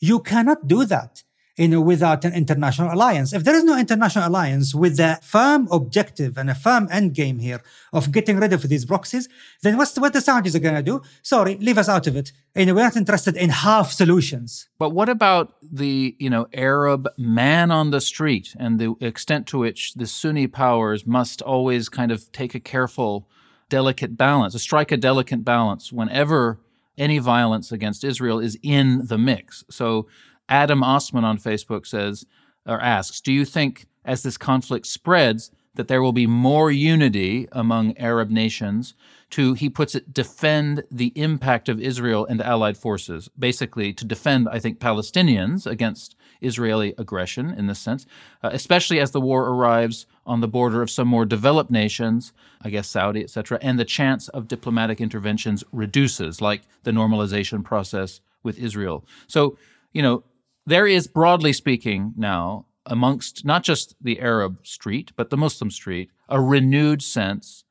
you 0.00 0.20
cannot 0.20 0.68
do 0.68 0.84
that 0.86 1.24
you 1.56 1.68
know, 1.68 1.80
without 1.80 2.24
an 2.24 2.34
international 2.34 2.92
alliance. 2.92 3.32
If 3.32 3.44
there 3.44 3.54
is 3.54 3.64
no 3.64 3.78
international 3.78 4.28
alliance 4.28 4.74
with 4.74 5.00
a 5.00 5.18
firm 5.22 5.68
objective 5.72 6.36
and 6.36 6.50
a 6.50 6.54
firm 6.54 6.86
end 6.90 7.14
game 7.14 7.38
here 7.38 7.62
of 7.92 8.12
getting 8.12 8.36
rid 8.38 8.52
of 8.52 8.62
these 8.62 8.84
proxies, 8.84 9.28
then 9.62 9.78
what's 9.78 9.98
what 9.98 10.12
the 10.12 10.18
Saudis 10.18 10.54
are 10.54 10.58
going 10.58 10.74
to 10.74 10.82
do? 10.82 11.00
Sorry, 11.22 11.56
leave 11.56 11.78
us 11.78 11.88
out 11.88 12.06
of 12.06 12.14
it. 12.14 12.32
You 12.54 12.66
know, 12.66 12.74
we're 12.74 12.82
not 12.82 12.96
interested 12.96 13.36
in 13.36 13.50
half 13.50 13.90
solutions. 13.90 14.68
But 14.78 14.90
what 14.90 15.08
about 15.08 15.54
the, 15.62 16.14
you 16.18 16.28
know, 16.28 16.46
Arab 16.52 17.08
man 17.16 17.70
on 17.70 17.90
the 17.90 18.02
street 18.02 18.54
and 18.58 18.78
the 18.78 18.94
extent 19.00 19.46
to 19.48 19.58
which 19.58 19.94
the 19.94 20.06
Sunni 20.06 20.46
powers 20.46 21.06
must 21.06 21.40
always 21.40 21.88
kind 21.88 22.12
of 22.12 22.30
take 22.32 22.54
a 22.54 22.60
careful, 22.60 23.28
delicate 23.70 24.16
balance, 24.18 24.60
strike 24.60 24.92
a 24.92 24.96
delicate 24.98 25.42
balance 25.42 25.90
whenever 25.90 26.58
any 26.98 27.18
violence 27.18 27.72
against 27.72 28.04
Israel 28.04 28.38
is 28.40 28.58
in 28.62 29.06
the 29.06 29.18
mix. 29.18 29.64
So 29.70 30.06
Adam 30.48 30.82
Osman 30.82 31.24
on 31.24 31.38
Facebook 31.38 31.86
says 31.86 32.24
or 32.66 32.80
asks, 32.80 33.20
"Do 33.20 33.32
you 33.32 33.44
think 33.44 33.86
as 34.04 34.22
this 34.22 34.38
conflict 34.38 34.86
spreads 34.86 35.50
that 35.76 35.88
there 35.88 36.02
will 36.02 36.12
be 36.12 36.26
more 36.26 36.70
unity 36.70 37.46
among 37.52 37.96
Arab 37.98 38.30
nations 38.30 38.94
to, 39.30 39.54
he 39.54 39.68
puts 39.68 39.94
it, 39.94 40.12
defend 40.12 40.84
the 40.90 41.12
impact 41.14 41.68
of 41.68 41.80
Israel 41.80 42.26
and 42.26 42.40
allied 42.40 42.76
forces, 42.76 43.28
basically 43.38 43.92
to 43.92 44.04
defend, 44.04 44.48
I 44.48 44.58
think, 44.58 44.78
Palestinians 44.78 45.66
against 45.66 46.16
Israeli 46.40 46.94
aggression 46.98 47.50
in 47.50 47.66
this 47.66 47.78
sense, 47.78 48.06
uh, 48.42 48.50
especially 48.52 49.00
as 49.00 49.10
the 49.10 49.20
war 49.20 49.48
arrives 49.48 50.06
on 50.26 50.40
the 50.40 50.48
border 50.48 50.82
of 50.82 50.90
some 50.90 51.08
more 51.08 51.24
developed 51.24 51.70
nations, 51.70 52.32
I 52.62 52.70
guess 52.70 52.88
Saudi, 52.88 53.22
etc., 53.22 53.58
and 53.62 53.78
the 53.78 53.84
chance 53.84 54.28
of 54.28 54.48
diplomatic 54.48 55.00
interventions 55.00 55.64
reduces, 55.72 56.40
like 56.40 56.62
the 56.84 56.90
normalization 56.90 57.64
process 57.64 58.20
with 58.42 58.58
Israel. 58.58 59.04
So, 59.26 59.58
you 59.92 60.02
know, 60.02 60.24
there 60.66 60.86
is, 60.86 61.06
broadly 61.06 61.52
speaking, 61.52 62.12
now 62.16 62.66
amongst 62.84 63.44
not 63.44 63.62
just 63.62 63.94
the 64.00 64.20
Arab 64.20 64.66
street, 64.66 65.12
but 65.16 65.30
the 65.30 65.36
Muslim 65.36 65.70
street, 65.70 66.10
a 66.28 66.40
renewed 66.40 67.02
sense 67.02 67.64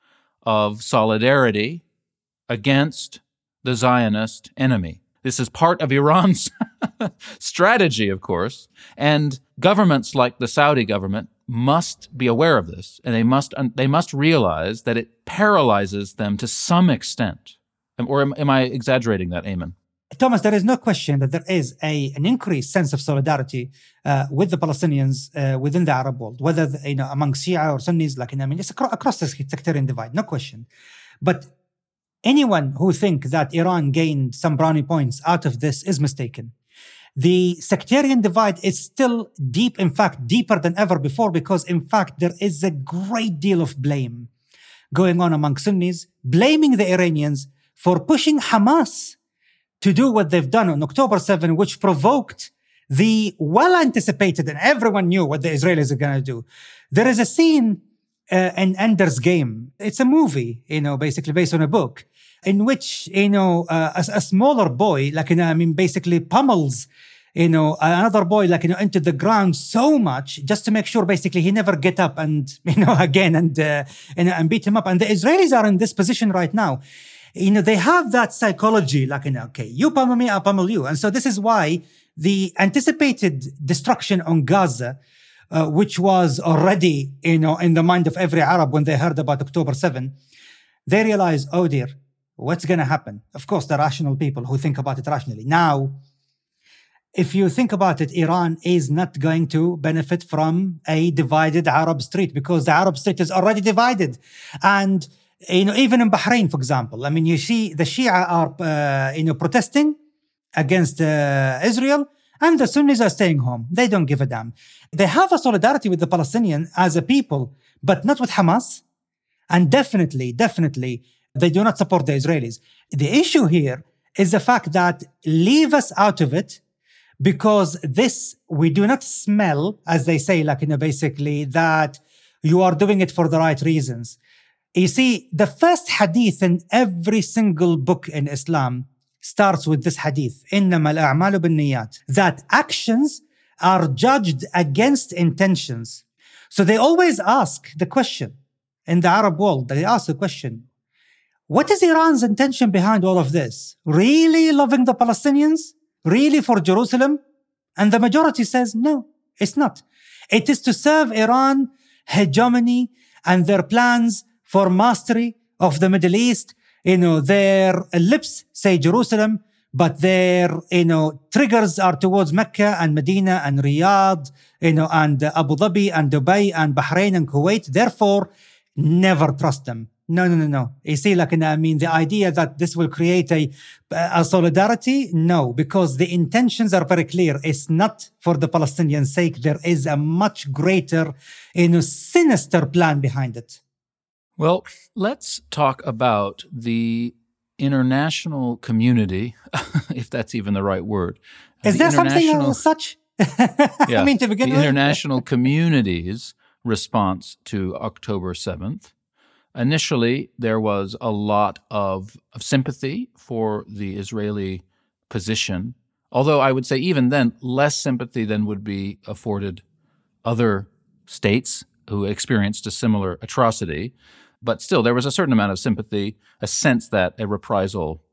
of 0.43 0.83
solidarity 0.83 1.83
against 2.49 3.21
the 3.63 3.75
Zionist 3.75 4.51
enemy. 4.57 5.01
This 5.23 5.39
is 5.39 5.49
part 5.49 5.81
of 5.81 5.91
Iran's 5.91 6.51
strategy, 7.39 8.09
of 8.09 8.21
course, 8.21 8.67
and 8.95 9.39
governments 9.59 10.13
like 10.13 10.37
the 10.37 10.47
Saudi 10.47 10.85
government 10.85 11.29
must 11.47 12.15
be 12.15 12.27
aware 12.27 12.57
of 12.57 12.67
this, 12.67 13.01
and 13.03 13.13
they 13.13 13.23
must 13.23 13.53
they 13.75 13.87
must 13.87 14.13
realize 14.13 14.83
that 14.83 14.97
it 14.97 15.25
paralyzes 15.25 16.13
them 16.13 16.37
to 16.37 16.47
some 16.47 16.89
extent. 16.89 17.57
Or 17.97 18.21
am, 18.21 18.33
am 18.37 18.49
I 18.49 18.63
exaggerating 18.63 19.29
that, 19.29 19.47
Aimen? 19.47 19.73
Thomas, 20.17 20.41
there 20.41 20.53
is 20.53 20.63
no 20.63 20.77
question 20.77 21.19
that 21.19 21.31
there 21.31 21.43
is 21.47 21.75
a, 21.81 22.11
an 22.15 22.25
increased 22.25 22.71
sense 22.71 22.93
of 22.93 23.01
solidarity 23.01 23.71
uh, 24.03 24.25
with 24.29 24.51
the 24.51 24.57
Palestinians 24.57 25.29
uh, 25.35 25.57
within 25.59 25.85
the 25.85 25.91
Arab 25.91 26.19
world, 26.19 26.41
whether 26.41 26.67
you 26.83 26.95
know 26.95 27.09
among 27.11 27.33
Shia 27.33 27.73
or 27.73 27.79
Sunnis, 27.79 28.17
like 28.17 28.33
I 28.33 28.45
mean, 28.45 28.59
it's 28.59 28.69
across, 28.69 28.93
across 28.93 29.19
the 29.19 29.27
sectarian 29.27 29.85
divide, 29.85 30.13
no 30.13 30.23
question. 30.23 30.65
But 31.21 31.45
anyone 32.23 32.73
who 32.77 32.91
thinks 32.91 33.31
that 33.31 33.53
Iran 33.53 33.91
gained 33.91 34.35
some 34.35 34.57
brownie 34.57 34.83
points 34.83 35.21
out 35.25 35.45
of 35.45 35.59
this 35.59 35.83
is 35.83 35.99
mistaken. 35.99 36.51
The 37.15 37.55
sectarian 37.61 38.19
divide 38.21 38.59
is 38.63 38.77
still 38.77 39.31
deep, 39.49 39.79
in 39.79 39.89
fact, 39.89 40.27
deeper 40.27 40.59
than 40.59 40.77
ever 40.77 40.99
before, 40.99 41.31
because 41.31 41.63
in 41.63 41.81
fact 41.81 42.19
there 42.19 42.33
is 42.41 42.63
a 42.63 42.71
great 42.71 43.39
deal 43.39 43.61
of 43.61 43.81
blame 43.81 44.27
going 44.93 45.21
on 45.21 45.31
among 45.31 45.57
Sunnis, 45.57 46.07
blaming 46.23 46.77
the 46.77 46.91
Iranians 46.91 47.47
for 47.73 47.99
pushing 47.99 48.39
Hamas 48.39 49.15
to 49.81 49.93
do 49.93 50.11
what 50.11 50.29
they've 50.29 50.49
done 50.49 50.69
on 50.69 50.81
October 50.83 51.19
7, 51.19 51.55
which 51.55 51.79
provoked 51.79 52.51
the 52.89 53.35
well 53.39 53.75
anticipated, 53.75 54.47
and 54.47 54.57
everyone 54.61 55.07
knew 55.07 55.25
what 55.25 55.41
the 55.41 55.49
Israelis 55.49 55.91
are 55.91 55.95
going 55.95 56.15
to 56.15 56.21
do. 56.21 56.45
There 56.91 57.07
is 57.07 57.19
a 57.19 57.25
scene 57.25 57.81
uh, 58.31 58.51
in 58.57 58.75
Ender's 58.77 59.19
Game. 59.19 59.71
It's 59.79 59.99
a 59.99 60.05
movie, 60.05 60.61
you 60.67 60.81
know, 60.81 60.97
basically 60.97 61.33
based 61.33 61.53
on 61.53 61.61
a 61.61 61.67
book, 61.67 62.05
in 62.43 62.65
which, 62.65 63.07
you 63.07 63.29
know, 63.29 63.65
uh, 63.69 63.91
a, 63.95 64.17
a, 64.17 64.21
smaller 64.21 64.69
boy, 64.69 65.11
like, 65.13 65.29
you 65.31 65.35
know, 65.35 65.45
I 65.45 65.53
mean, 65.53 65.73
basically 65.73 66.19
pummels, 66.19 66.87
you 67.33 67.49
know, 67.49 67.75
another 67.81 68.23
boy, 68.23 68.45
like, 68.45 68.63
you 68.63 68.69
know, 68.69 68.77
into 68.77 68.99
the 68.99 69.11
ground 69.11 69.55
so 69.55 69.99
much 69.99 70.43
just 70.45 70.63
to 70.65 70.71
make 70.71 70.85
sure 70.85 71.05
basically 71.05 71.41
he 71.41 71.51
never 71.51 71.75
get 71.75 71.99
up 71.99 72.17
and, 72.17 72.59
you 72.63 72.77
know, 72.77 72.95
again 72.99 73.35
and, 73.35 73.59
uh, 73.59 73.83
and, 74.15 74.29
and 74.29 74.49
beat 74.49 74.65
him 74.65 74.77
up. 74.77 74.87
And 74.87 75.01
the 75.01 75.05
Israelis 75.05 75.55
are 75.55 75.65
in 75.65 75.77
this 75.77 75.93
position 75.93 76.31
right 76.31 76.53
now 76.53 76.81
you 77.35 77.51
know, 77.51 77.61
they 77.61 77.75
have 77.75 78.11
that 78.13 78.33
psychology, 78.33 79.05
like, 79.05 79.25
you 79.25 79.31
know, 79.31 79.43
okay, 79.43 79.65
you 79.65 79.91
pummel 79.91 80.15
me, 80.15 80.29
I'll 80.29 80.41
pummel 80.41 80.69
you. 80.69 80.85
And 80.85 80.97
so 80.97 81.09
this 81.09 81.25
is 81.25 81.37
why 81.37 81.83
the 82.15 82.53
anticipated 82.57 83.45
destruction 83.63 84.21
on 84.21 84.45
Gaza, 84.45 84.99
uh, 85.51 85.69
which 85.69 85.99
was 85.99 86.39
already, 86.39 87.11
you 87.21 87.37
know, 87.37 87.57
in 87.57 87.73
the 87.73 87.83
mind 87.83 88.07
of 88.07 88.15
every 88.15 88.41
Arab 88.41 88.71
when 88.71 88.85
they 88.85 88.97
heard 88.97 89.19
about 89.19 89.41
October 89.41 89.73
7, 89.73 90.13
they 90.87 91.03
realize, 91.03 91.45
oh 91.51 91.67
dear, 91.67 91.89
what's 92.37 92.65
going 92.65 92.79
to 92.79 92.85
happen? 92.85 93.21
Of 93.33 93.47
course, 93.47 93.65
the 93.65 93.77
rational 93.77 94.15
people 94.15 94.45
who 94.45 94.57
think 94.57 94.77
about 94.77 94.97
it 94.97 95.07
rationally. 95.07 95.43
Now, 95.43 95.93
if 97.13 97.35
you 97.35 97.49
think 97.49 97.73
about 97.73 97.99
it, 97.99 98.13
Iran 98.13 98.57
is 98.63 98.89
not 98.89 99.19
going 99.19 99.47
to 99.47 99.77
benefit 99.77 100.23
from 100.23 100.79
a 100.87 101.11
divided 101.11 101.67
Arab 101.67 102.01
street 102.01 102.33
because 102.33 102.65
the 102.65 102.71
Arab 102.71 102.97
street 102.97 103.19
is 103.19 103.31
already 103.31 103.61
divided. 103.61 104.17
And 104.61 105.07
you 105.49 105.65
know, 105.65 105.75
even 105.75 106.01
in 106.01 106.09
Bahrain, 106.09 106.49
for 106.49 106.57
example, 106.57 107.05
I 107.05 107.09
mean, 107.09 107.25
you 107.25 107.37
see 107.37 107.73
the 107.73 107.83
Shia 107.83 108.11
are, 108.11 108.55
uh, 108.59 109.13
you 109.15 109.23
know, 109.23 109.33
protesting 109.33 109.95
against 110.55 111.01
uh, 111.01 111.59
Israel, 111.63 112.07
and 112.41 112.59
the 112.59 112.67
Sunnis 112.67 113.01
are 113.01 113.09
staying 113.09 113.39
home. 113.39 113.67
They 113.71 113.87
don't 113.87 114.05
give 114.05 114.21
a 114.21 114.25
damn. 114.25 114.53
They 114.91 115.07
have 115.07 115.31
a 115.31 115.37
solidarity 115.37 115.89
with 115.89 115.99
the 115.99 116.07
Palestinian 116.07 116.69
as 116.75 116.95
a 116.95 117.01
people, 117.01 117.53
but 117.83 118.05
not 118.05 118.19
with 118.19 118.31
Hamas. 118.31 118.81
And 119.49 119.69
definitely, 119.69 120.31
definitely, 120.31 121.03
they 121.33 121.49
do 121.49 121.63
not 121.63 121.77
support 121.77 122.05
the 122.05 122.13
Israelis. 122.13 122.59
The 122.91 123.09
issue 123.09 123.45
here 123.45 123.83
is 124.17 124.31
the 124.31 124.39
fact 124.39 124.71
that 124.73 125.03
leave 125.25 125.73
us 125.73 125.91
out 125.97 126.21
of 126.21 126.33
it 126.33 126.61
because 127.21 127.79
this, 127.83 128.35
we 128.49 128.69
do 128.69 128.87
not 128.87 129.03
smell, 129.03 129.79
as 129.87 130.05
they 130.05 130.17
say, 130.17 130.43
like, 130.43 130.61
you 130.61 130.67
know, 130.67 130.77
basically 130.77 131.45
that 131.45 131.99
you 132.41 132.61
are 132.61 132.75
doing 132.75 133.01
it 133.01 133.11
for 133.11 133.27
the 133.27 133.37
right 133.37 133.61
reasons. 133.61 134.17
You 134.74 134.88
see, 134.88 135.28
the 135.32 135.46
first 135.46 135.90
hadith 135.90 136.42
in 136.42 136.60
every 136.70 137.22
single 137.22 137.76
book 137.76 138.08
in 138.08 138.28
Islam 138.28 138.86
starts 139.20 139.66
with 139.66 139.84
this 139.84 139.98
hadith, 139.98 140.44
إنما 140.52 140.92
الأعمال 140.92 141.40
بالنيات, 141.40 141.98
that 142.08 142.42
actions 142.50 143.22
are 143.60 143.88
judged 143.88 144.44
against 144.54 145.12
intentions. 145.12 146.04
So 146.48 146.64
they 146.64 146.76
always 146.76 147.20
ask 147.20 147.70
the 147.76 147.86
question 147.86 148.36
in 148.86 149.00
the 149.00 149.08
Arab 149.08 149.38
world, 149.38 149.68
they 149.68 149.84
ask 149.84 150.06
the 150.06 150.14
question, 150.14 150.64
what 151.46 151.70
is 151.70 151.82
Iran's 151.82 152.22
intention 152.22 152.70
behind 152.70 153.04
all 153.04 153.18
of 153.18 153.32
this? 153.32 153.76
Really 153.84 154.52
loving 154.52 154.84
the 154.84 154.94
Palestinians? 154.94 155.72
Really 156.04 156.40
for 156.40 156.60
Jerusalem? 156.60 157.18
And 157.76 157.92
the 157.92 157.98
majority 157.98 158.44
says, 158.44 158.74
no, 158.74 159.06
it's 159.38 159.56
not. 159.56 159.82
It 160.30 160.48
is 160.48 160.60
to 160.62 160.72
serve 160.72 161.12
Iran 161.12 161.70
hegemony 162.06 162.90
and 163.24 163.46
their 163.46 163.64
plans 163.64 164.24
for 164.55 164.69
mastery 164.69 165.35
of 165.59 165.81
the 165.81 165.89
Middle 165.89 166.15
East. 166.15 166.55
You 166.85 166.97
know, 166.97 167.19
their 167.19 167.73
lips 168.13 168.45
say 168.53 168.77
Jerusalem, 168.77 169.41
but 169.73 169.99
their, 169.99 170.49
you 170.71 170.85
know, 170.85 171.19
triggers 171.33 171.77
are 171.77 171.97
towards 171.97 172.31
Mecca 172.31 172.77
and 172.79 172.95
Medina 172.95 173.41
and 173.43 173.61
Riyadh, 173.61 174.31
you 174.61 174.71
know, 174.71 174.87
and 174.93 175.21
Abu 175.23 175.57
Dhabi 175.57 175.91
and 175.93 176.09
Dubai 176.09 176.53
and 176.55 176.73
Bahrain 176.73 177.17
and 177.17 177.27
Kuwait. 177.27 177.65
Therefore, 177.65 178.29
never 178.77 179.33
trust 179.33 179.65
them. 179.65 179.89
No, 180.07 180.25
no, 180.29 180.35
no, 180.35 180.47
no. 180.47 180.63
You 180.83 180.95
see, 180.95 181.15
like, 181.15 181.33
I 181.33 181.57
mean, 181.57 181.79
the 181.79 181.91
idea 181.91 182.31
that 182.31 182.57
this 182.57 182.77
will 182.77 182.87
create 182.87 183.33
a, 183.33 183.51
a 183.91 184.23
solidarity, 184.23 185.09
no, 185.11 185.51
because 185.51 185.97
the 185.97 186.13
intentions 186.13 186.73
are 186.73 186.85
very 186.85 187.03
clear. 187.03 187.41
It's 187.43 187.69
not 187.69 188.09
for 188.19 188.37
the 188.37 188.47
Palestinian 188.47 189.05
sake. 189.05 189.41
There 189.41 189.59
is 189.65 189.85
a 189.85 189.97
much 189.97 190.49
greater, 190.53 191.13
you 191.53 191.67
know, 191.67 191.81
sinister 191.81 192.65
plan 192.67 193.01
behind 193.01 193.35
it. 193.35 193.59
Well, 194.37 194.65
let's 194.95 195.41
talk 195.49 195.85
about 195.85 196.43
the 196.51 197.15
international 197.57 198.57
community, 198.57 199.35
if 199.95 200.09
that's 200.09 200.35
even 200.35 200.53
the 200.53 200.63
right 200.63 200.85
word. 200.85 201.19
Is 201.63 201.75
the 201.75 201.79
there 201.79 201.91
something 201.91 202.53
such? 202.53 202.97
yeah, 203.87 204.01
I 204.01 204.03
mean, 204.03 204.17
to 204.17 204.27
begin 204.27 204.49
the 204.49 204.55
with, 204.55 204.65
international 204.65 205.21
community's 205.33 206.33
response 206.65 207.37
to 207.45 207.75
October 207.77 208.33
7th. 208.33 208.91
Initially, 209.55 210.31
there 210.37 210.59
was 210.59 210.97
a 210.99 211.11
lot 211.11 211.59
of, 211.71 212.17
of 212.33 212.43
sympathy 212.43 213.09
for 213.17 213.63
the 213.69 213.95
Israeli 213.95 214.63
position, 215.09 215.75
although 216.11 216.41
I 216.41 216.51
would 216.51 216.65
say 216.65 216.75
even 216.77 217.07
then, 217.07 217.35
less 217.41 217.79
sympathy 217.79 218.25
than 218.25 218.45
would 218.45 218.65
be 218.65 218.99
afforded 219.07 219.61
other 220.25 220.67
states 221.05 221.63
who 221.89 222.03
experienced 222.03 222.67
a 222.67 222.71
similar 222.71 223.17
atrocity. 223.21 223.93
But 224.45 224.61
still, 224.61 224.83
there 224.83 224.93
was 224.93 225.07
a 225.07 225.11
certain 225.11 225.33
amount 225.33 225.51
of 225.51 225.59
sympathy, 225.59 226.17
a 226.39 226.47
sense 226.47 226.87
that 226.89 227.15
a 227.19 227.25
reprisal 227.25 228.03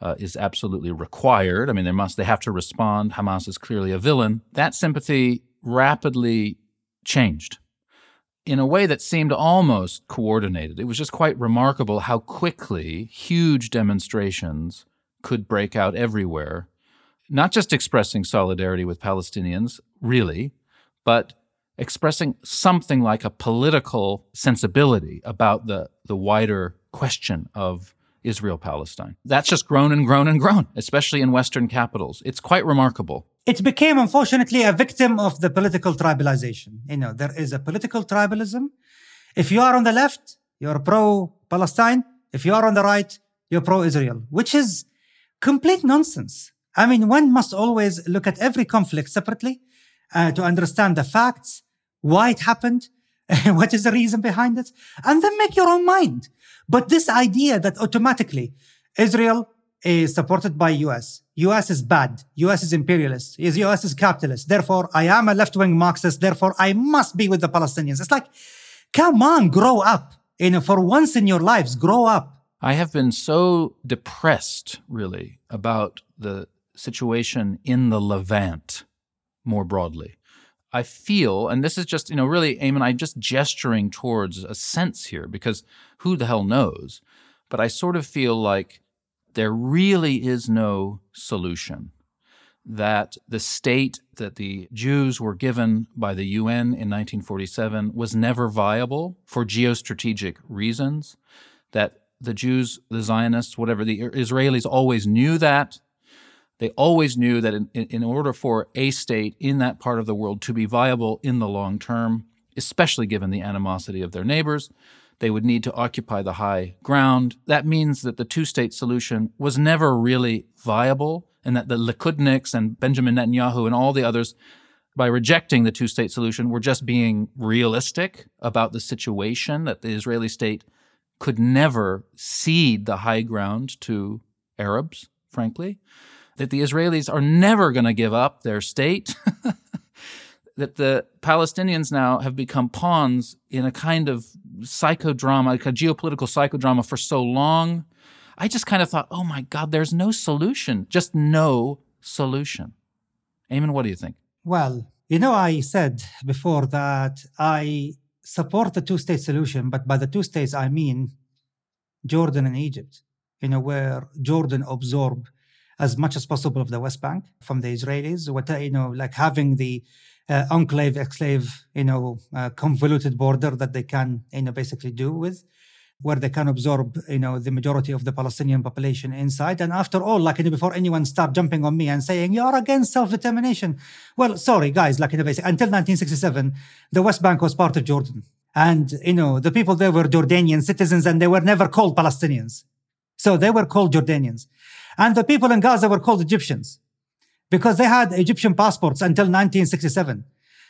uh, 0.00 0.14
is 0.18 0.36
absolutely 0.36 0.92
required. 0.92 1.68
I 1.68 1.72
mean, 1.72 1.84
they 1.84 1.90
must, 1.92 2.16
they 2.16 2.24
have 2.24 2.40
to 2.40 2.52
respond. 2.52 3.14
Hamas 3.14 3.48
is 3.48 3.58
clearly 3.58 3.90
a 3.90 3.98
villain. 3.98 4.42
That 4.52 4.74
sympathy 4.74 5.42
rapidly 5.62 6.58
changed 7.04 7.58
in 8.46 8.58
a 8.58 8.66
way 8.66 8.86
that 8.86 9.02
seemed 9.02 9.32
almost 9.32 10.06
coordinated. 10.06 10.78
It 10.80 10.84
was 10.84 10.96
just 10.96 11.12
quite 11.12 11.38
remarkable 11.38 12.00
how 12.00 12.20
quickly 12.20 13.04
huge 13.04 13.68
demonstrations 13.70 14.86
could 15.22 15.48
break 15.48 15.76
out 15.76 15.94
everywhere, 15.94 16.68
not 17.28 17.52
just 17.52 17.72
expressing 17.72 18.24
solidarity 18.24 18.84
with 18.84 19.00
Palestinians, 19.00 19.80
really, 20.00 20.52
but 21.04 21.34
expressing 21.80 22.36
something 22.44 23.00
like 23.10 23.24
a 23.24 23.30
political 23.30 24.06
sensibility 24.34 25.16
about 25.24 25.66
the, 25.66 25.88
the 26.04 26.16
wider 26.16 26.76
question 26.92 27.48
of 27.54 27.94
Israel 28.22 28.58
Palestine. 28.58 29.16
That's 29.24 29.48
just 29.48 29.66
grown 29.66 29.90
and 29.90 30.06
grown 30.06 30.28
and 30.28 30.38
grown, 30.38 30.64
especially 30.76 31.20
in 31.22 31.32
Western 31.32 31.66
capitals. 31.68 32.22
It's 32.24 32.40
quite 32.50 32.64
remarkable. 32.66 33.26
It 33.46 33.64
became, 33.64 33.98
unfortunately, 33.98 34.62
a 34.62 34.72
victim 34.72 35.18
of 35.18 35.40
the 35.40 35.50
political 35.58 35.94
tribalization. 35.94 36.72
You 36.88 36.98
know, 36.98 37.12
there 37.14 37.34
is 37.36 37.52
a 37.52 37.58
political 37.58 38.04
tribalism. 38.04 38.62
If 39.34 39.50
you 39.50 39.60
are 39.62 39.74
on 39.74 39.84
the 39.84 39.92
left, 39.92 40.36
you're 40.58 40.78
pro 40.80 41.32
Palestine. 41.48 42.04
If 42.32 42.44
you 42.44 42.52
are 42.54 42.66
on 42.66 42.74
the 42.74 42.82
right, 42.82 43.18
you're 43.50 43.62
pro 43.62 43.82
Israel, 43.82 44.18
which 44.28 44.54
is 44.54 44.84
complete 45.40 45.82
nonsense. 45.82 46.52
I 46.76 46.84
mean, 46.86 47.08
one 47.08 47.32
must 47.32 47.52
always 47.54 48.06
look 48.06 48.26
at 48.26 48.38
every 48.38 48.66
conflict 48.66 49.08
separately 49.08 49.60
uh, 50.14 50.30
to 50.32 50.42
understand 50.42 50.96
the 50.96 51.04
facts, 51.04 51.62
why 52.00 52.30
it 52.30 52.40
happened, 52.40 52.88
what 53.46 53.72
is 53.74 53.84
the 53.84 53.92
reason 53.92 54.20
behind 54.20 54.58
it, 54.58 54.70
and 55.04 55.22
then 55.22 55.36
make 55.38 55.56
your 55.56 55.68
own 55.68 55.84
mind. 55.84 56.28
But 56.68 56.88
this 56.88 57.08
idea 57.08 57.58
that 57.60 57.78
automatically 57.78 58.54
Israel 58.98 59.48
is 59.82 60.14
supported 60.14 60.58
by 60.58 60.70
US, 60.70 61.22
US 61.36 61.70
is 61.70 61.82
bad, 61.82 62.22
US 62.36 62.62
is 62.62 62.72
imperialist, 62.72 63.38
is 63.38 63.56
US 63.58 63.84
is 63.84 63.94
capitalist, 63.94 64.48
therefore 64.48 64.88
I 64.92 65.04
am 65.04 65.28
a 65.28 65.34
left-wing 65.34 65.76
Marxist, 65.76 66.20
therefore 66.20 66.54
I 66.58 66.72
must 66.72 67.16
be 67.16 67.28
with 67.28 67.40
the 67.40 67.48
Palestinians. 67.48 68.00
It's 68.00 68.10
like, 68.10 68.26
come 68.92 69.22
on, 69.22 69.48
grow 69.48 69.80
up. 69.80 70.14
You 70.38 70.50
know, 70.50 70.60
for 70.60 70.80
once 70.80 71.16
in 71.16 71.26
your 71.26 71.40
lives, 71.40 71.74
grow 71.76 72.06
up. 72.06 72.40
I 72.62 72.74
have 72.74 72.92
been 72.92 73.12
so 73.12 73.76
depressed, 73.86 74.80
really, 74.88 75.38
about 75.48 76.02
the 76.18 76.46
situation 76.76 77.58
in 77.64 77.90
the 77.90 78.00
Levant 78.00 78.84
more 79.44 79.64
broadly. 79.64 80.16
I 80.72 80.82
feel, 80.82 81.48
and 81.48 81.64
this 81.64 81.76
is 81.76 81.84
just, 81.84 82.10
you 82.10 82.16
know, 82.16 82.26
really, 82.26 82.60
Aimen, 82.60 82.82
I'm 82.82 82.96
just 82.96 83.18
gesturing 83.18 83.90
towards 83.90 84.44
a 84.44 84.54
sense 84.54 85.06
here 85.06 85.26
because 85.26 85.64
who 85.98 86.16
the 86.16 86.26
hell 86.26 86.44
knows? 86.44 87.00
But 87.48 87.60
I 87.60 87.66
sort 87.66 87.96
of 87.96 88.06
feel 88.06 88.40
like 88.40 88.80
there 89.34 89.52
really 89.52 90.26
is 90.26 90.48
no 90.48 91.00
solution. 91.12 91.90
That 92.64 93.16
the 93.28 93.40
state 93.40 94.00
that 94.16 94.36
the 94.36 94.68
Jews 94.72 95.20
were 95.20 95.34
given 95.34 95.88
by 95.96 96.14
the 96.14 96.26
UN 96.26 96.74
in 96.74 96.88
1947 96.88 97.92
was 97.94 98.14
never 98.14 98.48
viable 98.48 99.16
for 99.24 99.44
geostrategic 99.44 100.36
reasons. 100.48 101.16
That 101.72 102.00
the 102.20 102.34
Jews, 102.34 102.78
the 102.90 103.02
Zionists, 103.02 103.56
whatever, 103.56 103.84
the 103.84 104.00
Israelis 104.00 104.66
always 104.66 105.06
knew 105.06 105.38
that 105.38 105.80
they 106.60 106.68
always 106.70 107.16
knew 107.16 107.40
that 107.40 107.54
in, 107.54 107.68
in 107.72 108.04
order 108.04 108.34
for 108.34 108.68
a 108.74 108.90
state 108.90 109.34
in 109.40 109.58
that 109.58 109.80
part 109.80 109.98
of 109.98 110.04
the 110.04 110.14
world 110.14 110.42
to 110.42 110.52
be 110.52 110.66
viable 110.66 111.18
in 111.22 111.38
the 111.38 111.48
long 111.48 111.78
term, 111.78 112.26
especially 112.54 113.06
given 113.06 113.30
the 113.30 113.40
animosity 113.40 114.02
of 114.02 114.12
their 114.12 114.24
neighbors, 114.24 114.70
they 115.20 115.30
would 115.30 115.44
need 115.44 115.64
to 115.64 115.72
occupy 115.72 116.20
the 116.20 116.34
high 116.34 116.76
ground. 116.82 117.36
That 117.46 117.66
means 117.66 118.02
that 118.02 118.18
the 118.18 118.26
two 118.26 118.44
state 118.44 118.74
solution 118.74 119.32
was 119.38 119.56
never 119.56 119.96
really 119.96 120.46
viable, 120.62 121.26
and 121.42 121.56
that 121.56 121.68
the 121.68 121.78
Likudniks 121.78 122.52
and 122.52 122.78
Benjamin 122.78 123.14
Netanyahu 123.14 123.64
and 123.64 123.74
all 123.74 123.94
the 123.94 124.04
others, 124.04 124.34
by 124.94 125.06
rejecting 125.06 125.64
the 125.64 125.72
two 125.72 125.88
state 125.88 126.10
solution, 126.10 126.50
were 126.50 126.60
just 126.60 126.84
being 126.84 127.28
realistic 127.38 128.26
about 128.40 128.72
the 128.72 128.80
situation 128.80 129.64
that 129.64 129.80
the 129.80 129.94
Israeli 129.94 130.28
state 130.28 130.64
could 131.18 131.38
never 131.38 132.04
cede 132.16 132.84
the 132.84 132.98
high 132.98 133.22
ground 133.22 133.80
to 133.80 134.20
Arabs, 134.58 135.08
frankly 135.30 135.78
that 136.40 136.48
the 136.48 136.62
Israelis 136.62 137.12
are 137.12 137.20
never 137.20 137.70
going 137.70 137.84
to 137.84 137.92
give 137.92 138.14
up 138.14 138.44
their 138.44 138.62
state, 138.62 139.14
that 140.56 140.76
the 140.76 141.04
Palestinians 141.20 141.92
now 141.92 142.20
have 142.20 142.34
become 142.34 142.70
pawns 142.70 143.36
in 143.50 143.66
a 143.66 143.70
kind 143.70 144.08
of 144.08 144.24
psychodrama, 144.60 145.44
like 145.44 145.66
a 145.66 145.70
geopolitical 145.70 146.26
psychodrama 146.36 146.82
for 146.82 146.96
so 146.96 147.22
long. 147.22 147.84
I 148.38 148.48
just 148.48 148.64
kind 148.64 148.80
of 148.80 148.88
thought, 148.88 149.06
oh 149.10 149.22
my 149.22 149.42
God, 149.42 149.70
there's 149.70 149.92
no 149.92 150.10
solution, 150.12 150.86
just 150.88 151.14
no 151.14 151.80
solution. 152.00 152.72
Aimen, 153.50 153.74
what 153.74 153.82
do 153.82 153.90
you 153.90 153.96
think? 153.96 154.16
Well, 154.42 154.90
you 155.10 155.18
know, 155.18 155.34
I 155.34 155.60
said 155.60 156.02
before 156.24 156.64
that 156.68 157.20
I 157.38 157.92
support 158.24 158.72
the 158.72 158.80
two 158.80 158.96
state 158.96 159.20
solution, 159.20 159.68
but 159.68 159.86
by 159.86 159.98
the 159.98 160.06
two 160.06 160.22
states, 160.22 160.54
I 160.54 160.70
mean 160.70 161.10
Jordan 162.06 162.46
and 162.46 162.56
Egypt, 162.56 163.02
you 163.42 163.50
know, 163.50 163.60
where 163.60 164.08
Jordan 164.22 164.64
absorbed 164.66 165.28
as 165.80 165.96
much 165.96 166.14
as 166.14 166.26
possible 166.26 166.60
of 166.60 166.68
the 166.68 166.78
West 166.78 167.00
Bank 167.00 167.24
from 167.40 167.62
the 167.62 167.72
Israelis. 167.76 168.28
What 168.30 168.48
you 168.60 168.70
know, 168.70 168.88
like 168.90 169.14
having 169.14 169.56
the 169.56 169.82
uh, 170.28 170.44
enclave, 170.50 170.94
exclave, 170.94 171.46
you 171.74 171.84
know, 171.84 172.18
uh, 172.36 172.50
convoluted 172.50 173.16
border 173.18 173.50
that 173.56 173.72
they 173.72 173.82
can, 173.82 174.22
you 174.32 174.42
know, 174.42 174.52
basically 174.52 174.92
do 174.92 175.10
with, 175.12 175.42
where 176.02 176.16
they 176.16 176.28
can 176.28 176.48
absorb, 176.48 176.98
you 177.08 177.18
know, 177.18 177.38
the 177.38 177.50
majority 177.50 177.92
of 177.92 178.04
the 178.04 178.12
Palestinian 178.12 178.62
population 178.62 179.12
inside. 179.12 179.60
And 179.60 179.72
after 179.72 180.02
all, 180.02 180.20
like 180.20 180.38
you 180.38 180.44
know, 180.44 180.50
before 180.50 180.74
anyone 180.74 181.04
start 181.04 181.32
jumping 181.32 181.64
on 181.64 181.76
me 181.76 181.88
and 181.88 182.04
saying 182.04 182.32
you're 182.32 182.56
against 182.56 182.92
self-determination, 182.92 183.78
well, 184.16 184.36
sorry 184.36 184.70
guys, 184.70 185.00
like 185.00 185.12
you 185.12 185.18
know, 185.18 185.24
basically, 185.24 185.50
until 185.50 185.66
1967, 185.66 186.52
the 186.92 187.02
West 187.02 187.22
Bank 187.22 187.40
was 187.40 187.54
part 187.54 187.76
of 187.76 187.84
Jordan. 187.84 188.22
And, 188.54 188.92
you 189.04 189.14
know, 189.14 189.40
the 189.40 189.52
people 189.52 189.76
there 189.76 189.92
were 189.92 190.04
Jordanian 190.04 190.62
citizens 190.62 191.06
and 191.06 191.22
they 191.22 191.28
were 191.28 191.40
never 191.40 191.68
called 191.68 191.96
Palestinians. 191.96 192.64
So 193.16 193.36
they 193.36 193.50
were 193.50 193.66
called 193.66 193.92
Jordanians. 193.92 194.46
And 194.98 195.14
the 195.14 195.24
people 195.24 195.50
in 195.50 195.60
Gaza 195.60 195.88
were 195.88 196.00
called 196.00 196.20
Egyptians 196.20 196.80
because 197.50 197.78
they 197.78 197.84
had 197.84 198.12
Egyptian 198.12 198.54
passports 198.54 199.00
until 199.00 199.24
1967. 199.24 200.24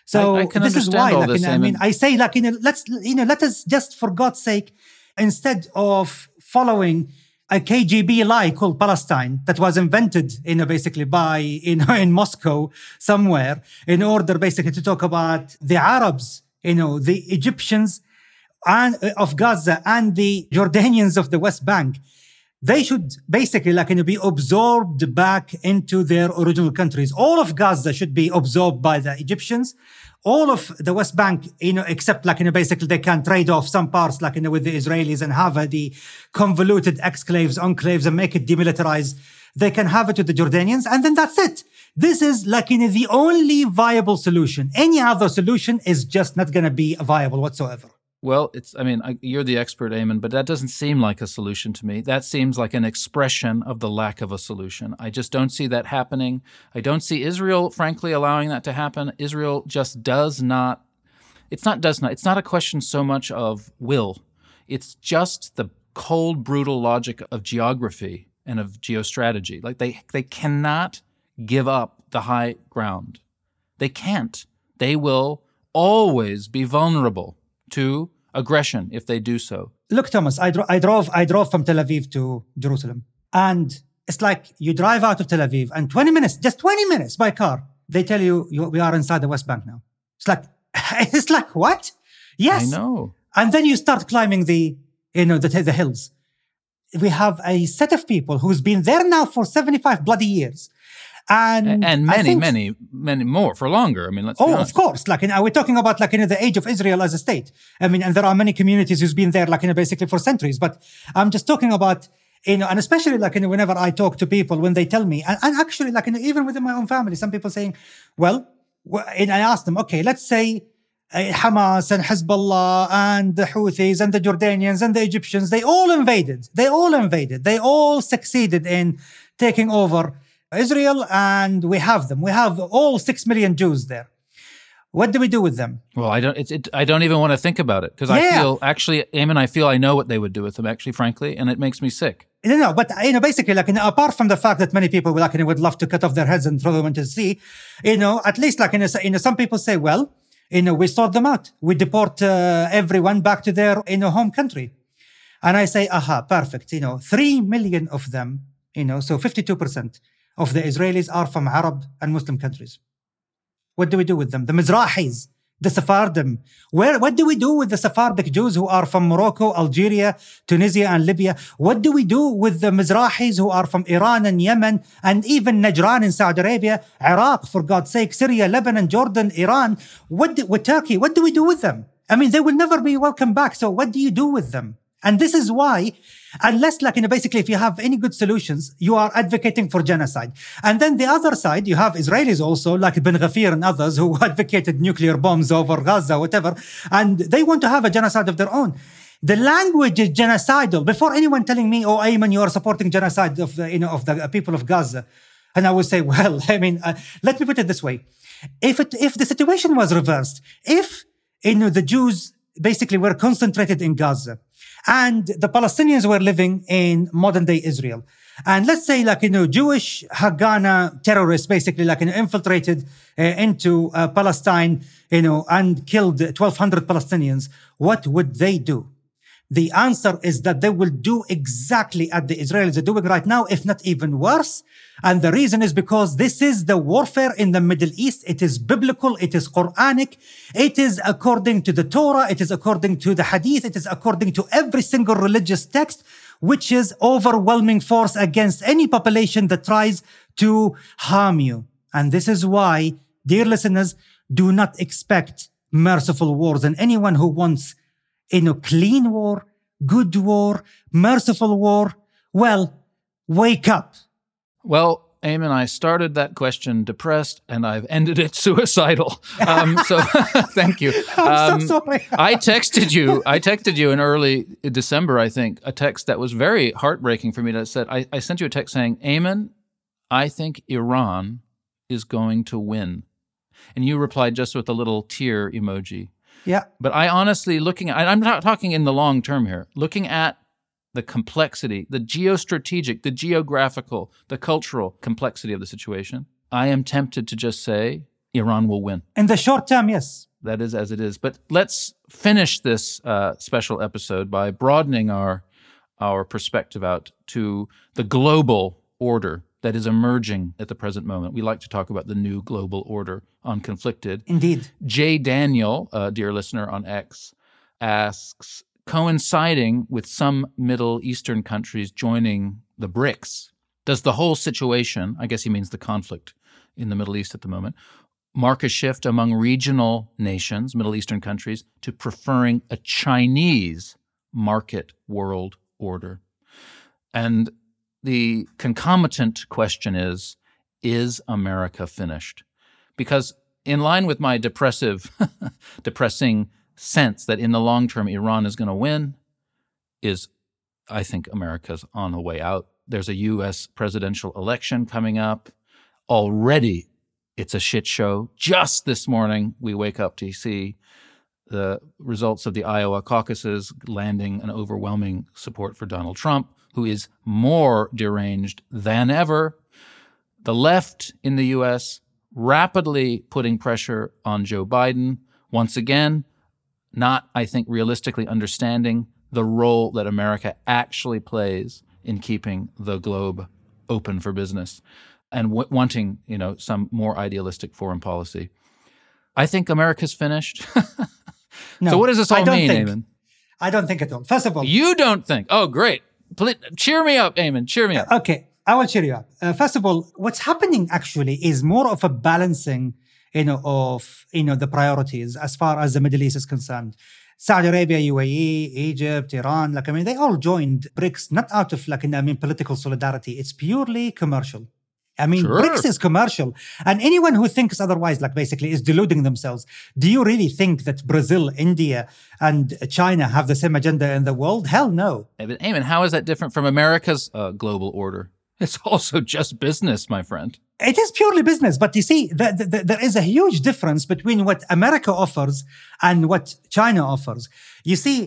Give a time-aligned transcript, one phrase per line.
[0.06, 2.56] So I, I this is why, like, this, I mean, I say, like, you know,
[2.60, 4.74] let's, you know, let us just, for God's sake,
[5.16, 7.12] instead of following
[7.50, 12.12] a KGB lie called Palestine that was invented, you know, basically by, you know, in
[12.12, 18.00] Moscow somewhere in order basically to talk about the Arabs, you know, the Egyptians
[18.66, 21.98] and uh, of Gaza and the Jordanians of the West Bank
[22.62, 27.12] they should basically like you know, be absorbed back into their original countries.
[27.12, 29.74] All of Gaza should be absorbed by the Egyptians.
[30.22, 33.48] All of the West Bank, you know, except like you know, basically they can trade
[33.48, 35.94] off some parts like you know with the Israelis and have uh, the
[36.32, 39.18] convoluted exclaves, enclaves, and make it demilitarized.
[39.56, 41.64] They can have it to the Jordanians, and then that's it.
[41.96, 44.70] This is like you know, the only viable solution.
[44.74, 47.88] Any other solution is just not going to be viable whatsoever.
[48.22, 51.26] Well, it's, I mean, I, you're the expert, Aimen, but that doesn't seem like a
[51.26, 52.02] solution to me.
[52.02, 54.94] That seems like an expression of the lack of a solution.
[54.98, 56.42] I just don't see that happening.
[56.74, 59.12] I don't see Israel, frankly, allowing that to happen.
[59.16, 60.84] Israel just does not,
[61.50, 64.18] it's not, does not, it's not a question so much of will.
[64.68, 69.64] It's just the cold, brutal logic of geography and of geostrategy.
[69.64, 71.00] Like they, they cannot
[71.46, 73.20] give up the high ground.
[73.78, 74.44] They can't.
[74.76, 75.42] They will
[75.72, 77.38] always be vulnerable
[77.72, 79.72] to aggression if they do so.
[79.90, 84.22] Look, Thomas, I, dro- I drove I drove from Tel Aviv to Jerusalem, and it's
[84.22, 87.64] like you drive out of Tel Aviv, and 20 minutes, just 20 minutes by car,
[87.88, 89.82] they tell you, you we are inside the West Bank now.
[90.16, 90.44] It's like
[91.14, 91.92] it's like what?
[92.38, 92.72] Yes.
[92.72, 93.14] I know.
[93.36, 94.76] And then you start climbing the,
[95.14, 96.10] you know, the, the hills.
[97.00, 100.70] We have a set of people who's been there now for 75 bloody years.
[101.30, 104.08] And, and many, think- many, many more for longer.
[104.08, 105.06] I mean, let's Oh, of course.
[105.06, 107.18] Like, you know, we're talking about like, you know, the age of Israel as a
[107.18, 107.52] state.
[107.80, 110.18] I mean, and there are many communities who's been there, like, you know, basically for
[110.18, 110.58] centuries.
[110.58, 110.82] But
[111.14, 112.08] I'm just talking about,
[112.44, 115.04] you know, and especially like, you know, whenever I talk to people, when they tell
[115.04, 117.76] me, and, and actually, like, you know, even within my own family, some people saying,
[118.16, 118.48] well,
[119.16, 120.64] and I ask them, okay, let's say
[121.12, 125.90] uh, Hamas and Hezbollah and the Houthis and the Jordanians and the Egyptians, they all
[125.90, 126.48] invaded.
[126.54, 127.44] They all invaded.
[127.44, 128.98] They all succeeded in
[129.38, 130.18] taking over
[130.56, 132.20] Israel, and we have them.
[132.20, 134.08] We have all six million Jews there.
[134.92, 135.82] What do we do with them?
[135.94, 136.36] Well, I don't.
[136.36, 136.50] It's.
[136.50, 139.46] It, I don't even want to think about it because I feel actually, Aimen, I
[139.46, 140.66] feel I know what they would do with them.
[140.66, 142.28] Actually, frankly, and it makes me sick.
[142.44, 144.88] No, no, but you know, basically, like, you know, apart from the fact that many
[144.88, 146.86] people would, like, you know, would love to cut off their heads and throw them
[146.86, 147.38] into the sea,
[147.84, 150.12] you know, at least, like, you know, you know, some people say, well,
[150.50, 151.52] you know, we sort them out.
[151.60, 154.72] We deport uh, everyone back to their, you know, home country.
[155.42, 156.72] And I say, aha, perfect.
[156.72, 160.00] You know, three million of them, you know, so 52%
[160.40, 162.78] of the Israelis are from Arab and Muslim countries.
[163.76, 164.46] What do we do with them?
[164.46, 165.28] The Mizrahis,
[165.60, 166.30] the Sephardim.
[166.70, 170.16] Where, what do we do with the Sephardic Jews who are from Morocco, Algeria,
[170.46, 171.36] Tunisia, and Libya?
[171.58, 175.60] What do we do with the Mizrahis who are from Iran and Yemen, and even
[175.60, 179.76] Najran in Saudi Arabia, Iraq, for God's sake, Syria, Lebanon, Jordan, Iran?
[180.08, 180.96] What do, with Turkey?
[180.96, 181.84] What do we do with them?
[182.08, 183.54] I mean, they will never be welcome back.
[183.54, 184.78] So what do you do with them?
[185.02, 185.92] And this is why,
[186.42, 189.82] unless, like, you know, basically, if you have any good solutions, you are advocating for
[189.82, 190.32] genocide.
[190.62, 194.18] And then the other side, you have Israelis also, like Ben Ghafir and others, who
[194.22, 196.54] advocated nuclear bombs over Gaza, whatever,
[196.90, 198.74] and they want to have a genocide of their own.
[199.22, 200.84] The language is genocidal.
[200.84, 204.04] Before anyone telling me, "Oh, Aimen, you are supporting genocide of the, you know, of
[204.06, 205.04] the people of Gaza,"
[205.54, 208.06] and I would say, "Well, I mean, uh, let me put it this way:
[208.62, 211.04] if it, if the situation was reversed, if
[211.42, 214.38] you know the Jews basically were concentrated in Gaza,
[214.86, 218.04] and the Palestinians were living in modern day Israel.
[218.46, 222.86] And let's say, like, you know, Jewish Haganah terrorists basically, like, you know, infiltrated
[223.18, 227.48] uh, into uh, Palestine, you know, and killed 1,200 Palestinians.
[227.76, 228.88] What would they do?
[229.52, 233.46] The answer is that they will do exactly as the Israelis are doing right now,
[233.46, 234.62] if not even worse.
[235.02, 238.22] And the reason is because this is the warfare in the Middle East.
[238.28, 239.16] It is biblical.
[239.16, 240.18] It is Quranic.
[240.54, 242.30] It is according to the Torah.
[242.30, 243.64] It is according to the Hadith.
[243.64, 246.04] It is according to every single religious text,
[246.38, 250.04] which is overwhelming force against any population that tries
[250.36, 251.66] to harm you.
[251.92, 252.94] And this is why,
[253.26, 253.96] dear listeners,
[254.32, 256.62] do not expect merciful wars.
[256.62, 257.74] And anyone who wants
[258.30, 259.46] in a clean war,
[259.86, 260.62] good war,
[260.92, 261.94] merciful war,
[262.32, 262.72] well,
[263.28, 263.94] wake up.
[264.62, 269.22] Well, Aimen, I started that question depressed, and I've ended it suicidal.
[269.46, 270.00] Um, so,
[270.54, 270.92] thank you.
[271.16, 272.06] I'm Um, so sorry.
[272.12, 273.22] I texted you.
[273.26, 277.42] I texted you in early December, I think, a text that was very heartbreaking for
[277.42, 277.52] me.
[277.52, 279.50] That said, I, I sent you a text saying, "Aimen,
[280.10, 281.40] I think Iran
[281.90, 283.02] is going to win,"
[283.76, 286.08] and you replied just with a little tear emoji.
[286.44, 286.64] Yeah.
[286.80, 289.66] But I honestly, looking, at, I'm not talking in the long term here.
[289.74, 290.38] Looking at
[290.94, 297.28] the complexity, the geostrategic, the geographical, the cultural complexity of the situation, I am tempted
[297.28, 298.02] to just say
[298.34, 299.02] Iran will win.
[299.16, 300.26] In the short term, yes.
[300.42, 301.18] That is as it is.
[301.18, 305.44] But let's finish this uh, special episode by broadening our
[306.00, 311.34] our perspective out to the global order that is emerging at the present moment.
[311.34, 314.22] We like to talk about the new global order on conflicted.
[314.26, 314.68] Indeed.
[314.84, 317.34] Jay Daniel, a dear listener on X,
[317.80, 323.50] asks, coinciding with some Middle Eastern countries joining the BRICS,
[323.84, 326.34] does the whole situation, I guess he means the conflict
[326.76, 327.76] in the Middle East at the moment,
[328.34, 333.96] mark a shift among regional nations, Middle Eastern countries, to preferring a Chinese
[334.32, 336.20] market world order?
[337.12, 337.50] And
[338.02, 340.36] the concomitant question is
[340.82, 342.44] Is America finished?
[342.96, 343.34] Because,
[343.64, 345.10] in line with my depressive,
[345.82, 349.14] depressing sense that in the long term Iran is going to win,
[350.02, 350.28] is
[350.88, 352.66] I think America's on the way out.
[352.88, 353.66] There's a U.S.
[353.66, 355.50] presidential election coming up.
[356.08, 356.88] Already,
[357.36, 358.30] it's a shit show.
[358.36, 360.76] Just this morning, we wake up to see
[361.46, 367.08] the results of the Iowa caucuses landing an overwhelming support for Donald Trump, who is
[367.24, 369.58] more deranged than ever.
[370.42, 372.00] The left in the U.S.
[372.34, 375.18] rapidly putting pressure on Joe Biden.
[375.50, 376.24] Once again,
[376.92, 383.46] not, I think, realistically understanding the role that America actually plays in keeping the globe
[383.88, 384.80] open for business
[385.30, 388.50] and w- wanting, you know, some more idealistic foreign policy.
[389.36, 390.66] I think America's finished.
[391.80, 392.88] No, so what does this all I don't mean, think.
[392.88, 393.04] Aimen?
[393.60, 394.22] I don't think at all.
[394.24, 395.46] First of all, You don't think?
[395.50, 396.02] Oh, great.
[396.36, 397.66] Please, cheer me up, Aimen.
[397.66, 398.10] Cheer me up.
[398.10, 399.28] Okay, I will cheer you up.
[399.42, 402.94] Uh, first of all, what's happening actually is more of a balancing,
[403.34, 406.96] you know, of you know the priorities as far as the Middle East is concerned.
[407.36, 411.88] Saudi Arabia, UAE, Egypt, Iran, like I mean, they all joined BRICS not out of
[411.88, 413.32] like I mean political solidarity.
[413.32, 414.68] It's purely commercial.
[415.24, 415.60] I mean, Sure.
[415.62, 416.48] BRICS is commercial,
[416.88, 419.66] and anyone who thinks otherwise, like basically, is deluding themselves.
[420.02, 422.08] Do you really think that Brazil, India,
[422.40, 422.62] and
[422.98, 424.66] China have the same agenda in the world?
[424.66, 425.28] Hell no.
[425.38, 428.30] But Aimen, how is that different from America's uh, global order?
[428.58, 430.58] It's also just business, my friend.
[430.92, 434.06] It is purely business, but you see, the, the, the- there is a huge difference
[434.06, 435.64] between what America offers
[436.00, 437.48] and what China offers.
[437.84, 438.18] You see,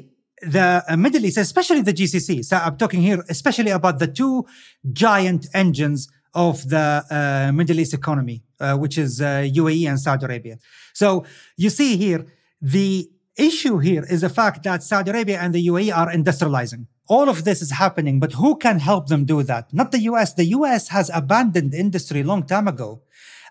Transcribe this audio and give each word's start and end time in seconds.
the 0.58 0.84
uh, 0.90 0.98
Middle 0.98 1.24
East, 1.26 1.38
especially 1.38 1.82
the 1.82 1.94
GCC, 1.94 2.44
so 2.46 2.58
I'm 2.58 2.78
talking 2.78 3.02
here 3.02 3.24
especially 3.30 3.72
about 3.72 3.98
the 4.00 4.08
two 4.08 4.46
giant 4.92 5.48
engines 5.54 6.10
of 6.34 6.68
the 6.70 7.04
uh, 7.10 7.52
Middle 7.54 7.80
East 7.80 7.94
economy, 7.94 8.44
uh, 8.60 8.76
which 8.76 8.98
is 8.98 9.22
uh, 9.22 9.48
UAE 9.62 9.88
and 9.88 10.00
Saudi 10.00 10.26
Arabia. 10.26 10.58
So 10.94 11.26
you 11.58 11.70
see 11.70 11.98
here, 11.98 12.26
the 12.62 13.10
issue 13.38 13.80
here 13.80 14.06
is 14.10 14.22
the 14.22 14.30
fact 14.30 14.64
that 14.64 14.84
Saudi 14.84 15.12
Arabia 15.12 15.40
and 15.40 15.54
the 15.54 15.68
UAE 15.68 15.96
are 15.96 16.12
industrializing. 16.12 16.88
All 17.08 17.30
of 17.30 17.44
this 17.44 17.62
is 17.62 17.72
happening, 17.72 18.20
but 18.20 18.34
who 18.34 18.56
can 18.56 18.80
help 18.80 19.08
them 19.08 19.26
do 19.26 19.44
that? 19.44 19.74
Not 19.74 19.92
the 19.92 20.00
US. 20.12 20.34
The 20.34 20.46
US 20.46 20.90
has 20.90 21.12
abandoned 21.14 21.74
industry 21.74 22.24
long 22.24 22.44
time 22.44 22.68
ago. 22.68 23.02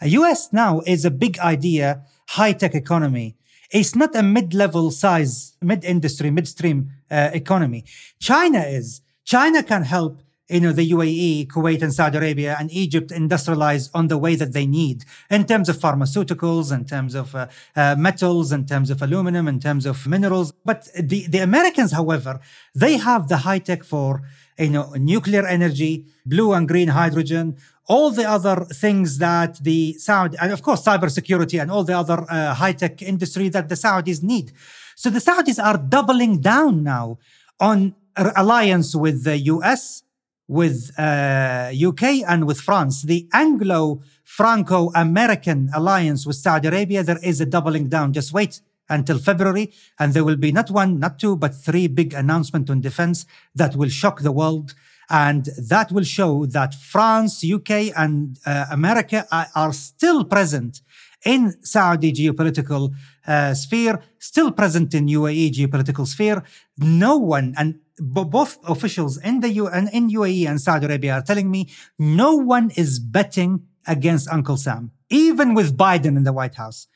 A 0.01 0.09
US 0.09 0.53
now 0.53 0.81
is 0.87 1.05
a 1.05 1.11
big 1.11 1.39
idea, 1.39 2.03
high 2.29 2.53
tech 2.53 2.75
economy. 2.75 3.37
It's 3.71 3.95
not 3.95 4.15
a 4.15 4.23
mid 4.23 4.55
level 4.55 4.91
size, 4.91 5.55
mid 5.61 5.85
industry, 5.85 6.31
midstream 6.31 6.91
uh, 7.11 7.31
economy. 7.33 7.85
China 8.21 8.61
is. 8.61 9.03
China 9.25 9.63
can 9.63 9.83
help 9.83 10.23
you 10.53 10.61
know, 10.61 10.73
the 10.73 10.91
UAE, 10.91 11.49
Kuwait, 11.49 11.83
and 11.83 11.93
Saudi 11.95 12.19
Arabia 12.19 12.57
and 12.59 12.71
Egypt 12.71 13.11
industrialize 13.11 13.89
on 13.95 14.09
the 14.09 14.19
way 14.19 14.35
that 14.37 14.53
they 14.53 14.67
need 14.67 15.05
in 15.31 15.45
terms 15.47 15.69
of 15.69 15.77
pharmaceuticals, 15.77 16.73
in 16.73 16.85
terms 16.85 17.15
of 17.15 17.35
uh, 17.35 17.47
uh, 17.75 17.97
metals, 17.99 18.53
in 18.53 18.67
terms 18.67 18.91
of 18.91 19.01
aluminum, 19.01 19.49
in 19.49 19.59
terms 19.59 19.87
of 19.87 20.07
minerals. 20.07 20.53
But 20.65 20.89
the, 20.95 21.27
the 21.27 21.39
Americans, 21.39 21.93
however, 21.93 22.41
they 22.75 22.99
have 22.99 23.29
the 23.29 23.39
high 23.39 23.61
tech 23.61 23.83
for, 23.83 24.23
you 24.59 24.71
know, 24.71 24.93
nuclear 24.95 25.47
energy, 25.47 26.07
blue 26.27 26.53
and 26.53 26.69
green 26.69 26.89
hydrogen, 26.89 27.57
all 27.87 28.11
the 28.11 28.29
other 28.29 28.67
things 28.67 29.19
that 29.19 29.57
the 29.63 29.95
Saudi, 29.95 30.37
and 30.41 30.53
of 30.53 30.63
course, 30.63 30.85
cybersecurity 30.85 31.61
and 31.61 31.71
all 31.71 31.85
the 31.85 31.97
other 31.97 32.25
uh, 32.29 32.55
high 32.55 32.73
tech 32.73 33.03
industry 33.03 33.49
that 33.49 33.69
the 33.69 33.75
Saudis 33.75 34.23
need. 34.23 34.53
So 34.97 35.11
the 35.11 35.19
Saudis 35.19 35.63
are 35.63 35.79
doubling 35.79 36.41
down 36.41 36.83
now 36.83 37.19
on 37.59 37.95
alliance 38.17 38.95
with 38.95 39.25
the 39.25 39.39
US, 39.39 40.03
with 40.49 40.91
uh, 40.99 41.71
UK 41.73 42.29
and 42.29 42.47
with 42.47 42.61
France. 42.61 43.03
The 43.03 43.29
Anglo-Franco-American 43.33 45.71
alliance 45.75 46.27
with 46.27 46.37
Saudi 46.37 46.69
Arabia, 46.69 47.03
there 47.03 47.19
is 47.23 47.41
a 47.41 47.47
doubling 47.47 47.89
down. 47.89 48.13
Just 48.13 48.33
wait 48.33 48.61
until 48.89 49.19
February, 49.19 49.73
and 49.99 50.13
there 50.13 50.25
will 50.25 50.37
be 50.37 50.53
not 50.53 50.71
one, 50.71 50.99
not 50.99 51.19
two, 51.19 51.37
but 51.37 51.55
three 51.55 51.87
big 51.87 52.15
announcements 52.15 52.71
on 52.71 52.81
defense 52.81 53.25
that 53.55 53.77
will 53.77 53.89
shock 53.89 54.21
the 54.21 54.33
world. 54.33 54.75
And 55.09 55.49
that 55.69 55.93
will 55.93 56.05
show 56.05 56.47
that 56.47 56.75
France, 56.75 57.45
UK, 57.45 57.97
and 57.97 58.39
uh, 58.47 58.67
America 58.71 59.27
are, 59.31 59.49
are 59.55 59.73
still 59.73 60.25
present 60.25 60.81
in 61.25 61.63
Saudi 61.65 62.13
geopolitical 62.13 62.95
uh, 63.27 63.55
sphere, 63.55 64.01
still 64.19 64.51
present 64.53 64.95
in 64.95 65.07
UAE 65.07 65.53
geopolitical 65.53 66.07
sphere. 66.07 66.43
No 66.79 67.17
one, 67.17 67.55
and 67.57 67.79
both 67.99 68.59
officials 68.67 69.19
in 69.19 69.41
the 69.41 69.51
U- 69.51 69.69
and 69.69 69.89
in 69.93 70.09
UAE 70.11 70.49
and 70.49 70.61
Saudi 70.61 70.87
Arabia 70.87 71.15
are 71.15 71.23
telling 71.23 71.51
me 71.51 71.69
no 71.99 72.35
one 72.35 72.71
is 72.77 72.99
betting 72.99 73.63
against 73.87 74.29
Uncle 74.29 74.57
Sam, 74.57 74.91
even 75.11 75.55
with 75.55 75.77
Biden 75.77 76.17
in 76.17 76.25
the 76.25 76.33
White 76.33 76.57
House, 76.57 76.87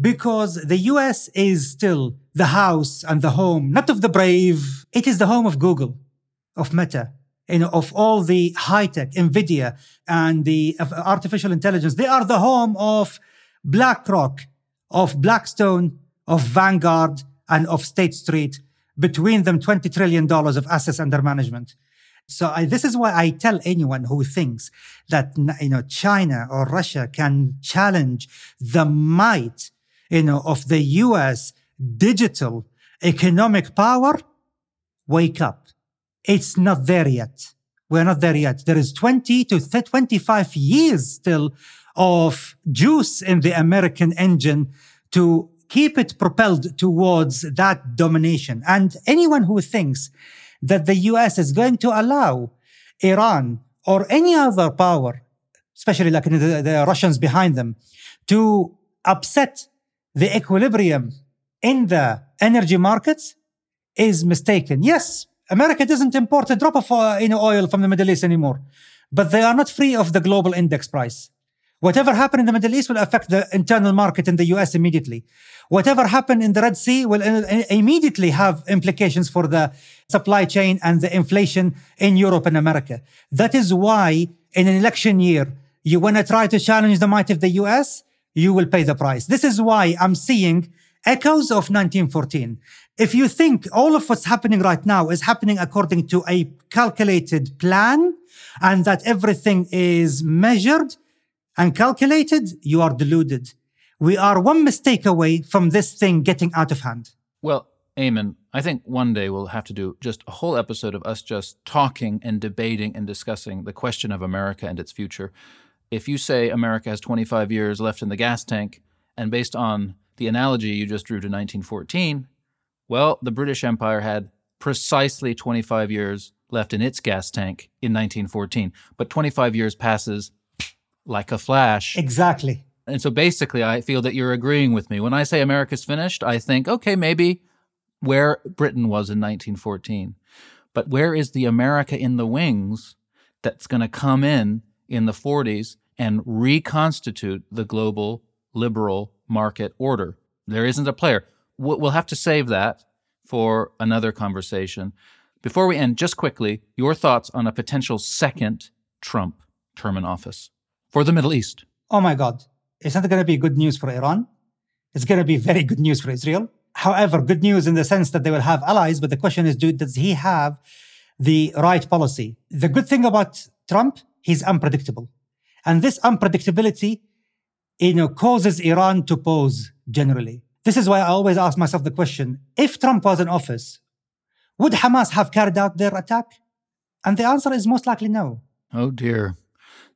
because 0.00 0.54
the 0.56 0.76
US 0.92 1.28
is 1.34 1.70
still 1.70 2.16
the 2.34 2.46
house 2.46 3.04
and 3.04 3.22
the 3.22 3.30
home, 3.30 3.72
not 3.72 3.90
of 3.90 4.00
the 4.00 4.08
brave. 4.08 4.84
It 4.92 5.06
is 5.06 5.18
the 5.18 5.26
home 5.26 5.46
of 5.46 5.58
Google, 5.58 5.98
of 6.56 6.72
Meta, 6.72 7.12
you 7.48 7.60
know, 7.60 7.70
of 7.72 7.92
all 7.92 8.22
the 8.22 8.54
high 8.56 8.86
tech, 8.86 9.12
Nvidia, 9.12 9.76
and 10.08 10.44
the 10.44 10.76
artificial 10.80 11.52
intelligence. 11.52 11.94
They 11.94 12.06
are 12.06 12.24
the 12.24 12.38
home 12.38 12.76
of 12.76 13.20
BlackRock, 13.64 14.46
of 14.92 15.20
Blackstone, 15.20 15.98
of 16.26 16.42
Vanguard, 16.42 17.22
and 17.48 17.66
of 17.66 17.84
State 17.84 18.14
Street. 18.14 18.60
Between 18.98 19.42
them, 19.42 19.58
$20 19.58 19.92
trillion 19.92 20.30
of 20.30 20.66
assets 20.66 21.00
under 21.00 21.22
management. 21.22 21.74
So 22.28 22.52
I, 22.54 22.64
this 22.64 22.84
is 22.84 22.96
why 22.96 23.12
I 23.14 23.30
tell 23.30 23.58
anyone 23.64 24.04
who 24.04 24.22
thinks 24.24 24.70
that 25.08 25.32
you 25.60 25.68
know 25.68 25.82
China 25.82 26.46
or 26.50 26.64
Russia 26.66 27.08
can 27.12 27.56
challenge 27.60 28.28
the 28.60 28.84
might 28.84 29.70
you 30.08 30.22
know 30.22 30.40
of 30.44 30.68
the 30.68 30.78
U.S. 30.78 31.52
digital 31.96 32.66
economic 33.02 33.74
power, 33.74 34.18
wake 35.06 35.40
up. 35.40 35.66
It's 36.24 36.56
not 36.56 36.86
there 36.86 37.08
yet. 37.08 37.54
We're 37.90 38.04
not 38.04 38.20
there 38.20 38.36
yet. 38.36 38.64
There 38.64 38.78
is 38.78 38.92
20 38.92 39.44
to 39.46 39.82
25 39.82 40.56
years 40.56 41.12
still 41.12 41.52
of 41.96 42.56
juice 42.70 43.22
in 43.22 43.40
the 43.40 43.52
American 43.52 44.12
engine 44.14 44.72
to 45.10 45.50
keep 45.68 45.96
it 45.96 46.18
propelled 46.18 46.78
towards 46.78 47.42
that 47.42 47.96
domination. 47.96 48.62
And 48.66 48.94
anyone 49.06 49.44
who 49.44 49.60
thinks 49.60 50.10
that 50.60 50.86
the 50.86 50.96
US 51.12 51.38
is 51.38 51.52
going 51.52 51.78
to 51.78 51.88
allow 51.88 52.52
Iran 53.00 53.60
or 53.86 54.06
any 54.10 54.34
other 54.34 54.70
power, 54.70 55.22
especially 55.76 56.10
like 56.10 56.24
the, 56.24 56.62
the 56.62 56.84
Russians 56.86 57.18
behind 57.18 57.56
them, 57.56 57.76
to 58.26 58.76
upset 59.04 59.68
the 60.14 60.34
equilibrium 60.36 61.12
in 61.62 61.86
the 61.86 62.22
energy 62.40 62.76
markets 62.76 63.34
is 63.96 64.24
mistaken. 64.24 64.82
Yes, 64.82 65.26
America 65.50 65.84
doesn't 65.84 66.14
import 66.14 66.50
a 66.50 66.56
drop 66.56 66.76
of 66.76 66.90
uh, 66.90 67.18
you 67.20 67.28
know, 67.28 67.40
oil 67.40 67.66
from 67.66 67.82
the 67.82 67.88
Middle 67.88 68.10
East 68.10 68.24
anymore, 68.24 68.60
but 69.10 69.30
they 69.30 69.42
are 69.42 69.54
not 69.54 69.68
free 69.68 69.94
of 69.96 70.12
the 70.12 70.20
global 70.20 70.52
index 70.52 70.86
price. 70.86 71.30
Whatever 71.82 72.14
happened 72.14 72.42
in 72.42 72.46
the 72.46 72.52
Middle 72.52 72.74
East 72.76 72.88
will 72.88 73.02
affect 73.06 73.28
the 73.28 73.48
internal 73.52 73.92
market 73.92 74.28
in 74.28 74.36
the 74.36 74.44
US 74.54 74.76
immediately. 74.76 75.24
Whatever 75.68 76.06
happened 76.06 76.40
in 76.40 76.52
the 76.52 76.62
Red 76.62 76.76
Sea 76.76 77.04
will 77.06 77.20
uh, 77.20 77.64
immediately 77.70 78.30
have 78.30 78.62
implications 78.68 79.28
for 79.28 79.48
the 79.48 79.72
supply 80.08 80.44
chain 80.44 80.78
and 80.84 81.00
the 81.00 81.12
inflation 81.12 81.74
in 81.98 82.16
Europe 82.16 82.46
and 82.46 82.56
America. 82.56 83.02
That 83.32 83.52
is 83.52 83.74
why 83.74 84.28
in 84.52 84.68
an 84.68 84.76
election 84.76 85.18
year, 85.18 85.52
you 85.82 85.98
want 85.98 86.18
to 86.18 86.22
try 86.22 86.46
to 86.46 86.58
challenge 86.60 87.00
the 87.00 87.08
might 87.08 87.30
of 87.30 87.40
the 87.40 87.48
US, 87.62 88.04
you 88.32 88.54
will 88.54 88.66
pay 88.66 88.84
the 88.84 88.94
price. 88.94 89.26
This 89.26 89.42
is 89.42 89.60
why 89.60 89.96
I'm 90.00 90.14
seeing 90.14 90.72
echoes 91.04 91.50
of 91.50 91.68
1914. 91.68 92.60
If 92.96 93.12
you 93.12 93.26
think 93.26 93.66
all 93.72 93.96
of 93.96 94.08
what's 94.08 94.26
happening 94.26 94.60
right 94.60 94.86
now 94.86 95.08
is 95.08 95.22
happening 95.22 95.58
according 95.58 96.06
to 96.12 96.22
a 96.28 96.48
calculated 96.70 97.58
plan 97.58 98.14
and 98.60 98.84
that 98.84 99.02
everything 99.04 99.66
is 99.72 100.22
measured 100.22 100.94
and 101.56 101.76
calculated, 101.76 102.50
you 102.62 102.80
are 102.82 102.94
deluded. 102.94 103.52
We 104.00 104.16
are 104.16 104.40
one 104.40 104.64
mistake 104.64 105.06
away 105.06 105.42
from 105.42 105.70
this 105.70 105.94
thing 105.94 106.22
getting 106.22 106.52
out 106.54 106.72
of 106.72 106.80
hand. 106.80 107.10
Well, 107.40 107.68
Aimen, 107.96 108.36
I 108.52 108.62
think 108.62 108.82
one 108.84 109.12
day 109.12 109.28
we'll 109.28 109.46
have 109.46 109.64
to 109.64 109.72
do 109.72 109.96
just 110.00 110.24
a 110.26 110.32
whole 110.32 110.56
episode 110.56 110.94
of 110.94 111.02
us 111.04 111.22
just 111.22 111.62
talking 111.64 112.20
and 112.22 112.40
debating 112.40 112.96
and 112.96 113.06
discussing 113.06 113.64
the 113.64 113.72
question 113.72 114.10
of 114.10 114.22
America 114.22 114.66
and 114.66 114.80
its 114.80 114.92
future. 114.92 115.32
If 115.90 116.08
you 116.08 116.16
say 116.16 116.48
America 116.48 116.88
has 116.88 117.00
25 117.00 117.52
years 117.52 117.80
left 117.80 118.00
in 118.00 118.08
the 118.08 118.16
gas 118.16 118.44
tank, 118.44 118.82
and 119.16 119.30
based 119.30 119.54
on 119.54 119.94
the 120.16 120.26
analogy 120.26 120.68
you 120.68 120.86
just 120.86 121.04
drew 121.04 121.18
to 121.18 121.28
1914, 121.28 122.28
well, 122.88 123.18
the 123.22 123.30
British 123.30 123.62
Empire 123.62 124.00
had 124.00 124.30
precisely 124.58 125.34
25 125.34 125.90
years 125.90 126.32
left 126.50 126.72
in 126.72 126.80
its 126.80 127.00
gas 127.00 127.30
tank 127.30 127.70
in 127.82 127.92
1914. 127.92 128.72
But 128.96 129.10
25 129.10 129.54
years 129.54 129.74
passes 129.74 130.30
like 131.06 131.32
a 131.32 131.38
flash. 131.38 131.96
Exactly. 131.96 132.64
And 132.86 133.00
so 133.00 133.10
basically, 133.10 133.62
I 133.62 133.80
feel 133.80 134.02
that 134.02 134.14
you're 134.14 134.32
agreeing 134.32 134.72
with 134.72 134.90
me. 134.90 135.00
When 135.00 135.14
I 135.14 135.22
say 135.22 135.40
America's 135.40 135.84
finished, 135.84 136.22
I 136.22 136.38
think, 136.38 136.66
okay, 136.66 136.96
maybe 136.96 137.42
where 138.00 138.40
Britain 138.44 138.88
was 138.88 139.08
in 139.08 139.20
1914. 139.20 140.16
But 140.74 140.88
where 140.88 141.14
is 141.14 141.30
the 141.30 141.44
America 141.44 141.96
in 141.96 142.16
the 142.16 142.26
wings 142.26 142.96
that's 143.42 143.66
going 143.66 143.82
to 143.82 143.88
come 143.88 144.24
in 144.24 144.62
in 144.88 145.06
the 145.06 145.12
40s 145.12 145.76
and 145.98 146.22
reconstitute 146.24 147.44
the 147.52 147.64
global 147.64 148.24
liberal 148.52 149.12
market 149.28 149.74
order? 149.78 150.18
There 150.46 150.66
isn't 150.66 150.88
a 150.88 150.92
player. 150.92 151.26
we'll 151.58 151.90
have 151.90 152.06
to 152.06 152.16
save 152.16 152.48
that 152.48 152.84
for 153.24 153.72
another 153.78 154.10
conversation. 154.10 154.92
Before 155.42 155.66
we 155.66 155.76
end, 155.76 155.98
just 155.98 156.16
quickly, 156.16 156.62
your 156.76 156.94
thoughts 156.94 157.30
on 157.30 157.46
a 157.46 157.52
potential 157.52 157.98
second 157.98 158.70
Trump 159.00 159.40
term 159.76 159.96
in 159.96 160.04
office 160.04 160.50
for 160.92 161.02
the 161.04 161.12
Middle 161.12 161.32
East. 161.32 161.64
Oh 161.90 162.00
my 162.00 162.14
God. 162.14 162.44
It's 162.80 162.94
not 162.94 163.08
going 163.08 163.20
to 163.20 163.24
be 163.24 163.36
good 163.36 163.56
news 163.56 163.76
for 163.76 163.88
Iran. 163.90 164.26
It's 164.94 165.04
going 165.04 165.18
to 165.18 165.24
be 165.24 165.38
very 165.38 165.64
good 165.64 165.80
news 165.80 166.00
for 166.00 166.10
Israel. 166.10 166.48
However, 166.74 167.22
good 167.22 167.42
news 167.42 167.66
in 167.66 167.74
the 167.74 167.84
sense 167.84 168.10
that 168.10 168.24
they 168.24 168.30
will 168.30 168.40
have 168.40 168.62
allies, 168.62 169.00
but 169.00 169.10
the 169.10 169.16
question 169.16 169.46
is, 169.46 169.56
do, 169.56 169.72
does 169.72 169.94
he 169.94 170.12
have 170.12 170.60
the 171.18 171.52
right 171.56 171.88
policy? 171.88 172.36
The 172.50 172.68
good 172.68 172.88
thing 172.88 173.04
about 173.04 173.48
Trump, 173.68 173.98
he's 174.20 174.42
unpredictable. 174.42 175.08
And 175.64 175.80
this 175.80 175.98
unpredictability, 176.00 177.00
you 177.78 177.94
know, 177.94 178.08
causes 178.08 178.60
Iran 178.60 179.04
to 179.06 179.16
pause 179.16 179.72
generally. 179.90 180.42
This 180.64 180.76
is 180.76 180.88
why 180.88 181.00
I 181.00 181.08
always 181.08 181.36
ask 181.36 181.56
myself 181.58 181.84
the 181.84 181.90
question, 181.90 182.40
if 182.56 182.78
Trump 182.78 183.04
was 183.04 183.20
in 183.20 183.28
office, 183.28 183.78
would 184.58 184.74
Hamas 184.74 185.10
have 185.10 185.30
carried 185.30 185.58
out 185.58 185.76
their 185.76 185.94
attack? 185.94 186.26
And 187.04 187.16
the 187.16 187.24
answer 187.24 187.52
is 187.52 187.66
most 187.66 187.86
likely 187.86 188.08
no. 188.08 188.42
Oh 188.72 188.90
dear. 188.90 189.36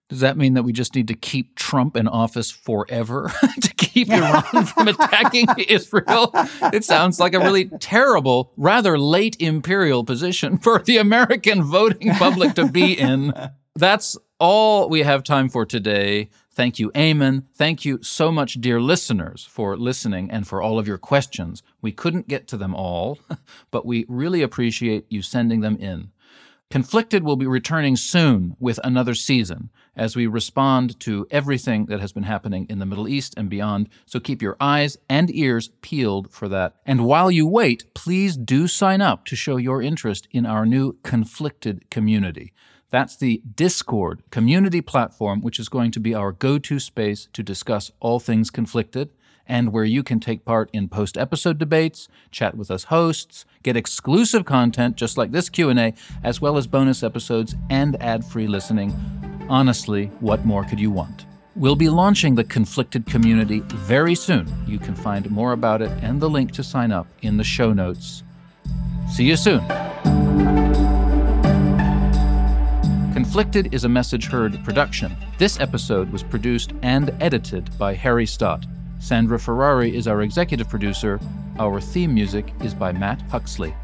Does 0.09 0.21
that 0.21 0.37
mean 0.37 0.55
that 0.55 0.63
we 0.63 0.73
just 0.73 0.95
need 0.95 1.09
to 1.09 1.15
keep 1.15 1.57
Trump 1.57 1.97
in 1.97 2.07
office 2.07 2.51
forever 2.51 3.33
to 3.61 3.75
keep 3.75 4.09
Iran 4.09 4.43
from 4.67 4.89
attacking 4.89 5.49
Israel? 5.69 6.31
It 6.73 6.85
sounds 6.85 7.19
like 7.19 7.35
a 7.35 7.41
really 7.41 7.65
terrible, 7.81 8.53
rather 8.57 8.99
late 8.99 9.37
imperial 9.41 10.05
position 10.05 10.59
for 10.59 10.79
the 10.79 10.99
American 10.99 11.65
voting 11.65 12.13
public 12.13 12.55
to 12.55 12.67
be 12.67 12.93
in. 12.93 13.33
That's 13.75 14.17
all 14.39 14.89
we 14.89 15.03
have 15.03 15.25
time 15.25 15.49
for 15.49 15.67
today. 15.67 16.31
Thank 16.53 16.79
you, 16.79 16.91
Aimen. 16.95 17.47
Thank 17.55 17.85
you 17.85 17.99
so 18.03 18.33
much, 18.33 18.61
dear 18.61 18.81
listeners, 18.81 19.45
for 19.45 19.77
listening 19.77 20.31
and 20.31 20.47
for 20.47 20.63
all 20.63 20.79
of 20.79 20.89
your 20.89 20.99
questions. 20.99 21.63
We 21.83 21.93
couldn't 21.93 22.29
get 22.29 22.49
to 22.49 22.57
them 22.57 22.75
all, 22.75 23.19
but 23.71 23.85
we 23.85 24.07
really 24.09 24.41
appreciate 24.41 25.05
you 25.11 25.21
sending 25.21 25.61
them 25.61 25.77
in. 25.77 26.13
Conflicted 26.71 27.25
will 27.25 27.37
be 27.37 27.47
returning 27.47 27.97
soon 27.97 28.57
with 28.59 28.81
another 28.83 29.15
season 29.15 29.71
as 29.97 30.15
we 30.15 30.27
respond 30.27 31.01
to 31.01 31.27
everything 31.31 31.87
that 31.87 32.01
has 32.01 32.13
been 32.13 32.25
happening 32.25 32.67
in 32.69 32.79
the 32.79 32.87
Middle 32.87 33.09
East 33.09 33.35
and 33.37 33.49
beyond. 33.49 33.89
So 34.05 34.21
keep 34.21 34.43
your 34.43 34.57
eyes 34.61 34.99
and 35.09 35.35
ears 35.35 35.71
peeled 35.81 36.31
for 36.31 36.49
that. 36.49 36.77
And 36.85 37.07
while 37.07 37.31
you 37.31 37.47
wait, 37.47 37.93
please 37.95 38.37
do 38.37 38.69
sign 38.69 39.01
up 39.01 39.25
to 39.27 39.37
show 39.37 39.57
your 39.57 39.81
interest 39.81 40.29
in 40.31 40.45
our 40.45 40.67
new 40.67 40.99
Conflicted 41.03 41.91
community. 41.91 42.53
That's 42.91 43.17
the 43.17 43.43
Discord 43.55 44.23
community 44.31 44.81
platform, 44.81 45.41
which 45.41 45.59
is 45.59 45.69
going 45.69 45.91
to 45.93 46.01
be 46.01 46.15
our 46.15 46.31
go 46.31 46.59
to 46.59 46.79
space 46.79 47.29
to 47.33 47.43
discuss 47.43 47.91
all 48.01 48.21
things 48.21 48.51
conflicted 48.51 49.11
and 49.47 49.73
where 49.73 49.85
you 49.85 50.03
can 50.03 50.21
take 50.21 50.45
part 50.45 50.69
in 50.73 50.89
post-episode 50.89 51.59
debates, 51.59 52.09
chat 52.31 52.57
with 52.57 52.71
us 52.71 52.85
hosts, 52.85 53.45
get 53.63 53.77
exclusive 53.77 54.45
content 54.45 54.97
just 54.97 55.17
like 55.17 55.31
this 55.31 55.49
Q&A, 55.49 55.95
as 56.23 56.41
well 56.41 56.57
as 56.57 56.67
bonus 56.67 57.03
episodes 57.03 57.55
and 57.71 58.01
ad-free 58.03 58.49
listening. 58.49 59.36
Honestly, 59.49 60.07
what 60.19 60.45
more 60.45 60.65
could 60.65 60.81
you 60.81 60.91
want? 60.91 61.25
We'll 61.55 61.77
be 61.77 61.89
launching 61.89 62.35
the 62.35 62.45
Conflicted 62.45 63.07
community 63.07 63.61
very 63.61 64.15
soon. 64.17 64.53
You 64.67 64.79
can 64.79 64.95
find 64.97 65.31
more 65.31 65.53
about 65.53 65.81
it 65.83 65.91
and 66.03 66.21
the 66.21 66.29
link 66.29 66.53
to 66.53 66.65
sign 66.65 66.91
up 66.91 67.07
in 67.23 67.37
the 67.37 67.45
show 67.45 67.73
notes. 67.73 68.25
See 69.13 69.25
you 69.25 69.37
soon. 69.37 69.65
Conflicted 73.13 73.73
is 73.73 73.85
a 73.85 73.89
Message 73.89 74.27
Heard 74.27 74.63
production. 74.65 75.17
This 75.39 75.61
episode 75.61 76.11
was 76.11 76.25
produced 76.25 76.73
and 76.83 77.15
edited 77.21 77.71
by 77.79 77.95
Harry 77.95 78.27
Stott. 78.27 78.67
Sandra 78.99 79.39
Ferrari 79.39 79.97
is 79.97 80.09
our 80.09 80.23
executive 80.23 80.69
producer. 80.69 81.21
Our 81.59 81.81
theme 81.81 82.13
music 82.13 82.53
is 82.63 82.75
by 82.75 82.93
Matt 82.93 83.23
Huxley. 83.31 83.75